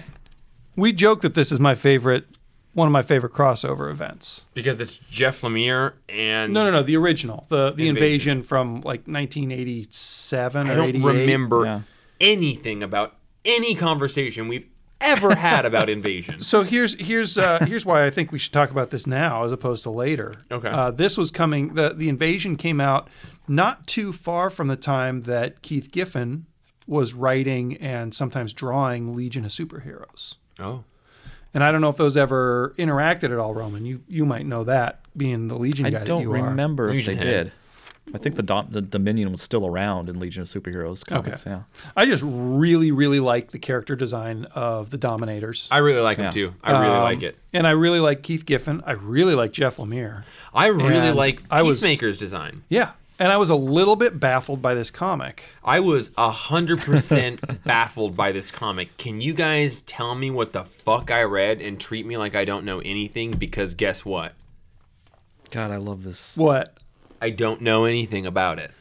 we 0.76 0.92
joke 0.92 1.22
that 1.22 1.36
this 1.36 1.52
is 1.52 1.60
my 1.60 1.76
favorite, 1.76 2.26
one 2.74 2.88
of 2.88 2.92
my 2.92 3.04
favorite 3.04 3.32
crossover 3.34 3.92
events. 3.92 4.46
because 4.56 4.82
it's 4.82 4.98
Jeff 4.98 5.42
Lemire 5.42 5.94
and. 6.10 6.52
No, 6.54 6.64
no, 6.64 6.72
no, 6.72 6.82
the 6.84 6.98
original, 6.98 7.46
the 7.50 7.72
the 7.72 7.88
Invasion. 7.88 8.38
invasion, 8.40 8.44
from 8.44 8.76
like 8.82 9.08
1987 9.08 10.68
I 10.68 10.72
or 10.72 10.76
don't 10.76 10.90
88. 10.90 11.04
remember 11.06 11.66
Yeah. 11.66 11.82
anything 12.20 12.84
about 12.84 13.16
any 13.46 13.76
conversation 13.76 14.48
we've 14.48 14.68
ever 15.00 15.36
had 15.36 15.66
about 15.66 15.90
invasion. 15.98 16.42
So 16.42 16.64
here's 16.64 17.00
here's 17.00 17.38
uh, 17.38 17.66
here's 17.68 17.86
why 17.86 18.06
I 18.06 18.10
think 18.10 18.32
we 18.32 18.40
should 18.40 18.54
talk 18.54 18.72
about 18.72 18.90
this 18.92 19.06
now 19.08 19.44
as 19.44 19.52
opposed 19.52 19.84
to 19.84 19.90
later. 19.92 20.36
Okay. 20.52 20.70
Uh, 20.70 20.92
this 20.92 21.18
was 21.18 21.32
coming. 21.32 21.74
the 21.76 21.94
The 21.96 22.10
invasion 22.10 22.56
came 22.56 22.80
out 22.82 23.10
not 23.48 23.88
too 23.88 24.14
far 24.14 24.50
from 24.50 24.68
the 24.68 24.76
time 24.76 25.22
that 25.22 25.62
Keith 25.62 25.92
Giffen 25.92 26.46
was 26.88 27.14
writing 27.14 27.78
and 27.78 28.14
sometimes 28.14 28.54
drawing 28.54 29.16
Legion 29.16 29.46
of 29.46 29.52
Superheroes. 29.52 30.36
Oh. 30.60 30.84
And 31.54 31.64
I 31.64 31.72
don't 31.72 31.82
know 31.82 31.90
if 31.90 31.98
those 31.98 32.16
ever 32.18 32.74
interacted 32.78 33.26
at 33.26 33.38
all, 33.38 33.54
Roman. 33.54 33.86
You 33.86 34.04
you 34.08 34.26
might 34.26 34.46
know 34.46 34.64
that 34.66 35.02
being 35.18 35.48
the 35.50 35.58
Legion 35.58 35.86
I 35.86 35.90
guy 35.90 36.02
I 36.02 36.04
don't 36.06 36.22
you 36.22 36.34
are. 36.34 36.44
remember 36.44 36.90
if 36.90 36.96
Legion 36.96 37.18
they 37.18 37.26
Head. 37.26 37.44
did. 37.46 37.52
I 38.16 38.18
think 38.18 38.36
the, 38.36 38.42
Dom- 38.44 38.68
the 38.72 38.82
Dominion 38.82 39.32
was 39.32 39.42
still 39.44 39.66
around 39.66 40.10
in 40.10 40.20
Legion 40.20 40.42
of 40.42 40.50
Superheroes 40.50 41.06
comics. 41.06 41.46
Yeah. 41.46 41.62
I 41.96 42.06
just 42.08 42.24
really 42.26 42.92
really 42.92 43.20
like 43.20 43.52
the 43.52 43.60
character 43.60 43.96
design 43.96 44.46
of 44.56 44.90
the 44.90 44.98
Dominators. 44.98 45.68
I 45.72 45.78
really 45.78 46.02
like 46.02 46.18
him 46.18 46.26
Yeah. 46.26 46.32
too. 46.32 46.54
I 46.64 46.72
really 46.82 46.96
Um, 46.96 47.04
like 47.04 47.22
it. 47.24 47.38
And 47.54 47.68
I 47.68 47.72
really 47.72 48.00
like 48.00 48.24
Keith 48.24 48.46
Giffen. 48.46 48.82
I 48.86 48.94
really 48.94 49.36
like 49.36 49.52
Jeff 49.54 49.78
Lemire. 49.78 50.24
I 50.54 50.68
really 50.68 50.96
and 50.96 51.16
like 51.18 51.44
I 51.52 51.62
was- 51.62 51.80
Peacemaker's 51.80 52.18
design. 52.18 52.64
Yeah. 52.70 52.92
And 53.22 53.32
I 53.32 53.38
was 53.38 53.52
a 53.52 53.56
little 53.56 53.96
bit 53.96 54.20
baffled 54.20 54.64
by 54.64 54.74
this 54.74 54.90
comic. 54.90 55.44
I 55.64 55.80
was 55.80 56.10
a 56.18 56.32
hundred 56.32 56.80
percent 56.80 57.64
baffled 57.64 58.18
by 58.18 58.32
this 58.32 58.50
comic. 58.50 58.98
Can 58.98 59.22
you 59.22 59.36
guys 59.36 59.82
tell 59.82 60.16
me 60.16 60.32
what 60.32 60.54
the 60.54 60.64
fuck 60.64 61.12
I 61.12 61.22
read 61.22 61.62
and 61.62 61.80
treat 61.80 62.08
me 62.08 62.18
like 62.18 62.34
I 62.36 62.46
don't 62.46 62.66
know 62.66 62.80
anything? 62.80 63.30
Because 63.30 63.76
guess 63.76 64.04
what? 64.04 64.34
God, 65.52 65.70
I 65.70 65.78
love 65.78 66.02
this. 66.04 66.36
What? 66.36 66.76
I 67.22 67.30
don't 67.30 67.62
know 67.62 67.86
anything 67.86 68.26
about 68.26 68.58
it. 68.58 68.72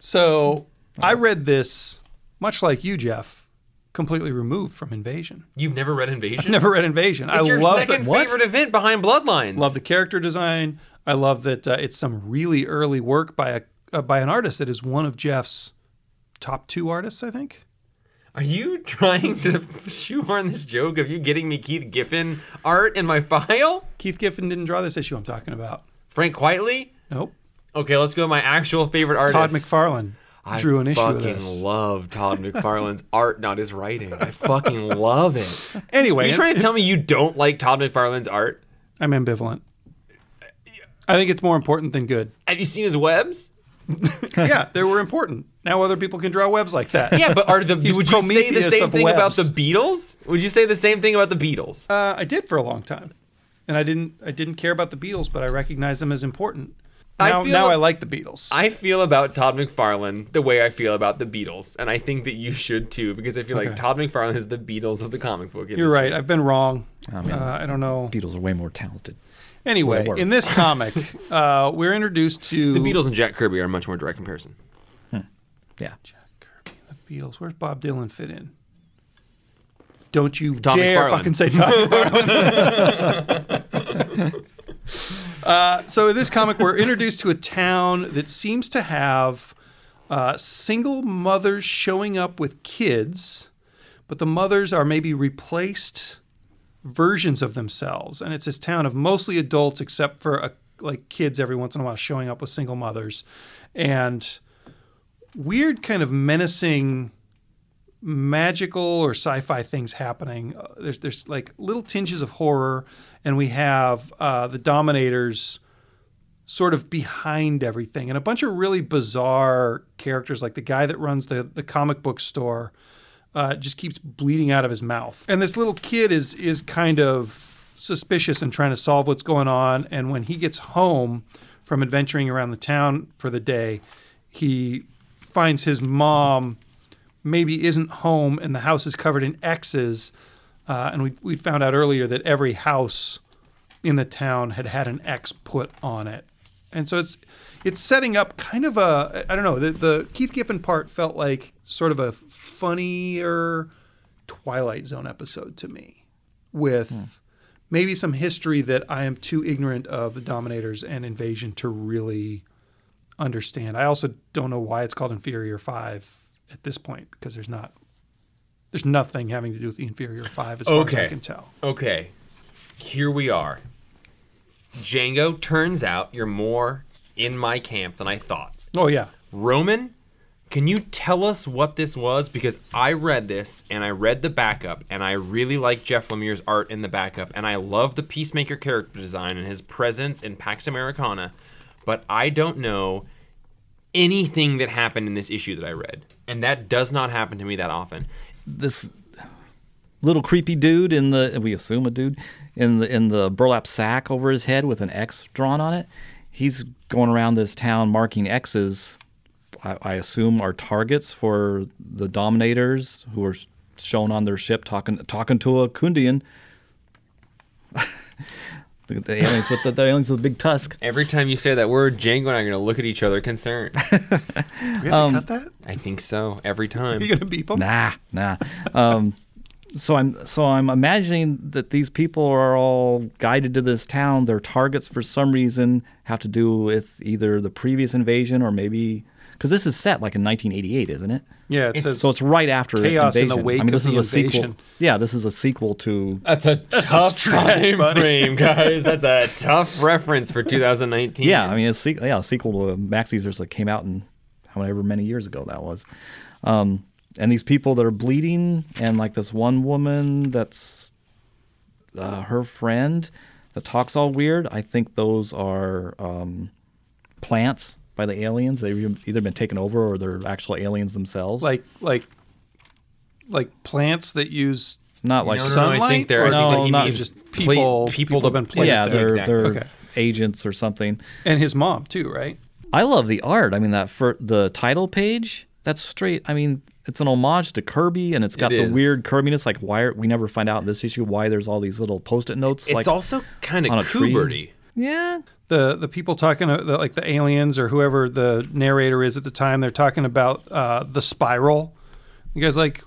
So 0.00 0.66
I 0.98 1.14
read 1.14 1.46
this, 1.46 2.00
much 2.40 2.64
like 2.64 2.82
you, 2.82 2.96
Jeff, 2.96 3.46
completely 3.92 4.32
removed 4.32 4.74
from 4.74 4.92
Invasion. 4.92 5.44
You've 5.54 5.74
never 5.74 5.94
read 5.94 6.08
Invasion? 6.08 6.50
Never 6.50 6.70
read 6.70 6.84
Invasion. 6.84 7.30
I 7.30 7.38
It's 7.38 7.46
your 7.46 7.60
love 7.60 7.76
second 7.76 8.06
the, 8.06 8.12
favorite 8.12 8.42
event 8.42 8.72
behind 8.72 9.04
Bloodlines. 9.04 9.56
love 9.56 9.74
the 9.74 9.80
character 9.80 10.18
design. 10.18 10.80
I 11.08 11.14
love 11.14 11.42
that 11.44 11.66
uh, 11.66 11.78
it's 11.80 11.96
some 11.96 12.28
really 12.28 12.66
early 12.66 13.00
work 13.00 13.34
by 13.34 13.50
a 13.52 13.62
uh, 13.94 14.02
by 14.02 14.20
an 14.20 14.28
artist 14.28 14.58
that 14.58 14.68
is 14.68 14.82
one 14.82 15.06
of 15.06 15.16
Jeff's 15.16 15.72
top 16.38 16.66
two 16.66 16.90
artists, 16.90 17.22
I 17.22 17.30
think. 17.30 17.64
Are 18.34 18.42
you 18.42 18.78
trying 18.84 19.40
to 19.40 19.64
shoehorn 19.86 20.48
this 20.48 20.64
joke 20.64 20.98
of 20.98 21.08
you 21.08 21.18
getting 21.18 21.48
me 21.48 21.56
Keith 21.56 21.90
Giffen 21.90 22.40
art 22.62 22.94
in 22.94 23.06
my 23.06 23.22
file? 23.22 23.86
Keith 23.96 24.18
Giffen 24.18 24.50
didn't 24.50 24.66
draw 24.66 24.82
this 24.82 24.98
issue 24.98 25.16
I'm 25.16 25.22
talking 25.22 25.54
about. 25.54 25.84
Frank 26.10 26.36
Quitely? 26.36 26.90
Nope. 27.10 27.32
Okay, 27.74 27.96
let's 27.96 28.12
go 28.12 28.24
to 28.24 28.28
my 28.28 28.42
actual 28.42 28.86
favorite 28.86 29.16
artist. 29.16 29.34
Todd 29.34 29.50
McFarlane 29.50 30.12
I 30.44 30.58
drew 30.58 30.78
an 30.80 30.88
issue 30.88 31.00
of 31.00 31.22
fucking 31.22 31.62
love 31.62 32.10
Todd 32.10 32.38
McFarlane's 32.42 33.02
art, 33.14 33.40
not 33.40 33.56
his 33.56 33.72
writing. 33.72 34.12
I 34.12 34.30
fucking 34.30 34.88
love 34.90 35.38
it. 35.38 35.82
Anyway, 35.90 36.26
Are 36.26 36.28
you 36.28 36.34
trying 36.34 36.54
to 36.54 36.60
tell 36.60 36.74
me 36.74 36.82
you 36.82 36.98
don't 36.98 37.38
like 37.38 37.58
Todd 37.58 37.80
McFarlane's 37.80 38.28
art? 38.28 38.62
I'm 39.00 39.12
ambivalent. 39.12 39.62
I 41.08 41.14
think 41.14 41.30
it's 41.30 41.42
more 41.42 41.56
important 41.56 41.92
than 41.92 42.06
good. 42.06 42.32
Have 42.46 42.60
you 42.60 42.66
seen 42.66 42.84
his 42.84 42.96
webs? 42.96 43.50
yeah, 44.36 44.68
they 44.74 44.82
were 44.82 45.00
important. 45.00 45.46
Now 45.64 45.80
other 45.80 45.96
people 45.96 46.18
can 46.18 46.30
draw 46.30 46.46
webs 46.48 46.74
like 46.74 46.90
that. 46.90 47.18
Yeah, 47.18 47.32
but 47.32 47.48
are 47.48 47.64
the 47.64 47.76
He's 47.80 47.96
would 47.96 48.10
you 48.10 48.22
say 48.22 48.50
the 48.50 48.70
same 48.70 48.84
of 48.84 48.92
thing 48.92 49.08
about 49.08 49.16
webs. 49.16 49.36
the 49.36 49.44
Beatles? 49.44 50.16
Would 50.26 50.42
you 50.42 50.50
say 50.50 50.66
the 50.66 50.76
same 50.76 51.00
thing 51.00 51.14
about 51.14 51.30
the 51.30 51.36
Beatles? 51.36 51.86
Uh, 51.88 52.14
I 52.16 52.24
did 52.24 52.48
for 52.48 52.58
a 52.58 52.62
long 52.62 52.82
time, 52.82 53.14
and 53.66 53.76
I 53.76 53.82
didn't. 53.82 54.14
I 54.24 54.30
didn't 54.30 54.56
care 54.56 54.72
about 54.72 54.90
the 54.90 54.96
Beatles, 54.96 55.32
but 55.32 55.42
I 55.42 55.46
recognized 55.46 56.00
them 56.00 56.12
as 56.12 56.22
important. 56.22 56.74
I 57.20 57.30
Now, 57.30 57.42
feel- 57.42 57.52
now 57.52 57.66
I 57.68 57.74
like 57.74 57.98
the 58.00 58.06
Beatles. 58.06 58.48
I 58.52 58.70
feel 58.70 59.02
about 59.02 59.34
Todd 59.34 59.56
McFarlane 59.56 60.30
the 60.32 60.40
way 60.40 60.64
I 60.64 60.70
feel 60.70 60.94
about 60.94 61.18
the 61.18 61.26
Beatles, 61.26 61.74
and 61.76 61.90
I 61.90 61.98
think 61.98 62.22
that 62.24 62.34
you 62.34 62.52
should 62.66 62.92
too, 62.92 63.12
because 63.14 63.36
I 63.36 63.42
feel 63.42 63.56
like 63.56 63.74
Todd 63.74 63.96
McFarlane 63.96 64.36
is 64.36 64.46
the 64.48 64.58
Beatles 64.58 65.02
of 65.02 65.10
the 65.10 65.18
comic 65.18 65.52
book. 65.52 65.68
You're 65.68 65.90
right. 65.90 66.12
I've 66.12 66.28
been 66.28 66.40
wrong. 66.42 66.86
I 67.12 67.20
mean, 67.22 67.32
Uh, 67.32 67.58
I 67.60 67.66
don't 67.66 67.80
know. 67.80 68.08
Beatles 68.12 68.36
are 68.36 68.40
way 68.40 68.52
more 68.52 68.70
talented. 68.70 69.16
Anyway, 69.66 69.98
Whatever. 69.98 70.16
in 70.18 70.28
this 70.28 70.48
comic, 70.48 70.94
uh, 71.32 71.72
we're 71.74 71.92
introduced 71.92 72.42
to 72.44 72.72
The 72.74 72.80
Beatles 72.80 73.06
and 73.06 73.14
Jack 73.14 73.34
Kirby 73.34 73.58
are 73.60 73.64
a 73.64 73.68
much 73.68 73.88
more 73.88 73.96
direct 73.96 74.16
comparison. 74.16 74.54
Yeah. 75.12 75.22
Jack 76.02 76.28
Kirby, 76.40 76.76
the 76.88 76.94
Beatles. 77.20 77.36
Where's 77.36 77.52
Bob 77.54 77.80
Dylan 77.80 78.10
fit 78.10 78.30
in? 78.30 78.50
Don't 80.12 80.40
you 80.40 80.54
Tom 80.56 80.78
dare 80.78 80.98
McFarlane. 80.98 81.10
fucking 81.10 81.34
say 81.34 81.48
Tom 81.50 81.70
McFarlane. 81.88 84.44
Uh, 85.48 85.86
so 85.86 86.08
in 86.08 86.14
this 86.14 86.28
comic, 86.30 86.58
we're 86.58 86.76
introduced 86.76 87.20
to 87.20 87.30
a 87.30 87.34
town 87.34 88.12
that 88.12 88.28
seems 88.28 88.68
to 88.68 88.82
have 88.82 89.54
uh, 90.10 90.36
single 90.36 91.02
mothers 91.02 91.64
showing 91.64 92.18
up 92.18 92.38
with 92.38 92.62
kids, 92.62 93.48
but 94.06 94.18
the 94.18 94.26
mothers 94.26 94.72
are 94.72 94.84
maybe 94.84 95.14
replaced 95.14 96.18
versions 96.84 97.42
of 97.42 97.54
themselves, 97.54 98.20
and 98.22 98.32
it's 98.34 98.44
this 98.44 98.58
town 98.58 98.86
of 98.86 98.94
mostly 98.94 99.38
adults, 99.38 99.80
except 99.80 100.20
for 100.20 100.42
uh 100.42 100.50
like 100.80 101.08
kids 101.08 101.40
every 101.40 101.56
once 101.56 101.74
in 101.74 101.80
a 101.80 101.84
while 101.84 101.96
showing 101.96 102.28
up 102.28 102.40
with 102.40 102.50
single 102.50 102.76
mothers, 102.76 103.24
and 103.74 104.38
weird 105.34 105.82
kind 105.82 106.02
of 106.02 106.12
menacing 106.12 107.10
magical 108.00 108.82
or 108.82 109.10
sci-fi 109.10 109.62
things 109.62 109.94
happening. 109.94 110.56
Uh, 110.56 110.68
there's 110.78 110.98
there's 110.98 111.28
like 111.28 111.52
little 111.58 111.82
tinges 111.82 112.22
of 112.22 112.30
horror, 112.30 112.84
and 113.24 113.36
we 113.36 113.48
have 113.48 114.12
uh, 114.18 114.46
the 114.46 114.58
Dominators 114.58 115.60
sort 116.46 116.72
of 116.72 116.88
behind 116.88 117.62
everything, 117.62 118.10
and 118.10 118.16
a 118.16 118.20
bunch 118.20 118.42
of 118.42 118.54
really 118.54 118.80
bizarre 118.80 119.82
characters, 119.98 120.42
like 120.42 120.54
the 120.54 120.60
guy 120.60 120.86
that 120.86 120.98
runs 120.98 121.26
the 121.26 121.42
the 121.42 121.62
comic 121.62 122.02
book 122.02 122.20
store. 122.20 122.72
Uh, 123.34 123.54
just 123.54 123.76
keeps 123.76 123.98
bleeding 123.98 124.50
out 124.50 124.64
of 124.64 124.70
his 124.70 124.82
mouth, 124.82 125.24
and 125.28 125.40
this 125.40 125.56
little 125.56 125.74
kid 125.74 126.10
is 126.10 126.32
is 126.34 126.62
kind 126.62 126.98
of 126.98 127.48
suspicious 127.76 128.42
and 128.42 128.52
trying 128.52 128.70
to 128.70 128.76
solve 128.76 129.06
what's 129.06 129.22
going 129.22 129.48
on. 129.48 129.86
And 129.90 130.10
when 130.10 130.24
he 130.24 130.36
gets 130.36 130.58
home 130.58 131.24
from 131.64 131.82
adventuring 131.82 132.28
around 132.28 132.50
the 132.50 132.56
town 132.56 133.08
for 133.16 133.30
the 133.30 133.38
day, 133.40 133.80
he 134.28 134.84
finds 135.20 135.64
his 135.64 135.80
mom 135.80 136.58
maybe 137.24 137.66
isn't 137.66 137.90
home 137.90 138.38
and 138.40 138.54
the 138.54 138.60
house 138.60 138.86
is 138.86 138.96
covered 138.96 139.22
in 139.22 139.36
X's. 139.42 140.12
Uh, 140.68 140.90
and 140.92 141.02
we, 141.02 141.14
we 141.22 141.34
found 141.34 141.62
out 141.62 141.72
earlier 141.72 142.06
that 142.06 142.22
every 142.22 142.52
house 142.52 143.18
in 143.82 143.96
the 143.96 144.04
town 144.04 144.50
had 144.50 144.66
had 144.66 144.86
an 144.86 145.00
X 145.04 145.32
put 145.32 145.70
on 145.82 146.06
it. 146.06 146.26
And 146.70 146.86
so 146.86 146.98
it's 146.98 147.16
it's 147.64 147.80
setting 147.80 148.16
up 148.16 148.36
kind 148.36 148.66
of 148.66 148.76
a 148.76 149.24
I 149.28 149.34
don't 149.34 149.44
know 149.44 149.58
the, 149.58 149.70
the 149.70 150.08
Keith 150.12 150.32
Giffen 150.32 150.60
part 150.60 150.90
felt 150.90 151.16
like 151.16 151.54
sort 151.64 151.90
of 151.92 151.98
a 151.98 152.12
funnier 152.12 153.70
Twilight 154.26 154.86
Zone 154.86 155.06
episode 155.06 155.56
to 155.56 155.68
me, 155.68 156.04
with 156.52 156.92
maybe 157.70 157.94
some 157.94 158.12
history 158.12 158.60
that 158.60 158.84
I 158.88 159.04
am 159.04 159.16
too 159.16 159.42
ignorant 159.42 159.86
of 159.86 160.12
the 160.12 160.20
Dominators 160.20 160.84
and 160.84 161.06
Invasion 161.06 161.52
to 161.52 161.68
really 161.68 162.44
understand. 163.18 163.76
I 163.76 163.84
also 163.84 164.14
don't 164.34 164.50
know 164.50 164.60
why 164.60 164.82
it's 164.84 164.94
called 164.94 165.12
Inferior 165.12 165.56
Five 165.56 166.18
at 166.52 166.62
this 166.64 166.76
point 166.76 167.08
because 167.12 167.34
there's 167.34 167.48
not 167.48 167.72
there's 168.70 168.84
nothing 168.84 169.28
having 169.30 169.52
to 169.52 169.58
do 169.58 169.66
with 169.66 169.76
the 169.76 169.84
Inferior 169.86 170.24
Five 170.24 170.60
as 170.60 170.66
far 170.66 170.74
as 170.74 170.80
I 170.80 170.82
Okay. 170.98 171.08
can 171.08 171.20
tell. 171.20 171.48
Okay, 171.62 172.08
here 172.76 173.10
we 173.10 173.28
are. 173.30 173.60
Django, 174.76 175.40
turns 175.40 175.82
out 175.82 176.08
you're 176.12 176.26
more 176.26 176.84
in 177.16 177.36
my 177.36 177.58
camp 177.58 177.96
than 177.96 178.06
I 178.06 178.16
thought. 178.18 178.54
Oh 178.76 178.86
yeah, 178.86 179.06
Roman, 179.32 179.94
can 180.50 180.68
you 180.68 180.80
tell 180.80 181.24
us 181.24 181.46
what 181.46 181.76
this 181.76 181.96
was? 181.96 182.28
Because 182.28 182.58
I 182.72 182.92
read 182.92 183.28
this 183.28 183.64
and 183.70 183.82
I 183.82 183.90
read 183.90 184.22
the 184.22 184.30
backup, 184.30 184.84
and 184.88 185.02
I 185.02 185.12
really 185.12 185.58
like 185.58 185.84
Jeff 185.84 186.08
Lemire's 186.08 186.42
art 186.46 186.70
in 186.70 186.82
the 186.82 186.88
backup, 186.88 187.32
and 187.34 187.46
I 187.46 187.56
love 187.56 187.94
the 187.96 188.02
Peacemaker 188.02 188.56
character 188.56 188.98
design 189.00 189.36
and 189.36 189.46
his 189.46 189.60
presence 189.62 190.22
in 190.22 190.36
Pax 190.36 190.66
Americana, 190.66 191.32
but 191.84 192.04
I 192.08 192.28
don't 192.28 192.58
know 192.58 193.06
anything 193.94 194.58
that 194.58 194.68
happened 194.68 195.08
in 195.08 195.14
this 195.14 195.30
issue 195.30 195.56
that 195.56 195.66
I 195.66 195.72
read, 195.72 196.04
and 196.28 196.42
that 196.42 196.68
does 196.68 196.92
not 196.92 197.10
happen 197.10 197.38
to 197.38 197.44
me 197.44 197.56
that 197.56 197.70
often. 197.70 198.06
This 198.56 198.88
little 200.00 200.22
creepy 200.22 200.54
dude 200.54 200.92
in 200.92 201.10
the 201.10 201.38
we 201.42 201.52
assume 201.52 201.86
a 201.86 201.90
dude 201.90 202.18
in 202.54 202.78
the 202.78 202.92
in 202.92 203.08
the 203.08 203.30
burlap 203.30 203.66
sack 203.66 204.10
over 204.10 204.30
his 204.30 204.44
head 204.44 204.64
with 204.64 204.80
an 204.80 204.90
X 204.90 205.28
drawn 205.34 205.60
on 205.60 205.74
it. 205.74 205.86
He's 206.30 206.64
going 206.88 207.10
around 207.10 207.34
this 207.34 207.54
town 207.54 207.90
marking 207.90 208.28
X's. 208.28 208.96
I, 209.64 209.76
I 209.82 209.94
assume 209.94 210.40
are 210.40 210.52
targets 210.52 211.10
for 211.10 211.66
the 211.78 212.08
Dominators 212.08 213.06
who 213.14 213.24
are 213.24 213.34
shown 213.76 214.10
on 214.10 214.24
their 214.24 214.36
ship 214.36 214.64
talking 214.64 214.98
talking 215.06 215.38
to 215.40 215.60
a 215.60 215.68
Khundian. 215.68 216.22
the, 218.88 219.00
the 219.00 219.22
aliens 219.22 219.48
with 219.48 219.62
the, 219.62 219.70
the 219.70 219.84
aliens 219.84 220.10
with 220.10 220.22
the 220.22 220.28
big 220.28 220.38
tusk. 220.38 220.76
Every 220.82 221.04
time 221.06 221.28
you 221.28 221.36
say 221.36 221.54
that 221.54 221.70
word, 221.70 221.98
Django 221.98 222.28
and 222.28 222.30
I 222.30 222.40
are 222.40 222.44
going 222.44 222.52
to 222.52 222.58
look 222.58 222.78
at 222.78 222.84
each 222.84 223.02
other 223.02 223.20
concerned. 223.20 223.74
we 223.92 223.98
have 224.00 224.82
to 224.82 225.10
cut 225.12 225.26
that. 225.28 225.48
I 225.66 225.74
think 225.74 226.00
so, 226.00 226.40
every 226.44 226.68
time. 226.78 227.00
Are 227.00 227.04
you 227.04 227.14
gonna 227.14 227.24
beep 227.24 227.46
them? 227.46 227.60
Nah, 227.60 227.92
nah. 228.12 228.36
Um, 228.74 229.14
so 229.76 229.96
I'm 229.96 230.26
so 230.26 230.46
I'm 230.46 230.70
imagining 230.70 231.38
that 231.42 231.70
these 231.70 231.90
people 231.90 232.24
are 232.24 232.56
all 232.56 233.10
guided 233.18 233.54
to 233.54 233.62
this 233.62 233.84
town. 233.84 234.24
Their 234.24 234.40
targets 234.40 234.88
for 234.88 235.02
some 235.02 235.32
reason 235.32 235.82
have 236.04 236.18
to 236.20 236.28
do 236.28 236.56
with 236.56 237.00
either 237.02 237.40
the 237.40 237.50
previous 237.50 237.92
invasion 237.92 238.42
or 238.42 238.50
maybe 238.50 239.04
because 239.32 239.50
this 239.50 239.66
is 239.66 239.76
set 239.76 240.00
like 240.00 240.14
in 240.14 240.24
1988, 240.24 240.88
isn't 240.88 241.10
it? 241.10 241.22
Yeah, 241.50 241.68
it 241.68 241.76
It's- 241.76 241.82
says 241.84 242.00
So 242.00 242.10
it's 242.10 242.20
right 242.20 242.48
after 242.50 242.76
Chaos 242.82 243.16
in 243.16 243.28
the 243.28 243.34
invasion. 243.34 243.44
wake 243.44 243.60
I 243.60 243.64
mean, 243.64 243.74
of 243.74 243.82
this 243.82 243.92
the 243.92 243.98
is 243.98 244.06
a 244.06 244.10
sequel. 244.10 244.54
Yeah, 244.78 244.98
this 244.98 245.14
is 245.14 245.24
a 245.24 245.30
sequel 245.30 245.74
to. 245.76 246.20
That's 246.22 246.44
a 246.44 246.56
tough 246.56 247.18
stretch, 247.18 247.44
time 247.70 247.78
buddy. 247.78 248.00
frame, 248.00 248.36
guys. 248.36 248.84
That's 248.84 249.04
a 249.04 249.28
tough 249.36 249.82
reference 249.82 250.30
for 250.30 250.42
2019. 250.42 251.26
Yeah, 251.26 251.46
I 251.48 251.56
mean, 251.56 251.68
it's 251.68 251.78
se- 251.78 251.96
yeah, 252.02 252.18
a 252.18 252.22
sequel 252.22 252.68
to 252.68 252.76
Max 252.76 253.10
Caesars 253.10 253.38
that 253.38 253.46
came 253.46 253.66
out 253.68 253.84
in 253.84 254.02
however 254.48 254.82
many 254.82 255.04
years 255.04 255.26
ago 255.26 255.44
that 255.48 255.62
was. 255.62 255.84
Um, 256.44 256.84
and 257.18 257.32
these 257.32 257.42
people 257.42 257.74
that 257.76 257.86
are 257.86 257.90
bleeding, 257.90 258.64
and 258.78 258.98
like 258.98 259.14
this 259.14 259.32
one 259.32 259.64
woman 259.64 260.30
that's 260.30 260.92
uh, 261.96 262.22
her 262.24 262.44
friend 262.44 263.10
that 263.54 263.64
talks 263.64 263.96
all 263.96 264.12
weird. 264.12 264.46
I 264.52 264.60
think 264.60 264.96
those 264.96 265.32
are 265.32 265.94
um, 265.98 266.50
plants 267.22 267.77
by 267.98 268.06
the 268.06 268.22
aliens. 268.22 268.60
They've 268.62 268.98
either 269.06 269.20
been 269.20 269.34
taken 269.34 269.58
over 269.58 269.86
or 269.86 269.98
they're 269.98 270.22
actual 270.26 270.56
aliens 270.56 270.94
themselves. 270.94 271.42
like 271.42 271.62
like 271.82 272.04
like 273.28 273.50
plants 273.62 274.12
that 274.12 274.30
use 274.30 274.78
not 275.02 275.26
like 275.26 275.38
no, 275.38 275.44
no, 275.44 275.48
no, 275.48 275.54
sunlight. 275.54 275.80
I 275.82 275.88
think 275.90 276.08
they're 276.08 276.22
or 276.24 276.26
I 276.28 276.30
think 276.54 276.64
No, 276.64 276.66
not 276.68 276.84
means 276.86 276.98
just 276.98 277.14
pla- 277.32 277.44
people- 277.44 277.88
people 277.92 278.20
have 278.22 278.32
been 278.32 278.46
placed 278.46 278.68
yeah, 278.68 278.86
there. 278.86 278.92
they're 278.94 279.08
Exactly. 279.08 279.34
they're 279.34 279.46
Okay. 279.46 279.66
agents 279.96 280.46
or 280.46 280.52
something. 280.52 281.00
and 281.26 281.38
his 281.38 281.54
mom 281.54 281.84
too, 281.84 282.08
right? 282.10 282.38
I 282.72 282.82
love 282.82 283.08
the 283.08 283.20
art. 283.22 283.52
I 283.54 283.58
mean, 283.58 283.70
that 283.72 283.90
for 283.90 284.16
the 284.20 284.50
title 284.50 284.88
page, 284.88 285.46
that's 285.64 285.80
straight. 285.82 286.22
I 286.26 286.34
mean, 286.34 286.62
it's 286.86 287.00
an 287.00 287.08
homage 287.08 287.52
to 287.54 287.62
Kirby, 287.62 288.14
and 288.14 288.24
it's 288.24 288.36
got 288.36 288.52
It 288.52 288.58
the 288.58 288.62
is. 288.64 288.72
weird 288.72 289.04
Kirbiness. 289.04 289.44
Like, 289.46 289.58
why 289.58 289.80
are, 289.82 289.92
we 289.94 290.06
never 290.06 290.26
find 290.28 290.48
out 290.48 290.60
in 290.62 290.66
this 290.66 290.84
issue 290.84 291.04
why 291.04 291.28
there's 291.28 291.48
all 291.48 291.60
these 291.60 291.80
little 291.80 291.98
post-it 292.00 292.36
notes. 292.38 292.66
It's 292.66 292.74
like, 292.74 292.88
also 292.88 293.22
kind 293.42 293.66
on 293.68 293.78
of 293.78 293.86
a 293.86 293.88
tree. 293.88 294.12
Kuberty. 294.12 294.50
Yeah, 294.78 295.20
the 295.48 295.74
the 295.76 295.88
people 295.88 296.14
talking 296.14 296.48
uh, 296.48 296.58
the, 296.58 296.78
like 296.78 296.92
the 296.92 297.08
aliens 297.10 297.58
or 297.58 297.68
whoever 297.68 298.08
the 298.08 298.48
narrator 298.52 299.02
is 299.02 299.16
at 299.16 299.24
the 299.24 299.30
time 299.30 299.60
they're 299.60 299.70
talking 299.70 300.04
about 300.04 300.46
uh, 300.50 300.84
the 300.84 301.02
spiral 301.02 301.74
you 302.34 302.40
guys 302.42 302.56
like 302.56 302.82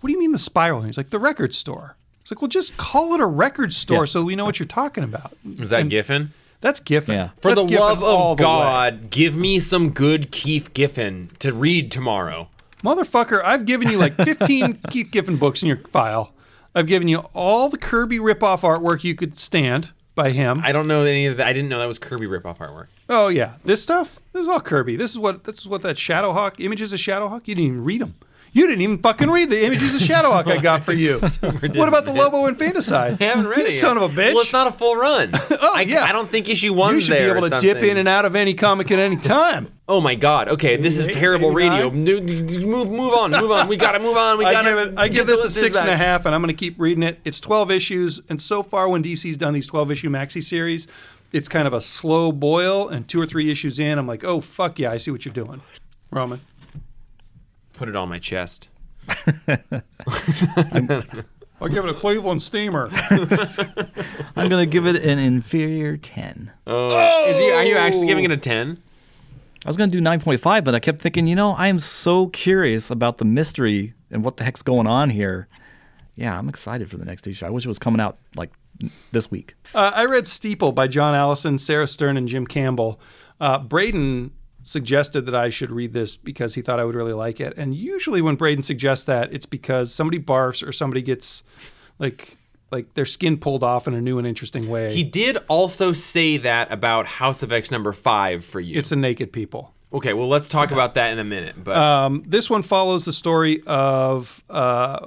what 0.00 0.08
do 0.08 0.12
you 0.12 0.18
mean 0.18 0.32
the 0.32 0.38
spiral 0.38 0.78
and 0.78 0.86
he's 0.88 0.96
like 0.96 1.10
the 1.10 1.18
record 1.18 1.54
store 1.54 1.96
it's 2.22 2.30
like 2.32 2.40
well 2.42 2.48
just 2.48 2.76
call 2.76 3.14
it 3.14 3.20
a 3.20 3.26
record 3.26 3.72
store 3.72 4.00
Yeah. 4.00 4.04
so 4.06 4.24
we 4.24 4.34
know 4.34 4.44
what 4.44 4.58
you're 4.58 4.66
talking 4.66 5.04
about 5.04 5.32
Is 5.58 5.70
that 5.70 5.80
And 5.82 5.90
Giffen? 5.90 6.32
that's 6.60 6.80
giffen 6.80 7.14
Yeah. 7.14 7.28
For 7.40 7.50
That's 7.54 7.60
the 7.62 7.66
Giffen 7.68 7.84
love 7.84 8.02
of 8.02 8.38
the 8.38 8.42
way. 8.44 8.48
God, 8.48 9.10
give 9.10 9.36
me 9.36 9.60
some 9.60 9.90
good 9.90 10.30
Keith 10.32 10.72
Giffen 10.74 11.30
to 11.38 11.52
read 11.52 11.92
tomorrow. 11.92 12.48
motherfucker 12.82 13.40
i've 13.44 13.64
given 13.66 13.88
you 13.90 13.98
like 13.98 14.14
15 14.16 14.80
keith 14.90 15.10
giffen 15.10 15.36
books 15.36 15.62
in 15.62 15.68
your 15.68 15.78
file 15.88 16.32
i've 16.74 16.86
given 16.86 17.08
you 17.08 17.18
all 17.34 17.68
the 17.68 17.78
kirby 17.78 18.18
ripoff 18.18 18.60
artwork 18.62 19.04
you 19.04 19.14
could 19.14 19.38
stand 19.38 19.92
by 20.16 20.30
him 20.30 20.60
I 20.64 20.72
don't 20.72 20.88
know 20.88 21.04
any 21.04 21.26
of 21.26 21.36
that. 21.36 21.46
I 21.46 21.52
didn't 21.52 21.68
know 21.68 21.78
that 21.78 21.86
was 21.86 22.00
Kirby 22.00 22.26
ripoff 22.26 22.58
artwork. 22.58 22.88
Oh 23.08 23.28
yeah, 23.28 23.54
this 23.64 23.80
stuff. 23.80 24.18
This 24.32 24.42
is 24.42 24.48
all 24.48 24.60
Kirby. 24.60 24.96
This 24.96 25.12
is 25.12 25.18
what 25.18 25.44
this 25.44 25.58
is 25.58 25.68
what 25.68 25.82
that 25.82 25.94
Shadowhawk 25.94 26.58
images 26.58 26.92
of 26.92 26.98
Shadowhawk. 26.98 27.46
You 27.46 27.54
didn't 27.54 27.68
even 27.68 27.84
read 27.84 28.00
them. 28.00 28.16
You 28.56 28.66
didn't 28.66 28.80
even 28.80 28.96
fucking 28.96 29.28
read 29.28 29.50
the 29.50 29.66
images 29.66 29.94
of 29.94 30.00
Shadowhawk 30.00 30.46
I 30.46 30.56
got 30.56 30.82
for 30.82 30.94
you. 30.94 31.18
what 31.40 31.88
about 31.90 32.06
the 32.06 32.12
Lobo 32.14 32.46
Infanticide? 32.46 33.20
I 33.20 33.24
haven't 33.26 33.48
read 33.48 33.58
you 33.58 33.64
it. 33.66 33.72
yet. 33.72 33.80
son 33.82 33.98
of 33.98 34.02
a 34.04 34.08
bitch. 34.08 34.32
Well, 34.32 34.40
it's 34.44 34.52
not 34.54 34.66
a 34.66 34.72
full 34.72 34.96
run. 34.96 35.30
oh, 35.34 35.72
I, 35.76 35.82
yeah. 35.82 36.04
I 36.04 36.12
don't 36.12 36.30
think 36.30 36.48
issue 36.48 36.72
one. 36.72 36.94
you 36.94 37.02
should 37.02 37.18
be 37.18 37.24
able 37.24 37.46
to 37.50 37.58
dip 37.58 37.82
in 37.82 37.98
and 37.98 38.08
out 38.08 38.24
of 38.24 38.34
any 38.34 38.54
comic 38.54 38.90
at 38.90 38.98
any 38.98 39.18
time. 39.18 39.74
Oh 39.86 40.00
my 40.00 40.14
God. 40.14 40.48
Okay, 40.48 40.78
this 40.78 40.96
is 40.96 41.06
terrible 41.08 41.50
radio. 41.52 41.88
89? 41.88 42.04
No, 42.04 42.16
n- 42.16 42.28
n- 42.48 42.66
Move, 42.66 42.88
move 42.90 43.12
on, 43.12 43.30
move 43.32 43.50
on. 43.50 43.68
We 43.68 43.76
gotta 43.76 43.98
move 43.98 44.16
on. 44.16 44.38
We 44.38 44.44
I 44.46 44.52
gotta. 44.52 44.70
give 44.70 44.78
it. 44.78 44.94
I 44.98 45.08
give 45.08 45.26
this 45.26 45.42
a 45.42 45.44
listeners 45.44 45.62
six 45.62 45.76
and 45.76 45.88
a 45.88 45.92
back. 45.92 46.00
half, 46.00 46.24
and 46.24 46.34
I'm 46.34 46.40
going 46.40 46.48
to 46.48 46.58
keep 46.58 46.76
reading 46.80 47.02
it. 47.02 47.20
It's 47.26 47.40
12 47.40 47.70
issues, 47.70 48.22
and 48.30 48.40
so 48.40 48.62
far, 48.62 48.88
when 48.88 49.02
DC's 49.02 49.36
done 49.36 49.52
these 49.52 49.66
12 49.66 49.90
issue 49.90 50.08
maxi 50.08 50.42
series, 50.42 50.86
it's 51.30 51.46
kind 51.50 51.68
of 51.68 51.74
a 51.74 51.82
slow 51.82 52.32
boil. 52.32 52.88
And 52.88 53.06
two 53.06 53.20
or 53.20 53.26
three 53.26 53.50
issues 53.50 53.78
in, 53.78 53.98
I'm 53.98 54.06
like, 54.06 54.24
oh 54.24 54.40
fuck 54.40 54.78
yeah, 54.78 54.92
I 54.92 54.96
see 54.96 55.10
what 55.10 55.26
you're 55.26 55.34
doing, 55.34 55.60
Roman. 56.10 56.40
Put 57.76 57.88
it 57.88 57.96
on 57.96 58.08
my 58.08 58.18
chest. 58.18 58.68
I'll 59.48 59.58
give 61.68 61.84
it 61.84 61.90
a 61.90 61.94
Cleveland 61.94 62.42
steamer. 62.42 62.90
I'm 64.36 64.48
gonna 64.48 64.66
give 64.66 64.86
it 64.86 64.96
an 64.96 65.18
inferior 65.18 65.96
ten. 65.96 66.52
Oh, 66.66 67.24
is 67.28 67.36
he, 67.36 67.52
are 67.52 67.64
you 67.64 67.76
actually 67.76 68.06
giving 68.06 68.24
it 68.24 68.30
a 68.30 68.36
ten? 68.36 68.82
I 69.64 69.68
was 69.68 69.76
gonna 69.76 69.92
do 69.92 70.00
nine 70.00 70.20
point 70.20 70.40
five, 70.40 70.64
but 70.64 70.74
I 70.74 70.80
kept 70.80 71.00
thinking, 71.00 71.26
you 71.26 71.36
know, 71.36 71.52
I 71.52 71.68
am 71.68 71.78
so 71.78 72.28
curious 72.28 72.90
about 72.90 73.18
the 73.18 73.24
mystery 73.24 73.94
and 74.10 74.24
what 74.24 74.36
the 74.36 74.44
heck's 74.44 74.62
going 74.62 74.86
on 74.86 75.10
here. 75.10 75.48
Yeah, 76.14 76.38
I'm 76.38 76.48
excited 76.48 76.90
for 76.90 76.96
the 76.96 77.04
next 77.04 77.26
issue. 77.26 77.46
I 77.46 77.50
wish 77.50 77.64
it 77.64 77.68
was 77.68 77.78
coming 77.78 78.00
out 78.00 78.18
like 78.36 78.52
this 79.12 79.30
week. 79.30 79.54
Uh, 79.74 79.92
I 79.94 80.06
read 80.06 80.28
Steeple 80.28 80.72
by 80.72 80.88
John 80.88 81.14
Allison, 81.14 81.58
Sarah 81.58 81.88
Stern, 81.88 82.16
and 82.16 82.28
Jim 82.28 82.46
Campbell. 82.46 83.00
Uh, 83.40 83.58
Braden 83.58 84.32
suggested 84.66 85.26
that 85.26 85.34
I 85.34 85.48
should 85.48 85.70
read 85.70 85.92
this 85.92 86.16
because 86.16 86.56
he 86.56 86.60
thought 86.60 86.80
I 86.80 86.84
would 86.84 86.96
really 86.96 87.12
like 87.12 87.40
it. 87.40 87.54
And 87.56 87.74
usually, 87.74 88.20
when 88.20 88.34
Braden 88.34 88.64
suggests 88.64 89.04
that, 89.06 89.32
it's 89.32 89.46
because 89.46 89.94
somebody 89.94 90.18
barfs 90.18 90.66
or 90.66 90.72
somebody 90.72 91.00
gets 91.02 91.42
like 91.98 92.36
like 92.72 92.92
their 92.94 93.04
skin 93.04 93.38
pulled 93.38 93.62
off 93.62 93.86
in 93.86 93.94
a 93.94 94.00
new 94.00 94.18
and 94.18 94.26
interesting 94.26 94.68
way. 94.68 94.92
He 94.92 95.04
did 95.04 95.38
also 95.48 95.92
say 95.92 96.36
that 96.38 96.70
about 96.72 97.06
House 97.06 97.44
of 97.44 97.52
X 97.52 97.70
number 97.70 97.92
five 97.92 98.44
for 98.44 98.58
you. 98.60 98.76
it's 98.76 98.88
the 98.90 98.96
naked 98.96 99.32
people. 99.32 99.72
Okay, 99.92 100.12
well, 100.12 100.26
let's 100.28 100.48
talk 100.48 100.72
about 100.72 100.94
that 100.94 101.12
in 101.12 101.20
a 101.20 101.24
minute. 101.24 101.54
But 101.62 101.76
Um, 101.76 102.24
this 102.26 102.50
one 102.50 102.62
follows 102.62 103.04
the 103.04 103.12
story 103.12 103.62
of 103.68 104.42
uh, 104.50 105.06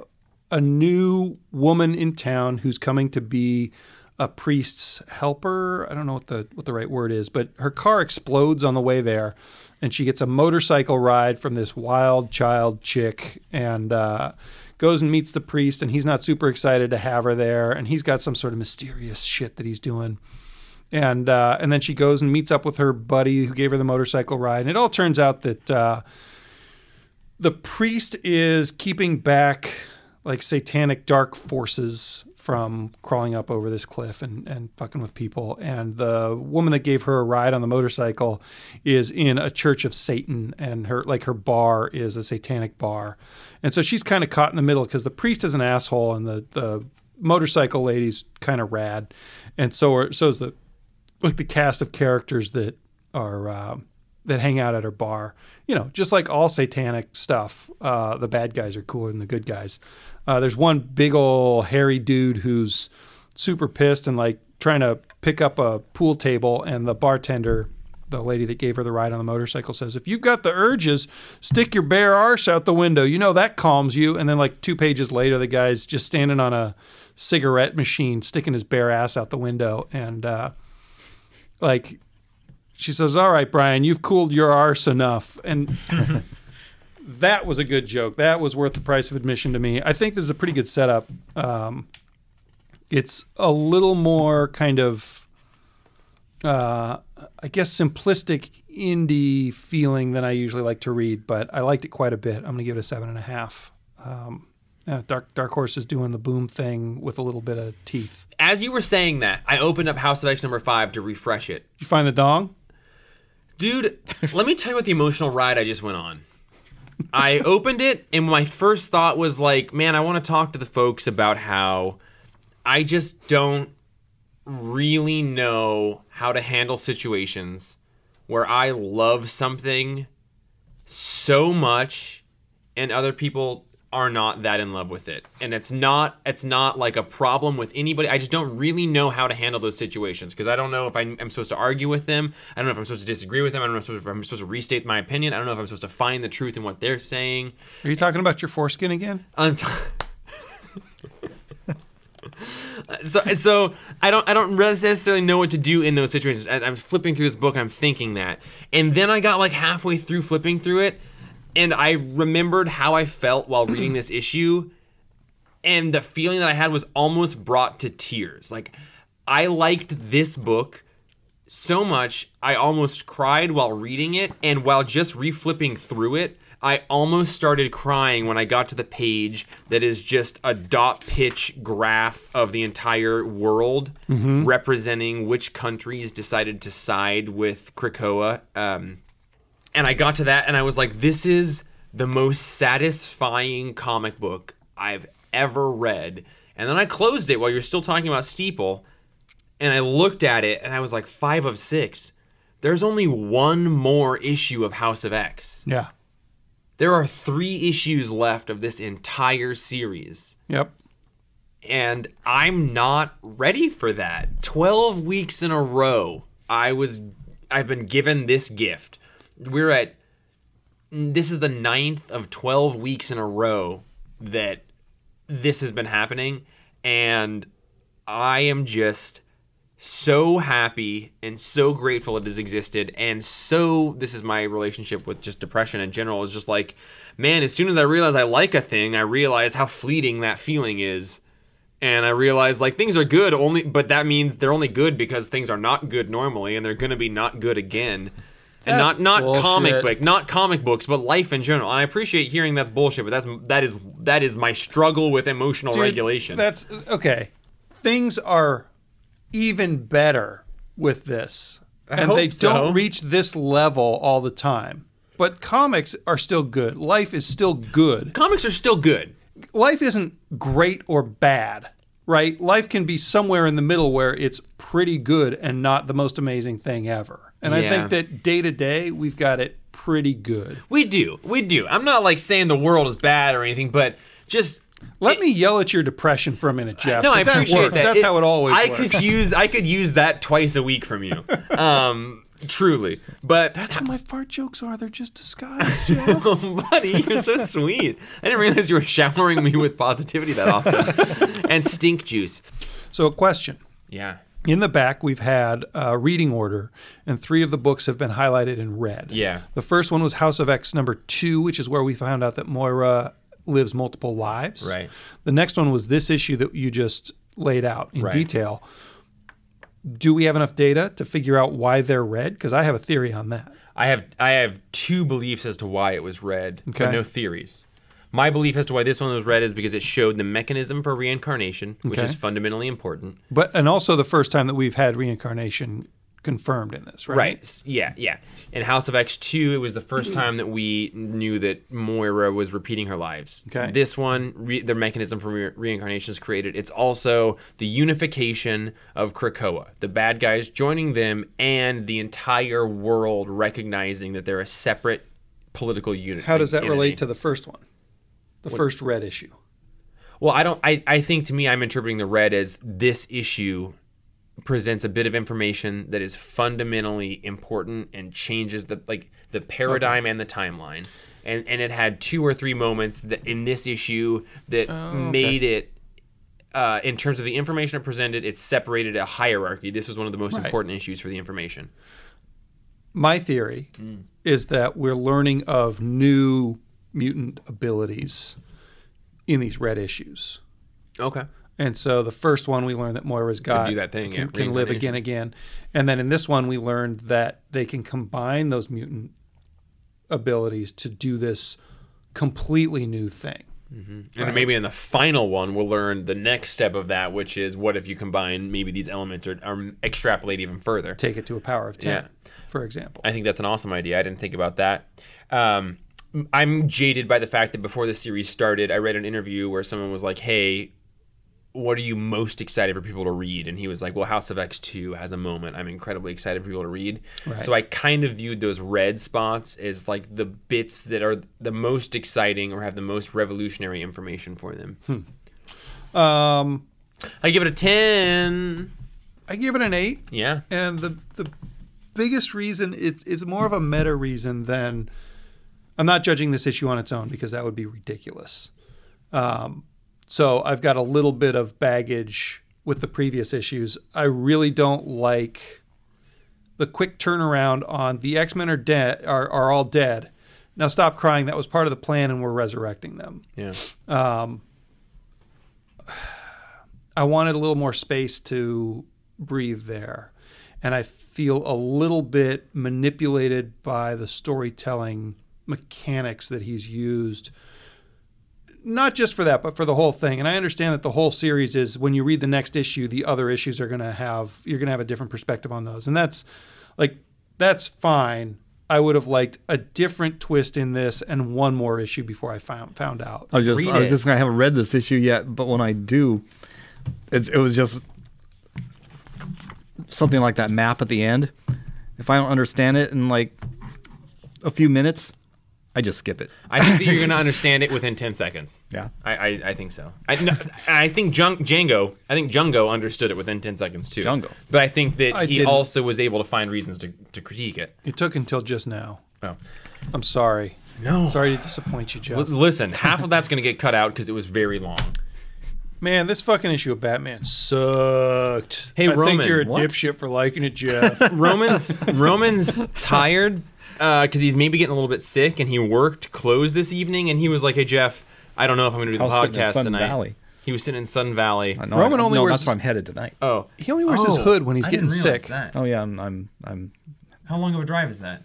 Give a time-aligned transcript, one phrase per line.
[0.50, 3.72] a new woman in town who's coming to be
[4.20, 5.88] a priest's helper.
[5.90, 8.74] I don't know what the what the right word is, but her car explodes on
[8.74, 9.34] the way there,
[9.80, 14.32] and she gets a motorcycle ride from this wild child chick, and uh,
[14.76, 17.88] goes and meets the priest, and he's not super excited to have her there, and
[17.88, 20.18] he's got some sort of mysterious shit that he's doing
[20.92, 23.78] and uh, and then she goes and meets up with her buddy who gave her
[23.78, 24.62] the motorcycle ride.
[24.62, 26.02] And it all turns out that uh,
[27.38, 29.72] the priest is keeping back
[30.24, 35.58] like satanic dark forces from crawling up over this cliff and, and fucking with people.
[35.60, 38.42] And the woman that gave her a ride on the motorcycle
[38.82, 43.18] is in a church of Satan, and her like her bar is a satanic bar.
[43.62, 46.14] And so she's kind of caught in the middle because the priest is an asshole
[46.14, 46.84] and the the
[47.18, 49.12] motorcycle lady's kind of rad,
[49.58, 50.54] and so are, so is the
[51.22, 52.78] like the cast of characters that
[53.12, 53.76] are uh,
[54.24, 55.34] that hang out at her bar.
[55.66, 59.26] You know, just like all satanic stuff, uh, the bad guys are cooler than the
[59.26, 59.78] good guys.
[60.26, 62.90] Uh, there's one big old hairy dude who's
[63.34, 67.68] super pissed and like trying to pick up a pool table, and the bartender.
[68.08, 70.52] The lady that gave her the ride on the motorcycle says, "If you've got the
[70.52, 71.06] urges,
[71.40, 73.04] stick your bare arse out the window.
[73.04, 76.40] You know that calms you." And then, like two pages later, the guy's just standing
[76.40, 76.74] on a
[77.14, 80.50] cigarette machine, sticking his bare ass out the window, and uh,
[81.60, 82.00] like
[82.76, 85.76] she says, "All right, Brian, you've cooled your arse enough." And
[87.18, 88.16] that was a good joke.
[88.16, 89.82] That was worth the price of admission to me.
[89.82, 91.06] I think this is a pretty good setup.
[91.34, 91.88] Um,
[92.90, 95.26] it's a little more kind of,
[96.44, 96.98] uh,
[97.42, 101.88] I guess, simplistic indie feeling than I usually like to read, but I liked it
[101.88, 102.36] quite a bit.
[102.36, 103.72] I'm going to give it a seven and a half.
[104.02, 104.46] Um,
[104.86, 108.26] yeah, Dark Dark Horse is doing the boom thing with a little bit of teeth.
[108.38, 111.50] as you were saying that, I opened up House of X number five to refresh
[111.50, 111.66] it.
[111.78, 112.54] You find the dong?
[113.58, 113.98] Dude,
[114.32, 116.22] let me tell you what the emotional ride I just went on.
[117.12, 120.58] I opened it, and my first thought was like, man, I want to talk to
[120.58, 121.98] the folks about how
[122.64, 123.70] I just don't
[124.44, 127.76] really know how to handle situations
[128.26, 130.06] where I love something
[130.86, 132.24] so much
[132.76, 135.26] and other people are not that in love with it.
[135.40, 138.08] And it's not it's not like a problem with anybody.
[138.08, 140.94] I just don't really know how to handle those situations because i don't know if
[140.94, 142.32] I'm, I'm supposed to argue with them.
[142.54, 143.62] I don't know if i'm supposed to disagree with them.
[143.62, 145.32] I don't know if I'm supposed, if I'm supposed to restate my opinion.
[145.32, 147.52] I don't know if i'm supposed to find the truth in what they're saying.
[147.84, 149.24] Are you talking about your foreskin again?
[149.36, 149.64] Unt-
[153.02, 156.46] so so I don't I don't necessarily know what to do in those situations.
[156.46, 158.40] I, I'm flipping through this book I'm thinking that,
[158.72, 161.00] and then I got like halfway through flipping through it,
[161.56, 164.70] and I remembered how I felt while reading this issue,
[165.62, 168.50] and the feeling that I had was almost brought to tears.
[168.50, 168.72] Like
[169.26, 170.82] I liked this book
[171.46, 176.82] so much I almost cried while reading it, and while just reflipping through it, I
[176.90, 181.56] almost started crying when I got to the page that is just a dot pitch
[181.62, 183.90] graph of the entire world
[184.44, 188.42] representing which countries decided to side with Krakoa.
[188.54, 188.98] Um,
[189.74, 194.18] and I got to that and I was like, this is the most satisfying comic
[194.18, 196.24] book I've ever read.
[196.56, 198.84] And then I closed it while you're still talking about Steeple
[199.58, 202.12] and I looked at it and I was like, five of six.
[202.60, 205.64] There's only one more issue of House of X.
[205.66, 205.88] Yeah.
[206.78, 210.36] There are three issues left of this entire series.
[210.48, 210.72] Yep.
[211.68, 214.42] And I'm not ready for that.
[214.42, 217.00] 12 weeks in a row, I was
[217.50, 218.98] I've been given this gift.
[219.40, 219.96] We're at
[220.92, 223.84] this is the ninth of 12 weeks in a row
[224.20, 224.64] that
[225.28, 226.44] this has been happening
[226.82, 227.46] and
[228.06, 229.20] I am just
[229.76, 235.20] so happy and so grateful it has existed and so this is my relationship with
[235.22, 236.22] just depression in general.
[236.22, 236.74] Is just like
[237.16, 240.38] man as soon as i realize i like a thing i realize how fleeting that
[240.38, 241.20] feeling is.
[241.80, 245.28] And i realize like things are good only but that means they're only good because
[245.28, 248.10] things are not good normally and they're going to be not good again
[248.66, 249.86] and That's not not comic bullshit.
[249.98, 253.10] book not comic books but life in general and i appreciate hearing that's bullshit but
[253.10, 257.30] that's that is that is my struggle with emotional Dude, regulation That's okay.
[257.70, 258.66] Things are
[259.32, 260.44] even better
[260.76, 261.60] with this.
[261.88, 262.52] and hope they so.
[262.52, 264.84] don't reach this level all the time.
[265.16, 266.78] But comics are still good.
[266.78, 268.12] Life is still good.
[268.14, 269.14] comics are still good
[269.54, 271.70] Life isn't great or bad,
[272.06, 272.38] right?
[272.40, 276.18] Life can be somewhere in the middle where it's pretty good and not the most
[276.18, 277.29] amazing thing ever.
[277.42, 280.58] And I think that day to day, we've got it pretty good.
[280.68, 281.18] We do.
[281.22, 281.66] We do.
[281.66, 284.60] I'm not like saying the world is bad or anything, but just
[285.00, 287.02] Let me yell at your depression for a minute, Jeff.
[287.02, 287.74] no, I 'cause that appreciate works.
[287.76, 287.84] that.
[287.84, 288.80] That's how it always I works.
[288.80, 291.24] could use I could use that twice a week from you.
[291.58, 294.74] Um Truly, but That's what my fart jokes are.
[294.78, 296.22] They're just disguised, Jeff.
[296.24, 297.98] Oh, buddy, you're so sweet.
[298.22, 301.42] I didn't realize you were showering me with positivity that often.
[301.50, 302.40] and stink juice.
[302.92, 303.58] so, a question.
[303.90, 304.16] Yeah.
[304.46, 306.70] In the back, we've had a reading order,
[307.06, 309.08] and three of the books have been highlighted in red.
[309.10, 309.42] Yeah.
[309.54, 312.36] The first one was House of X number two, which is where we found out
[312.36, 313.12] that Moira
[313.46, 314.66] lives multiple lives.
[314.70, 314.88] Right.
[315.24, 318.12] The next one was this issue that you just laid out in Right.
[318.12, 318.62] detail.
[319.98, 322.34] Do we have enough data to figure out why they're red?
[322.34, 323.52] Because I have a theory on that.
[323.76, 326.84] I have I have two beliefs as to why it was red, Okay.
[326.86, 327.62] but no theories.
[328.12, 330.82] My belief as to why this one was red is because it showed the mechanism
[330.82, 332.08] for reincarnation, which Okay.
[332.08, 333.18] is fundamentally important.
[333.30, 335.86] But and also the first time that we've had reincarnation
[336.22, 337.16] confirmed in this, right?
[337.16, 337.62] Right.
[337.64, 338.18] Yeah, yeah.
[338.52, 342.52] In House of X2, it was the first time that we knew that Moira was
[342.52, 343.42] repeating her lives.
[343.48, 343.70] Okay.
[343.72, 346.56] This one, re- the mechanism for re- reincarnation is created.
[346.56, 353.30] It's also the unification of Krakoa, the bad guys joining them, and the entire world
[353.30, 355.06] recognizing that they're a separate
[355.54, 356.24] political unit.
[356.24, 356.70] How does that entity.
[356.70, 357.60] relate to the first one?
[358.42, 359.30] The first red issue.
[360.20, 360.60] Well, I don't.
[360.64, 363.72] I, I think to me, I'm interpreting the red as this issue
[364.44, 370.06] presents a bit of information that is fundamentally important and changes the like the paradigm
[370.06, 370.86] and the timeline.
[371.24, 375.72] And and it had two or three moments that in this issue that made it.
[376.52, 379.70] Uh, in terms of the information it presented, it separated a hierarchy.
[379.70, 380.44] This was one of the most Right.
[380.46, 381.70] important issues for the information.
[382.92, 383.94] My theory Hmm.
[384.24, 386.58] is that we're learning of new
[386.92, 388.36] mutant abilities
[389.26, 390.40] in these red issues.
[390.98, 391.22] Okay.
[391.58, 394.44] And so the first one we learned that Moira's got do that thing, can, yeah,
[394.44, 395.34] can live again again.
[395.74, 399.10] And then in this one we learned that they can combine those mutant
[400.08, 401.56] abilities to do this
[402.14, 403.44] completely new thing.
[403.72, 407.36] And then maybe in the final one, we'll learn the next step of that, which
[407.36, 410.96] is what if you combine maybe these elements or, or extrapolate even further.
[410.96, 412.30] Take it to a power of 10, Yeah.
[412.48, 413.00] for example.
[413.04, 413.96] I think that's an awesome idea.
[414.00, 414.86] I didn't think about that.
[415.30, 415.78] Um,
[416.32, 419.62] I'm jaded by the fact that before the series started, I read an interview where
[419.62, 420.72] someone was like, "Hey,
[421.52, 424.30] what are you most excited for people to read?" And he was like, "Well, House
[424.30, 425.56] of X two has a moment.
[425.56, 427.44] I'm incredibly excited for people to read." Right.
[427.44, 431.52] So I kind of viewed those red spots as like the bits that are the
[431.52, 434.78] most exciting or have the most revolutionary information for them.
[435.94, 436.66] Um,
[437.22, 438.72] I give it a ten.
[439.28, 440.00] I give it an 8.
[440.10, 440.40] Yeah.
[440.50, 441.30] And the the
[441.94, 444.88] biggest reason it's it's more of a meta reason than
[445.78, 448.50] I'm not judging this issue on its own because that would be ridiculous.
[449.12, 449.64] Um,
[450.06, 453.78] so I've got a little bit of baggage with the previous issues.
[453.94, 455.62] I really don't like
[456.58, 460.10] the quick turnaround on the X Men are dead are, are all dead.
[460.56, 461.26] Now stop crying.
[461.26, 463.22] That was part of the plan, and we're resurrecting them.
[463.34, 463.54] Yeah.
[466.96, 468.84] I wanted a little more space to
[469.18, 470.12] breathe there.
[470.62, 475.14] And I feel a little bit manipulated by the storytelling
[475.50, 477.30] mechanics that he's used.
[478.64, 480.18] Not just for that, but for the whole thing.
[480.18, 483.04] And I understand that the whole series is when you read the next issue, the
[483.04, 485.86] other issues are going to have, you're going to have a different perspective on those.
[485.86, 486.24] And that's
[486.76, 486.96] like,
[487.38, 488.38] that's fine.
[488.68, 492.38] I would have liked a different twist in this and one more issue before I
[492.38, 493.28] found found out.
[493.32, 493.94] I was just Read I was it.
[493.96, 496.22] just I haven't read this issue yet, but when I do,
[497.10, 497.82] it's, it was just
[499.88, 501.32] something like that map at the end.
[501.98, 503.36] If I don't understand it in like
[504.44, 505.12] a few minutes,
[505.74, 506.30] I just skip it.
[506.50, 508.58] I think that you're going to understand it within 10 seconds.
[508.72, 508.88] Yeah.
[509.04, 509.92] I, I, I think so.
[510.08, 510.32] I, no,
[510.68, 511.94] I think Jung, Django.
[512.08, 514.02] I think Django understood it within ten seconds too.
[514.02, 514.30] Django.
[514.50, 515.48] but I think that I he didn't.
[515.48, 517.74] also was able to find reasons to, to critique it.
[517.84, 519.00] It took until just now.
[519.22, 519.36] Oh.
[519.92, 520.56] I'm sorry.
[520.80, 521.08] No.
[521.08, 522.16] Sorry to disappoint you, Jeff.
[522.18, 524.78] L- listen, half of that's going to get cut out because it was very long.
[525.80, 528.72] Man, this fucking issue of Batman sucked.
[528.76, 529.62] Hey, I Roman, think you're a what?
[529.68, 531.00] dipshit for liking it, Jeff.
[531.12, 533.42] Roman's Roman's tired
[533.80, 537.08] Uh, because he's maybe getting a little bit sick, and he worked closed this evening,
[537.10, 538.04] and he was like, "Hey Jeff,
[538.36, 539.64] I don't know if I'm going to do the I was sitting in podcast Sun
[539.64, 540.14] tonight." Valley.
[540.44, 541.58] He was sitting in Sun Valley.
[541.58, 543.14] I know, Roman I, only no, wears- that's where I'm headed tonight.
[543.22, 545.22] Oh, he only wears his oh, hood when he's I getting didn't sick.
[545.28, 545.56] That.
[545.56, 546.72] Oh yeah, I'm I'm I'm
[547.24, 548.22] How long of a drive is that?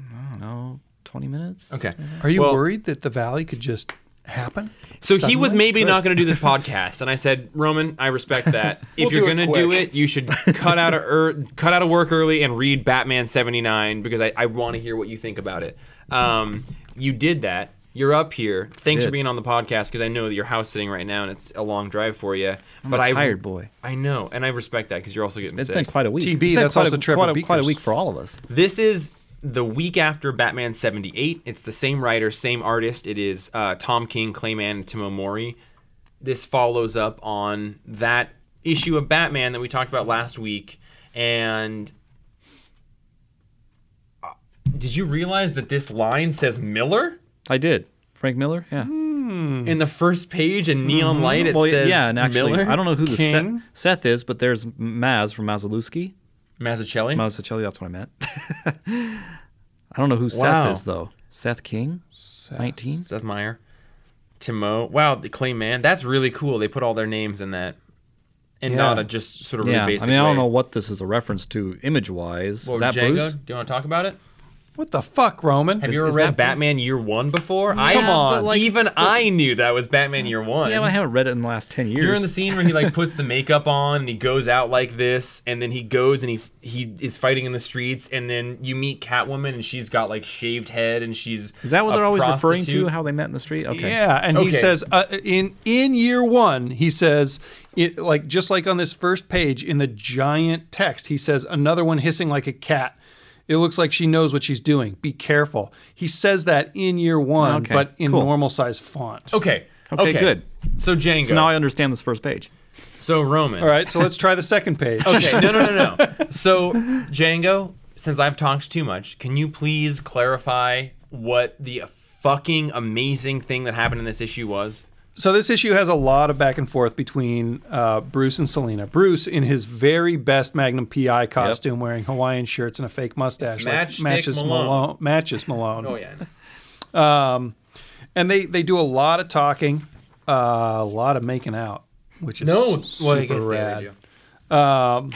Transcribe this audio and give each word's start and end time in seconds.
I 0.00 0.30
don't 0.30 0.40
know, 0.40 0.80
twenty 1.04 1.26
minutes. 1.28 1.72
okay. 1.72 1.94
Are 2.22 2.28
you 2.28 2.42
Well- 2.42 2.52
worried 2.54 2.84
that 2.84 3.02
the 3.02 3.10
valley 3.10 3.44
could 3.44 3.60
just 3.60 3.92
happen? 4.28 4.70
So 5.00 5.16
he 5.16 5.36
was 5.36 5.54
maybe 5.54 5.80
Good. 5.80 5.86
not 5.86 6.02
going 6.02 6.16
to 6.16 6.20
do 6.20 6.26
this 6.26 6.40
podcast, 6.40 7.00
and 7.02 7.08
I 7.10 7.14
said, 7.14 7.50
Roman, 7.54 7.94
I 7.98 8.08
respect 8.08 8.46
that. 8.52 8.82
We'll 8.96 9.06
if 9.06 9.12
you're 9.12 9.24
going 9.24 9.36
to 9.36 9.46
do 9.46 9.70
it, 9.72 9.94
you 9.94 10.06
should 10.08 10.26
cut 10.28 10.76
out 10.78 10.92
of 10.94 11.02
er, 11.02 11.44
cut 11.56 11.72
out 11.72 11.82
of 11.82 11.88
work 11.88 12.10
early 12.10 12.42
and 12.42 12.56
read 12.58 12.84
Batman 12.84 13.26
'79 13.26 14.02
because 14.02 14.20
I, 14.20 14.32
I 14.36 14.46
want 14.46 14.74
to 14.74 14.80
hear 14.80 14.96
what 14.96 15.08
you 15.08 15.16
think 15.16 15.38
about 15.38 15.62
it. 15.62 15.78
Um, 16.10 16.64
you 16.96 17.12
did 17.12 17.42
that. 17.42 17.70
You're 17.94 18.14
up 18.14 18.32
here. 18.32 18.70
Thanks 18.76 19.04
for 19.04 19.10
being 19.10 19.26
on 19.26 19.34
the 19.34 19.42
podcast 19.42 19.86
because 19.86 20.02
I 20.02 20.08
know 20.08 20.28
that 20.28 20.34
you're 20.34 20.44
house 20.44 20.68
sitting 20.68 20.88
right 20.88 21.06
now 21.06 21.22
and 21.22 21.32
it's 21.32 21.52
a 21.56 21.62
long 21.62 21.88
drive 21.88 22.16
for 22.16 22.36
you. 22.36 22.50
I'm 22.84 22.90
but 22.90 23.00
a 23.00 23.04
I 23.04 23.12
tired 23.12 23.42
boy. 23.42 23.70
I 23.82 23.94
know, 23.96 24.28
and 24.30 24.44
I 24.44 24.48
respect 24.48 24.90
that 24.90 24.98
because 24.98 25.16
you're 25.16 25.24
also 25.24 25.40
getting 25.40 25.58
It's 25.58 25.66
sick. 25.66 25.74
been 25.74 25.84
quite 25.84 26.06
a 26.06 26.10
week. 26.10 26.22
TB, 26.24 26.32
It's 26.34 26.38
been 26.40 26.54
that's 26.56 26.74
quite 26.74 26.84
also 26.84 26.96
a, 26.96 26.98
Trevor 26.98 27.24
quite 27.24 27.36
a, 27.36 27.42
quite 27.42 27.60
a 27.60 27.64
week 27.64 27.80
for 27.80 27.92
all 27.92 28.08
of 28.08 28.16
us. 28.16 28.36
This 28.48 28.78
is 28.78 29.10
the 29.42 29.64
week 29.64 29.96
after 29.96 30.32
Batman 30.32 30.74
78. 30.74 31.42
It's 31.44 31.62
the 31.62 31.72
same 31.72 32.02
writer, 32.02 32.30
same 32.30 32.62
artist. 32.62 33.06
It 33.06 33.18
is 33.18 33.50
uh, 33.54 33.76
Tom 33.76 34.06
King, 34.06 34.32
Clay 34.32 34.54
Mann, 34.54 34.76
and 34.76 34.86
Tomeu 34.86 35.12
Morey. 35.12 35.56
This 36.20 36.44
follows 36.44 36.96
up 36.96 37.20
on 37.22 37.78
that 37.86 38.30
issue 38.64 38.96
of 38.96 39.08
Batman 39.08 39.52
that 39.52 39.60
we 39.60 39.68
talked 39.68 39.88
about 39.88 40.06
last 40.06 40.38
week. 40.38 40.80
And 41.14 41.90
uh, 44.22 44.32
did 44.76 44.96
you 44.96 45.04
realize 45.04 45.52
that 45.54 45.68
this 45.68 45.90
line 45.90 46.32
says 46.32 46.58
Miller 46.58 47.18
I 47.48 47.58
did. 47.58 47.86
Frank 48.14 48.36
Miller, 48.36 48.66
yeah. 48.70 48.84
Hmm. 48.84 49.66
in 49.68 49.78
the 49.78 49.86
first 49.86 50.28
page 50.28 50.68
in 50.68 50.86
neon 50.86 51.16
mm-hmm. 51.16 51.24
light? 51.24 51.46
It 51.46 51.54
well, 51.54 51.70
says 51.70 51.88
yeah, 51.88 52.08
and 52.08 52.18
actually, 52.18 52.52
Miller. 52.52 52.70
I 52.70 52.76
don't 52.76 52.84
know 52.84 52.94
who 52.94 53.06
the 53.06 53.16
King? 53.16 53.62
Seth, 53.72 54.00
Seth 54.02 54.06
is, 54.06 54.24
but 54.24 54.38
there's 54.38 54.64
Maz 54.64 55.32
from 55.32 55.46
Mazaluski. 55.46 56.14
Mazzucchelli. 56.60 57.14
Mazzucchelli, 57.16 57.62
that's 57.62 57.80
what 57.80 57.86
I 57.86 57.90
meant. 57.90 58.10
I 59.92 59.96
don't 59.96 60.08
know 60.08 60.16
who 60.16 60.24
Wow. 60.36 60.64
Seth 60.66 60.72
is 60.78 60.84
though. 60.84 61.10
Seth 61.30 61.62
King, 61.62 62.02
nineteen. 62.58 62.96
Seth 62.96 63.22
Meyer, 63.22 63.58
Tomeu. 64.40 64.90
Wow, 64.90 65.14
the 65.14 65.28
Clay 65.28 65.52
Mann. 65.52 65.82
That's 65.82 66.04
really 66.04 66.30
cool. 66.30 66.58
They 66.58 66.68
put 66.68 66.82
all 66.82 66.94
their 66.94 67.06
names 67.06 67.40
in 67.40 67.52
that, 67.52 67.76
and 68.60 68.72
Yeah. 68.72 68.78
not 68.78 68.98
a 68.98 69.04
just 69.04 69.44
sort 69.44 69.60
of 69.60 69.66
Yeah, 69.68 69.84
really 69.86 70.00
I 70.00 70.06
mean, 70.06 70.14
I 70.14 70.22
don't 70.22 70.30
way. 70.36 70.42
know 70.42 70.46
what 70.46 70.72
this 70.72 70.90
is 70.90 71.00
a 71.00 71.06
reference 71.06 71.46
to 71.46 71.78
image-wise. 71.82 72.66
What, 72.66 72.74
is 72.76 72.80
that 72.80 72.94
Django? 72.94 73.14
Bruce? 73.16 73.32
Do 73.34 73.38
you 73.48 73.54
want 73.56 73.68
to 73.68 73.72
talk 73.74 73.84
about 73.84 74.06
it? 74.06 74.18
What 74.78 74.92
the 74.92 75.02
fuck, 75.02 75.42
Roman? 75.42 75.80
Have 75.80 75.90
Is- 75.90 75.94
you 75.96 76.00
ever 76.02 76.10
is 76.10 76.14
read 76.14 76.26
that- 76.28 76.36
Batman 76.36 76.78
Year 76.78 76.96
One 76.96 77.30
before? 77.30 77.74
I 77.76 77.94
Come 77.94 78.04
on. 78.04 78.34
but, 78.38 78.44
like, 78.44 78.60
even 78.60 78.88
I 78.96 79.28
knew 79.28 79.56
that 79.56 79.74
was 79.74 79.88
Batman 79.88 80.24
Year 80.26 80.40
One. 80.40 80.70
Yeah, 80.70 80.78
but 80.78 80.84
I 80.84 80.90
haven't 80.90 81.10
read 81.10 81.26
it 81.26 81.30
in 81.30 81.40
the 81.40 81.48
last 81.48 81.68
ten 81.68 81.88
years. 81.88 82.00
You're 82.04 82.14
in 82.14 82.22
the 82.22 82.28
scene 82.28 82.54
where 82.54 82.64
he 82.64 82.72
like 82.72 82.94
puts 82.94 83.14
the 83.14 83.24
makeup 83.24 83.66
on 83.66 84.02
and 84.02 84.08
he 84.08 84.14
goes 84.14 84.46
out 84.46 84.70
like 84.70 84.96
this, 84.96 85.42
and 85.48 85.60
then 85.60 85.72
he 85.72 85.82
goes 85.82 86.22
and 86.22 86.30
he 86.30 86.38
he 86.60 86.94
is 87.00 87.16
fighting 87.16 87.44
in 87.44 87.50
the 87.50 87.58
streets, 87.58 88.08
and 88.12 88.30
then 88.30 88.58
you 88.62 88.76
meet 88.76 89.00
Catwoman 89.00 89.54
and 89.54 89.64
she's 89.64 89.88
got 89.88 90.08
like 90.10 90.24
shaved 90.24 90.68
head 90.68 91.02
and 91.02 91.16
she's 91.16 91.52
is 91.64 91.72
that 91.72 91.84
what 91.84 91.94
a 91.94 91.96
they're 91.96 92.04
always 92.04 92.22
referring 92.22 92.60
to? 92.60 92.66
prostitute. 92.66 92.90
How 92.90 93.02
they 93.02 93.10
met 93.10 93.26
in 93.26 93.32
the 93.32 93.40
street? 93.40 93.66
Okay. 93.66 93.80
Yeah, 93.90 94.20
and 94.22 94.38
he 94.38 94.48
Okay. 94.48 94.60
says 94.60 94.84
uh, 94.92 95.06
in 95.24 95.56
in 95.64 95.94
year 95.94 96.22
one, 96.22 96.70
he 96.70 96.88
says 96.88 97.40
it 97.74 97.98
like 97.98 98.28
just 98.28 98.48
like 98.48 98.68
on 98.68 98.76
this 98.76 98.92
first 98.92 99.28
page 99.28 99.64
in 99.64 99.78
the 99.78 99.88
giant 99.88 100.70
text, 100.70 101.08
he 101.08 101.16
says 101.16 101.44
another 101.50 101.84
one 101.84 101.98
hissing 101.98 102.28
like 102.28 102.46
a 102.46 102.52
cat. 102.52 102.94
It 103.48 103.56
looks 103.56 103.78
like 103.78 103.92
she 103.92 104.06
knows 104.06 104.32
what 104.32 104.42
she's 104.42 104.60
doing. 104.60 104.96
Be 105.00 105.12
careful. 105.12 105.72
He 105.94 106.06
says 106.06 106.44
that 106.44 106.70
in 106.74 106.98
year 106.98 107.18
one, 107.18 107.62
Okay, 107.62 107.74
but 107.74 107.94
in 107.98 108.10
cool. 108.12 108.22
normal 108.22 108.48
size 108.50 108.78
font. 108.78 109.32
Okay. 109.34 109.66
Okay, 109.90 110.12
good. 110.12 110.42
So 110.76 110.94
Django. 110.94 111.28
So 111.28 111.34
now 111.34 111.48
I 111.48 111.54
understand 111.54 111.90
this 111.92 112.02
first 112.02 112.22
page. 112.22 112.50
so 113.00 113.22
Roman. 113.22 113.62
All 113.62 113.68
right, 113.68 113.90
so 113.90 113.98
let's 114.00 114.18
try 114.18 114.34
the 114.34 114.42
second 114.42 114.78
page. 114.78 115.04
Okay. 115.06 115.40
No, 115.40 115.50
no, 115.50 115.64
no, 115.64 115.96
no. 115.98 116.26
So 116.30 116.72
Django, 116.74 117.72
since 117.96 118.18
I've 118.20 118.36
talked 118.36 118.70
too 118.70 118.84
much, 118.84 119.18
can 119.18 119.36
you 119.36 119.48
please 119.48 119.98
clarify 120.00 120.88
what 121.08 121.56
the 121.58 121.84
fucking 122.20 122.70
amazing 122.74 123.40
thing 123.40 123.64
that 123.64 123.72
happened 123.74 124.00
in 124.00 124.04
this 124.04 124.20
issue 124.20 124.46
was? 124.46 124.84
So 125.18 125.32
this 125.32 125.50
issue 125.50 125.72
has 125.72 125.88
a 125.88 125.94
lot 125.94 126.30
of 126.30 126.38
back 126.38 126.58
and 126.58 126.70
forth 126.70 126.94
between 126.94 127.60
uh, 127.68 128.00
Bruce 128.00 128.38
and 128.38 128.48
Selina. 128.48 128.86
Bruce 128.86 129.26
in 129.26 129.42
his 129.42 129.64
very 129.64 130.16
best 130.16 130.54
Magnum 130.54 130.86
PI 130.86 131.26
costume, 131.26 131.80
wearing 131.80 132.04
Hawaiian 132.04 132.44
shirts 132.46 132.78
and 132.78 132.86
a 132.86 132.88
fake 132.88 133.16
mustache, 133.16 133.66
like 133.66 133.98
matches 134.00 134.36
Malone. 134.42 134.96
matches 135.00 135.48
Malone. 135.48 135.86
Oh 135.86 135.96
yeah. 135.96 136.14
and 138.14 138.30
they 138.30 138.46
they 138.46 138.62
do 138.62 138.78
a 138.78 138.82
lot 138.82 139.18
of 139.18 139.26
talking, 139.28 139.86
uh, 140.28 140.76
a 140.78 140.84
lot 140.84 141.16
of 141.16 141.24
making 141.24 141.54
out, 141.54 141.82
which 142.20 142.40
is 142.40 142.46
No. 142.46 142.80
super 142.82 143.38
Well, 143.40 143.48
rad. 143.48 143.90
Um, 144.50 145.12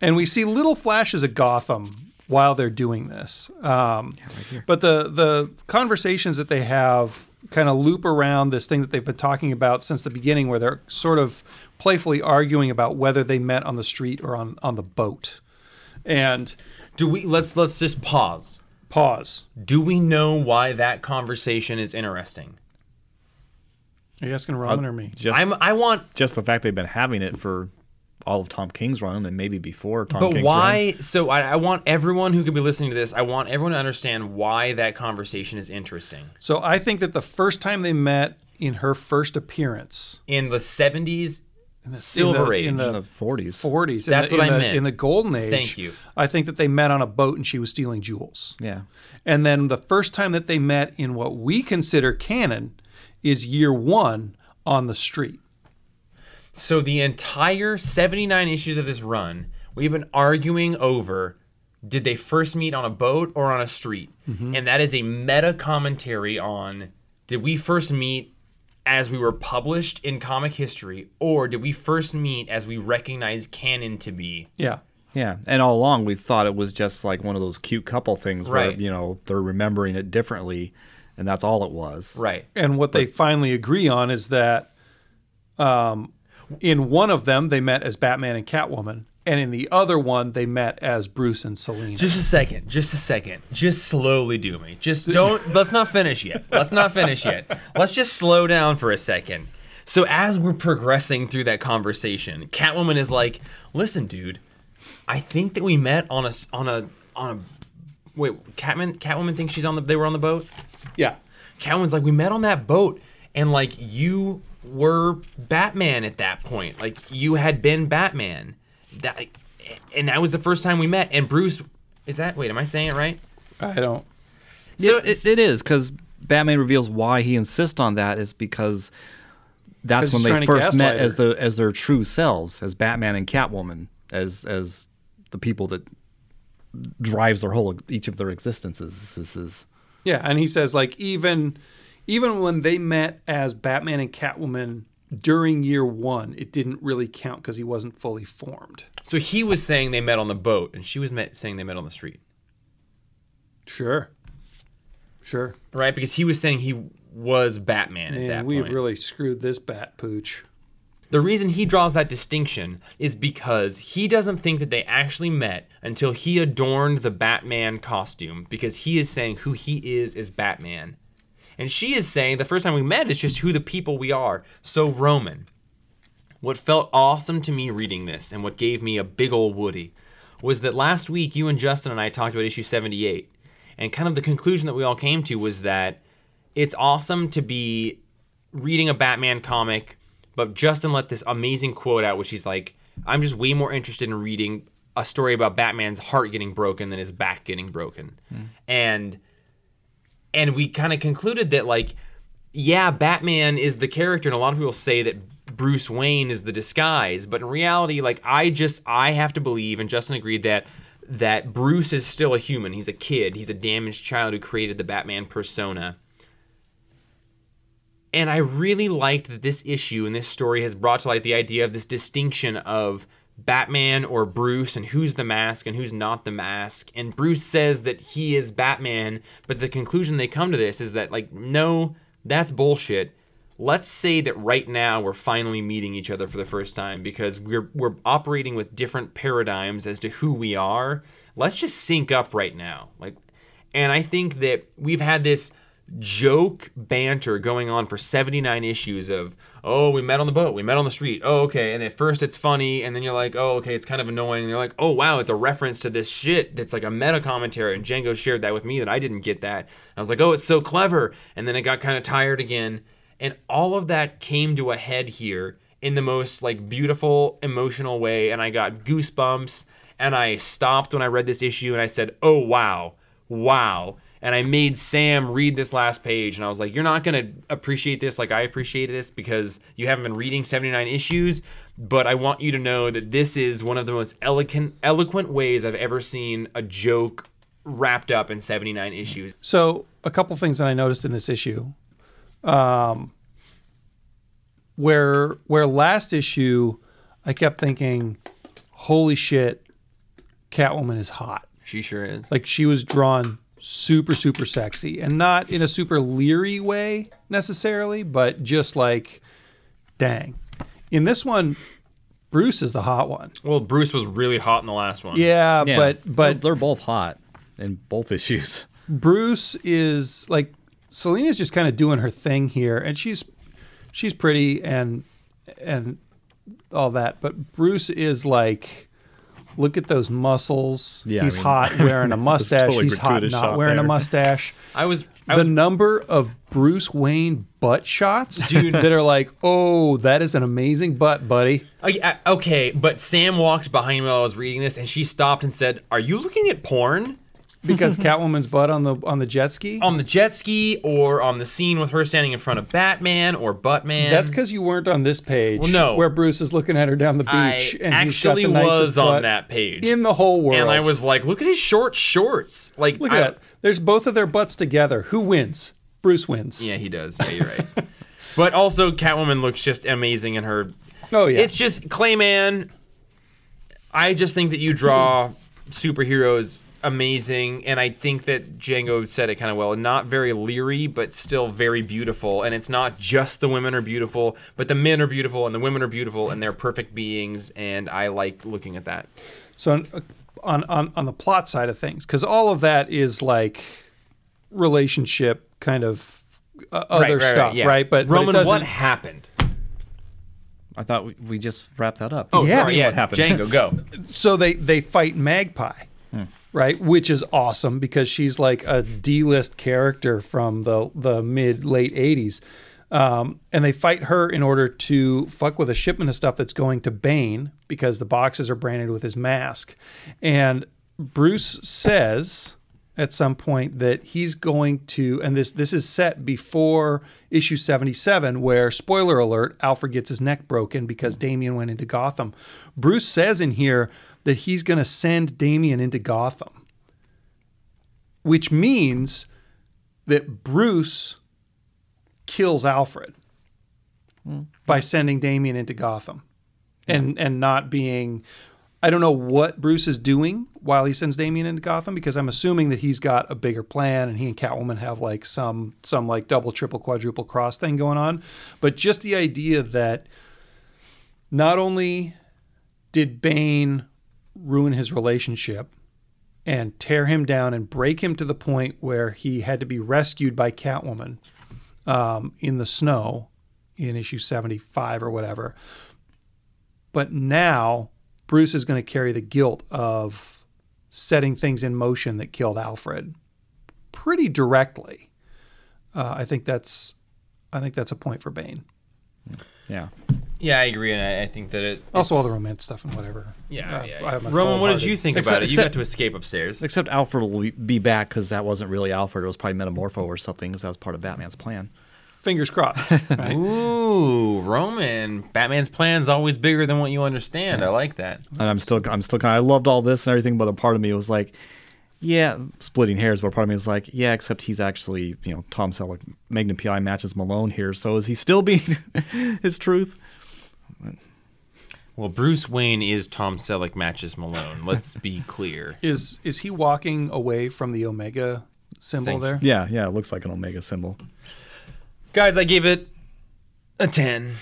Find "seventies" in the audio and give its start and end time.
40.60-41.42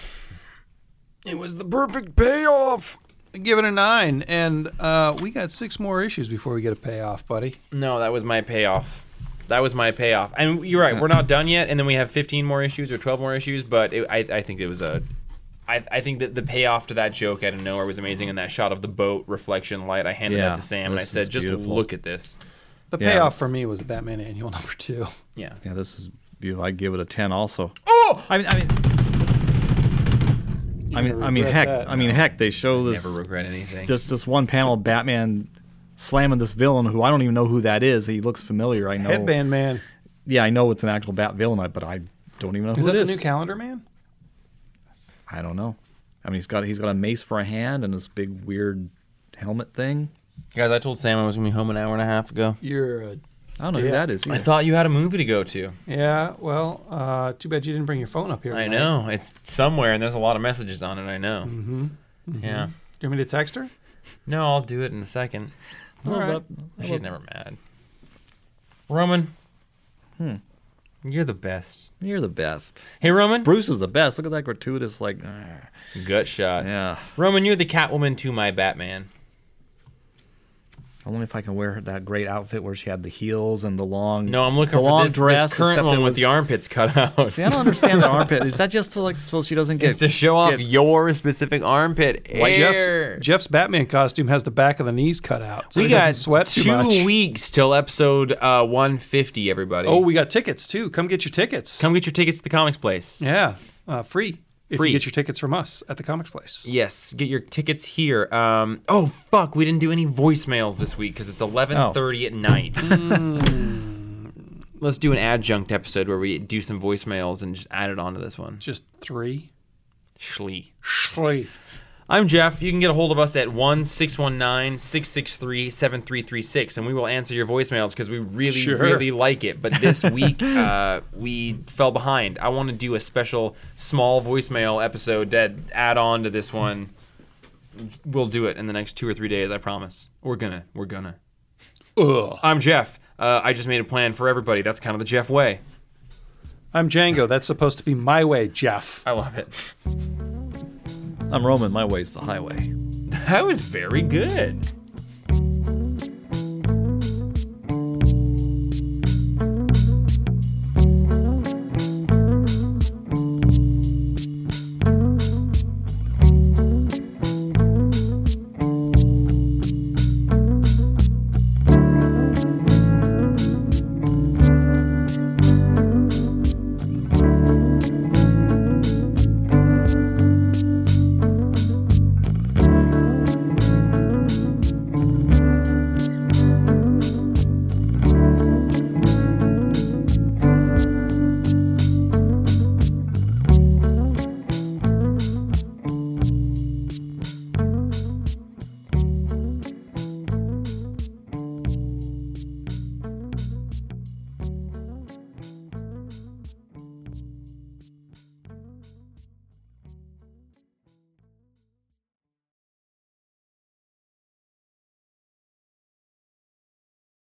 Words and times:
It 1.25 1.39
was 1.39 1.57
the 1.57 1.65
perfect 1.65 2.17
payoff. 2.17 2.99
Give 3.33 3.59
it 3.59 3.65
a 3.65 3.71
nine, 3.71 4.23
and 4.23 4.71
uh, 4.81 5.17
we 5.21 5.31
got 5.31 5.53
six 5.53 5.79
more 5.79 6.03
issues 6.03 6.29
before 6.29 6.55
we 6.55 6.63
get 6.63 6.73
a 6.73 6.77
payoff, 6.77 7.27
buddy. 7.29 7.57
No, 7.71 8.01
that 8.01 8.13
was 8.13 8.25
my 8.25 8.41
payoff. 8.41 9.05
That 9.47 9.63
was 9.63 9.73
my 9.73 9.93
payoff. 9.93 10.33
And 10.37 10.65
you're 10.65 10.83
right, 10.83 11.01
we're 11.01 11.07
not 11.09 11.29
done 11.29 11.47
yet, 11.47 11.69
and 11.69 11.79
then 11.79 11.87
we 11.87 11.95
have 11.95 12.11
15 12.11 12.45
more 12.45 12.63
issues 12.63 12.91
or 12.91 12.99
12 12.99 13.21
more 13.21 13.35
issues, 13.37 13.63
but 13.63 13.93
it, 13.93 14.07
I, 14.11 14.19
I 14.19 14.43
think 14.43 14.61
it 14.61 14.67
was 14.67 14.81
a. 14.81 15.03
I, 15.71 15.85
I 15.91 16.01
think 16.01 16.19
that 16.19 16.35
the 16.35 16.43
payoff 16.43 16.89
to 16.89 16.95
that 16.95 17.13
joke 17.13 17.43
out 17.43 17.55
of 17.55 17.61
nowhere 17.63 17.87
was 17.87 17.99
amazing, 17.99 18.29
and 18.29 18.39
that 18.39 18.51
shot 18.51 18.73
of 18.73 18.83
the 18.83 18.89
boat 18.89 19.25
reflection 19.29 19.87
light, 19.87 20.07
I 20.07 20.13
handed 20.13 20.39
Yeah, 20.39 20.51
that 20.51 20.57
to 20.57 20.63
Sam, 20.63 20.93
and 20.93 20.99
I 21.01 21.03
this 21.03 21.11
said, 21.11 21.29
just 21.31 21.47
beautiful. 21.47 21.75
look 21.75 21.93
at 21.93 22.03
this. 22.03 22.37
The 22.91 22.99
Yeah. 23.01 23.13
payoff 23.13 23.39
for 23.39 23.49
me 23.49 23.67
was 23.67 23.79
the 23.79 23.85
Batman 23.85 24.21
Annual 24.21 24.51
number 24.57 24.73
two. 24.79 25.07
Yeah. 25.37 25.55
Yeah, 25.65 25.75
this 25.75 25.99
is 25.99 26.09
beautiful. 26.41 26.65
I 26.65 26.71
give 26.73 26.93
it 26.95 27.01
a 27.01 27.05
ten 27.05 27.31
also. 27.33 27.73
Oh! 27.87 28.25
I 28.29 28.39
mean, 28.39 28.47
I 28.49 28.59
mean, 28.59 28.69
I 30.93 31.03
mean, 31.03 31.23
I 31.23 31.31
mean, 31.31 31.45
regret 31.45 31.53
heck, 31.55 31.67
that, 31.69 31.89
I 31.89 31.95
mean, 31.95 32.09
no. 32.09 32.15
heck, 32.17 32.37
they 32.39 32.51
show 32.51 32.83
this 32.85 33.05
Never 33.05 33.17
regret 33.19 33.47
anything. 33.47 33.87
this 33.87 34.09
this 34.09 34.27
one 34.27 34.49
panel 34.49 34.75
of 34.75 34.83
Batman 34.83 35.49
slamming 35.95 36.39
this 36.41 36.53
villain 36.53 36.87
who 36.87 37.03
I 37.03 37.11
don't 37.11 37.23
even 37.23 37.35
know 37.35 37.47
who 37.47 37.61
that 37.61 37.85
is. 37.85 38.07
He 38.07 38.21
looks 38.21 38.43
familiar. 38.43 38.89
I 38.89 38.97
know. 38.97 39.09
Headband 39.11 39.51
Man. 39.51 39.81
Yeah, 40.27 40.43
I 40.43 40.51
know 40.51 40.71
it's 40.73 40.83
an 40.83 40.89
actual 40.89 41.13
Bat 41.13 41.35
villain, 41.35 41.71
but 41.73 41.85
I 41.85 42.01
don't 42.41 42.57
even 42.57 42.69
know 42.69 42.75
Is 42.75 42.79
who 42.79 42.87
that 42.87 42.97
it 42.97 43.07
the 43.07 43.13
is. 43.13 43.19
new 43.19 43.23
Calendar 43.23 43.55
Man? 43.55 43.83
I 45.31 45.43
don't 45.43 45.57
know. 45.57 45.77
I 46.25 46.29
mean, 46.29 46.37
he's 46.37 46.47
got 46.47 46.65
he's 46.65 46.79
got 46.79 46.89
a 46.89 46.95
mace 46.95 47.23
for 47.23 47.39
a 47.41 47.45
hand 47.45 47.85
and 47.85 47.95
this 47.95 48.09
big 48.09 48.45
weird 48.45 48.89
helmet 49.37 49.73
thing. 49.75 50.11
Guys, 50.55 50.71
I 50.71 50.79
told 50.79 50.99
Sam 50.99 51.19
I 51.19 51.27
was 51.27 51.37
going 51.37 51.47
to 51.47 51.51
be 51.51 51.55
home 51.57 51.71
an 51.71 51.77
hour 51.77 51.93
and 51.93 52.03
a 52.03 52.07
half 52.07 52.31
ago. 52.31 52.57
You're 52.61 53.03
a 53.03 53.11
I 53.59 53.65
don't 53.65 53.75
know 53.75 53.79
Yeah. 53.81 53.85
who 53.87 53.91
that 53.93 54.11
is. 54.11 54.27
I 54.27 54.35
either. 54.35 54.43
thought 54.45 54.65
you 54.65 54.75
had 54.75 54.87
a 54.87 54.89
movie 54.91 55.19
to 55.19 55.25
go 55.25 55.45
to. 55.45 55.71
yeah. 55.87 56.33
Well, 56.39 56.83
uh, 56.89 57.35
too 57.39 57.49
bad 57.51 57.67
you 57.67 57.73
didn't 57.75 57.85
bring 57.87 57.99
your 57.99 58.09
phone 58.09 58.31
up 58.31 58.43
here. 58.43 58.55
I 58.55 58.65
tonight. 58.65 58.77
know. 58.79 59.09
It's 59.09 59.35
somewhere, 59.43 59.93
and 59.93 60.03
there's 60.03 60.15
a 60.15 60.19
lot 60.19 60.35
of 60.37 60.41
messages 60.43 60.83
on 60.83 60.99
it, 60.99 61.03
I 61.03 61.19
know. 61.19 61.45
Mm-hmm. 61.47 61.87
Yeah. 62.43 62.67
Do 62.67 62.73
you 63.07 63.09
want 63.11 63.19
me 63.19 63.25
to 63.25 63.31
text 63.31 63.55
her? 63.57 63.69
No, 64.27 64.45
I'll 64.47 64.63
do 64.63 64.83
it 64.83 64.93
in 64.93 65.03
a 65.03 65.07
second. 65.07 65.53
All 66.07 66.19
right. 66.19 66.43
She's 66.83 67.03
never 67.03 67.19
mad. 67.19 67.59
Roman. 68.89 69.35
You're 71.03 71.25
the 71.25 71.35
best. 71.35 71.91
You're 72.01 72.21
the 72.21 72.29
best. 72.29 72.85
Hey, 73.01 73.11
Roman. 73.11 73.43
Bruce 73.43 73.69
is 73.69 73.79
the 73.79 73.89
best. 73.89 74.19
Look 74.19 74.27
at 74.27 74.33
that 74.33 74.43
gratuitous 74.43 75.01
like. 75.01 75.19
Gut 76.05 76.27
shot. 76.29 76.67
yeah. 76.67 76.99
Roman, 77.17 77.45
you're 77.45 77.57
the 77.57 77.65
Catwoman 77.65 78.17
to 78.19 78.33
my 78.33 78.51
Batman. 78.51 79.09
I 81.11 81.13
wonder 81.13 81.25
if 81.25 81.35
I 81.35 81.41
can 81.41 81.57
wear 81.57 81.81
that 81.81 82.05
great 82.05 82.29
outfit 82.29 82.63
where 82.63 82.77
she 82.77 82.89
had 82.89 83.03
the 83.03 83.09
heels 83.09 83.65
and 83.65 83.77
the 83.77 83.85
long. 83.85 84.27
No, 84.27 84.45
I'm 84.45 84.57
looking 84.57 84.71
the 84.71 84.77
for 84.79 84.83
long 84.83 85.05
this, 85.05 85.15
dress. 85.15 85.51
this 85.51 85.59
current 85.59 85.85
one 85.85 85.99
it 85.99 86.03
with 86.03 86.15
the 86.15 86.27
armpits 86.27 86.69
cut 86.69 86.97
out. 86.97 87.33
See, 87.33 87.43
I 87.43 87.49
don't 87.49 87.59
understand 87.59 88.01
the 88.01 88.09
armpit. 88.09 88.45
Is 88.45 88.57
that 88.59 88.69
just 88.71 88.93
to 88.93 89.01
like 89.01 89.17
so 89.27 89.43
she 89.43 89.57
doesn't 89.57 89.79
get 89.79 89.91
it's 89.91 89.99
to 89.99 90.09
show 90.09 90.37
off 90.37 90.51
get- 90.51 90.61
your 90.61 91.13
specific 91.15 91.63
armpit 91.65 92.29
Why 92.33 92.53
hair. 92.53 93.17
Jeff's 93.17 93.27
Jeff's 93.27 93.47
Batman 93.49 93.87
costume 93.87 94.29
has 94.29 94.45
the 94.45 94.53
back 94.53 94.79
of 94.79 94.87
the 94.87 94.93
knees 94.93 95.21
cut 95.21 95.43
out, 95.43 95.75
so 95.75 95.81
we 95.81 95.87
he 95.87 95.91
got 95.91 96.05
doesn't 96.07 96.23
sweat 96.23 96.47
too 96.47 96.63
two 96.63 96.71
much. 96.77 97.03
weeks 97.05 97.51
till 97.51 97.75
episode 97.75 98.31
uh, 98.41 98.65
150. 98.65 99.51
Everybody, 99.51 99.89
Oh, 99.89 99.99
we 99.99 100.15
got 100.15 100.31
tickets 100.31 100.69
too. 100.69 100.91
Come 100.91 101.09
get 101.09 101.25
your 101.25 101.31
tickets. 101.33 101.81
come 101.81 101.93
get 101.93 102.07
your 102.07 102.13
tickets 102.13 102.37
to 102.39 102.43
the 102.45 102.51
comics 102.51 102.77
place. 102.77 103.21
Yeah, 103.21 103.57
uh, 103.89 104.05
free. 104.05 104.39
If 104.71 104.77
Free. 104.77 104.91
you 104.91 104.93
get 104.93 105.05
your 105.05 105.11
tickets 105.11 105.41
from 105.41 105.53
us 105.53 105.83
at 105.89 105.97
the 105.97 106.05
comics 106.05 106.31
place. 106.31 106.65
Yes, 106.65 107.13
get 107.13 107.29
your 107.29 107.41
tickets 107.41 107.85
here. 107.85 108.33
Um, 108.33 108.83
oh 108.89 109.13
fuck, 109.31 109.57
we 109.57 109.65
didn't 109.65 109.81
do 109.81 109.91
any 109.91 110.07
voicemails 110.07 110.79
this 110.79 110.97
week 110.97 111.13
because 111.15 111.29
it's 111.29 111.43
11:30 111.43 112.27
at 112.27 112.33
night. 112.33 112.77
Let's 114.81 114.97
do 114.97 115.13
an 115.13 115.19
adjunct 115.19 115.73
episode 115.73 116.09
where 116.09 116.19
we 116.19 116.39
do 116.39 116.61
some 116.61 116.81
voicemails 116.81 117.43
and 117.43 117.55
just 117.55 117.67
add 117.71 117.91
it 117.91 117.99
onto 117.99 118.21
this 118.21 118.39
one. 118.39 118.59
Just 118.61 118.85
three. 119.01 119.51
Schlee. 120.19 120.71
Shlee. 120.83 121.49
I'm 122.13 122.27
Jeff. 122.27 122.61
You 122.61 122.73
can 122.73 122.81
get 122.81 122.91
a 122.91 122.95
hold 122.95 123.13
of 123.13 123.21
us 123.21 123.37
at 123.37 123.53
1 123.53 123.85
619 123.85 124.77
663 124.79 125.71
7336, 125.71 126.77
and 126.77 126.85
we 126.85 126.93
will 126.93 127.07
answer 127.07 127.35
your 127.35 127.47
voicemails 127.47 127.91
because 127.91 128.11
we 128.11 128.19
really, 128.19 128.51
Sure. 128.51 128.77
really 128.77 129.13
like 129.13 129.45
it. 129.45 129.63
But 129.63 129.81
this 129.81 130.03
week, 130.11 130.43
uh, 130.43 131.03
we 131.15 131.61
fell 131.69 131.93
behind. 131.93 132.41
I 132.41 132.49
want 132.49 132.69
to 132.69 132.75
do 132.75 132.97
a 132.97 133.01
special 133.01 133.55
small 133.77 134.21
voicemail 134.21 134.85
episode 134.85 135.31
that 135.31 135.53
add 135.73 135.99
on 135.99 136.25
to 136.25 136.31
this 136.31 136.53
one. 136.53 136.91
We'll 138.05 138.27
do 138.27 138.47
it 138.47 138.57
in 138.57 138.67
the 138.67 138.73
next 138.73 138.95
two 138.95 139.07
or 139.09 139.15
three 139.15 139.29
days, 139.29 139.53
I 139.53 139.59
promise. 139.59 140.09
We're 140.21 140.35
gonna. 140.35 140.65
We're 140.75 140.87
gonna. 140.87 141.15
Ugh. 141.97 142.41
I'm 142.43 142.59
Jeff. 142.59 142.99
Uh, 143.21 143.41
I 143.45 143.53
just 143.53 143.69
made 143.69 143.81
a 143.81 143.85
plan 143.85 144.15
for 144.15 144.29
everybody. 144.29 144.63
That's 144.63 144.81
kind 144.81 144.97
of 144.97 144.99
the 144.99 145.05
Jeff 145.05 145.31
way. 145.31 145.61
I'm 146.75 146.89
Django. 146.89 147.29
That's 147.29 147.47
supposed 147.47 147.79
to 147.79 147.85
be 147.85 147.95
my 147.95 148.25
way, 148.25 148.49
Jeff. 148.49 149.05
I 149.07 149.13
love 149.13 149.39
it. 149.39 149.75
I'm 151.33 151.47
Roman. 151.47 151.71
My 151.71 151.85
way's 151.85 152.13
the 152.13 152.21
highway. 152.21 152.73
That 153.29 153.47
was 153.47 153.61
very 153.61 154.03
good. 154.03 154.67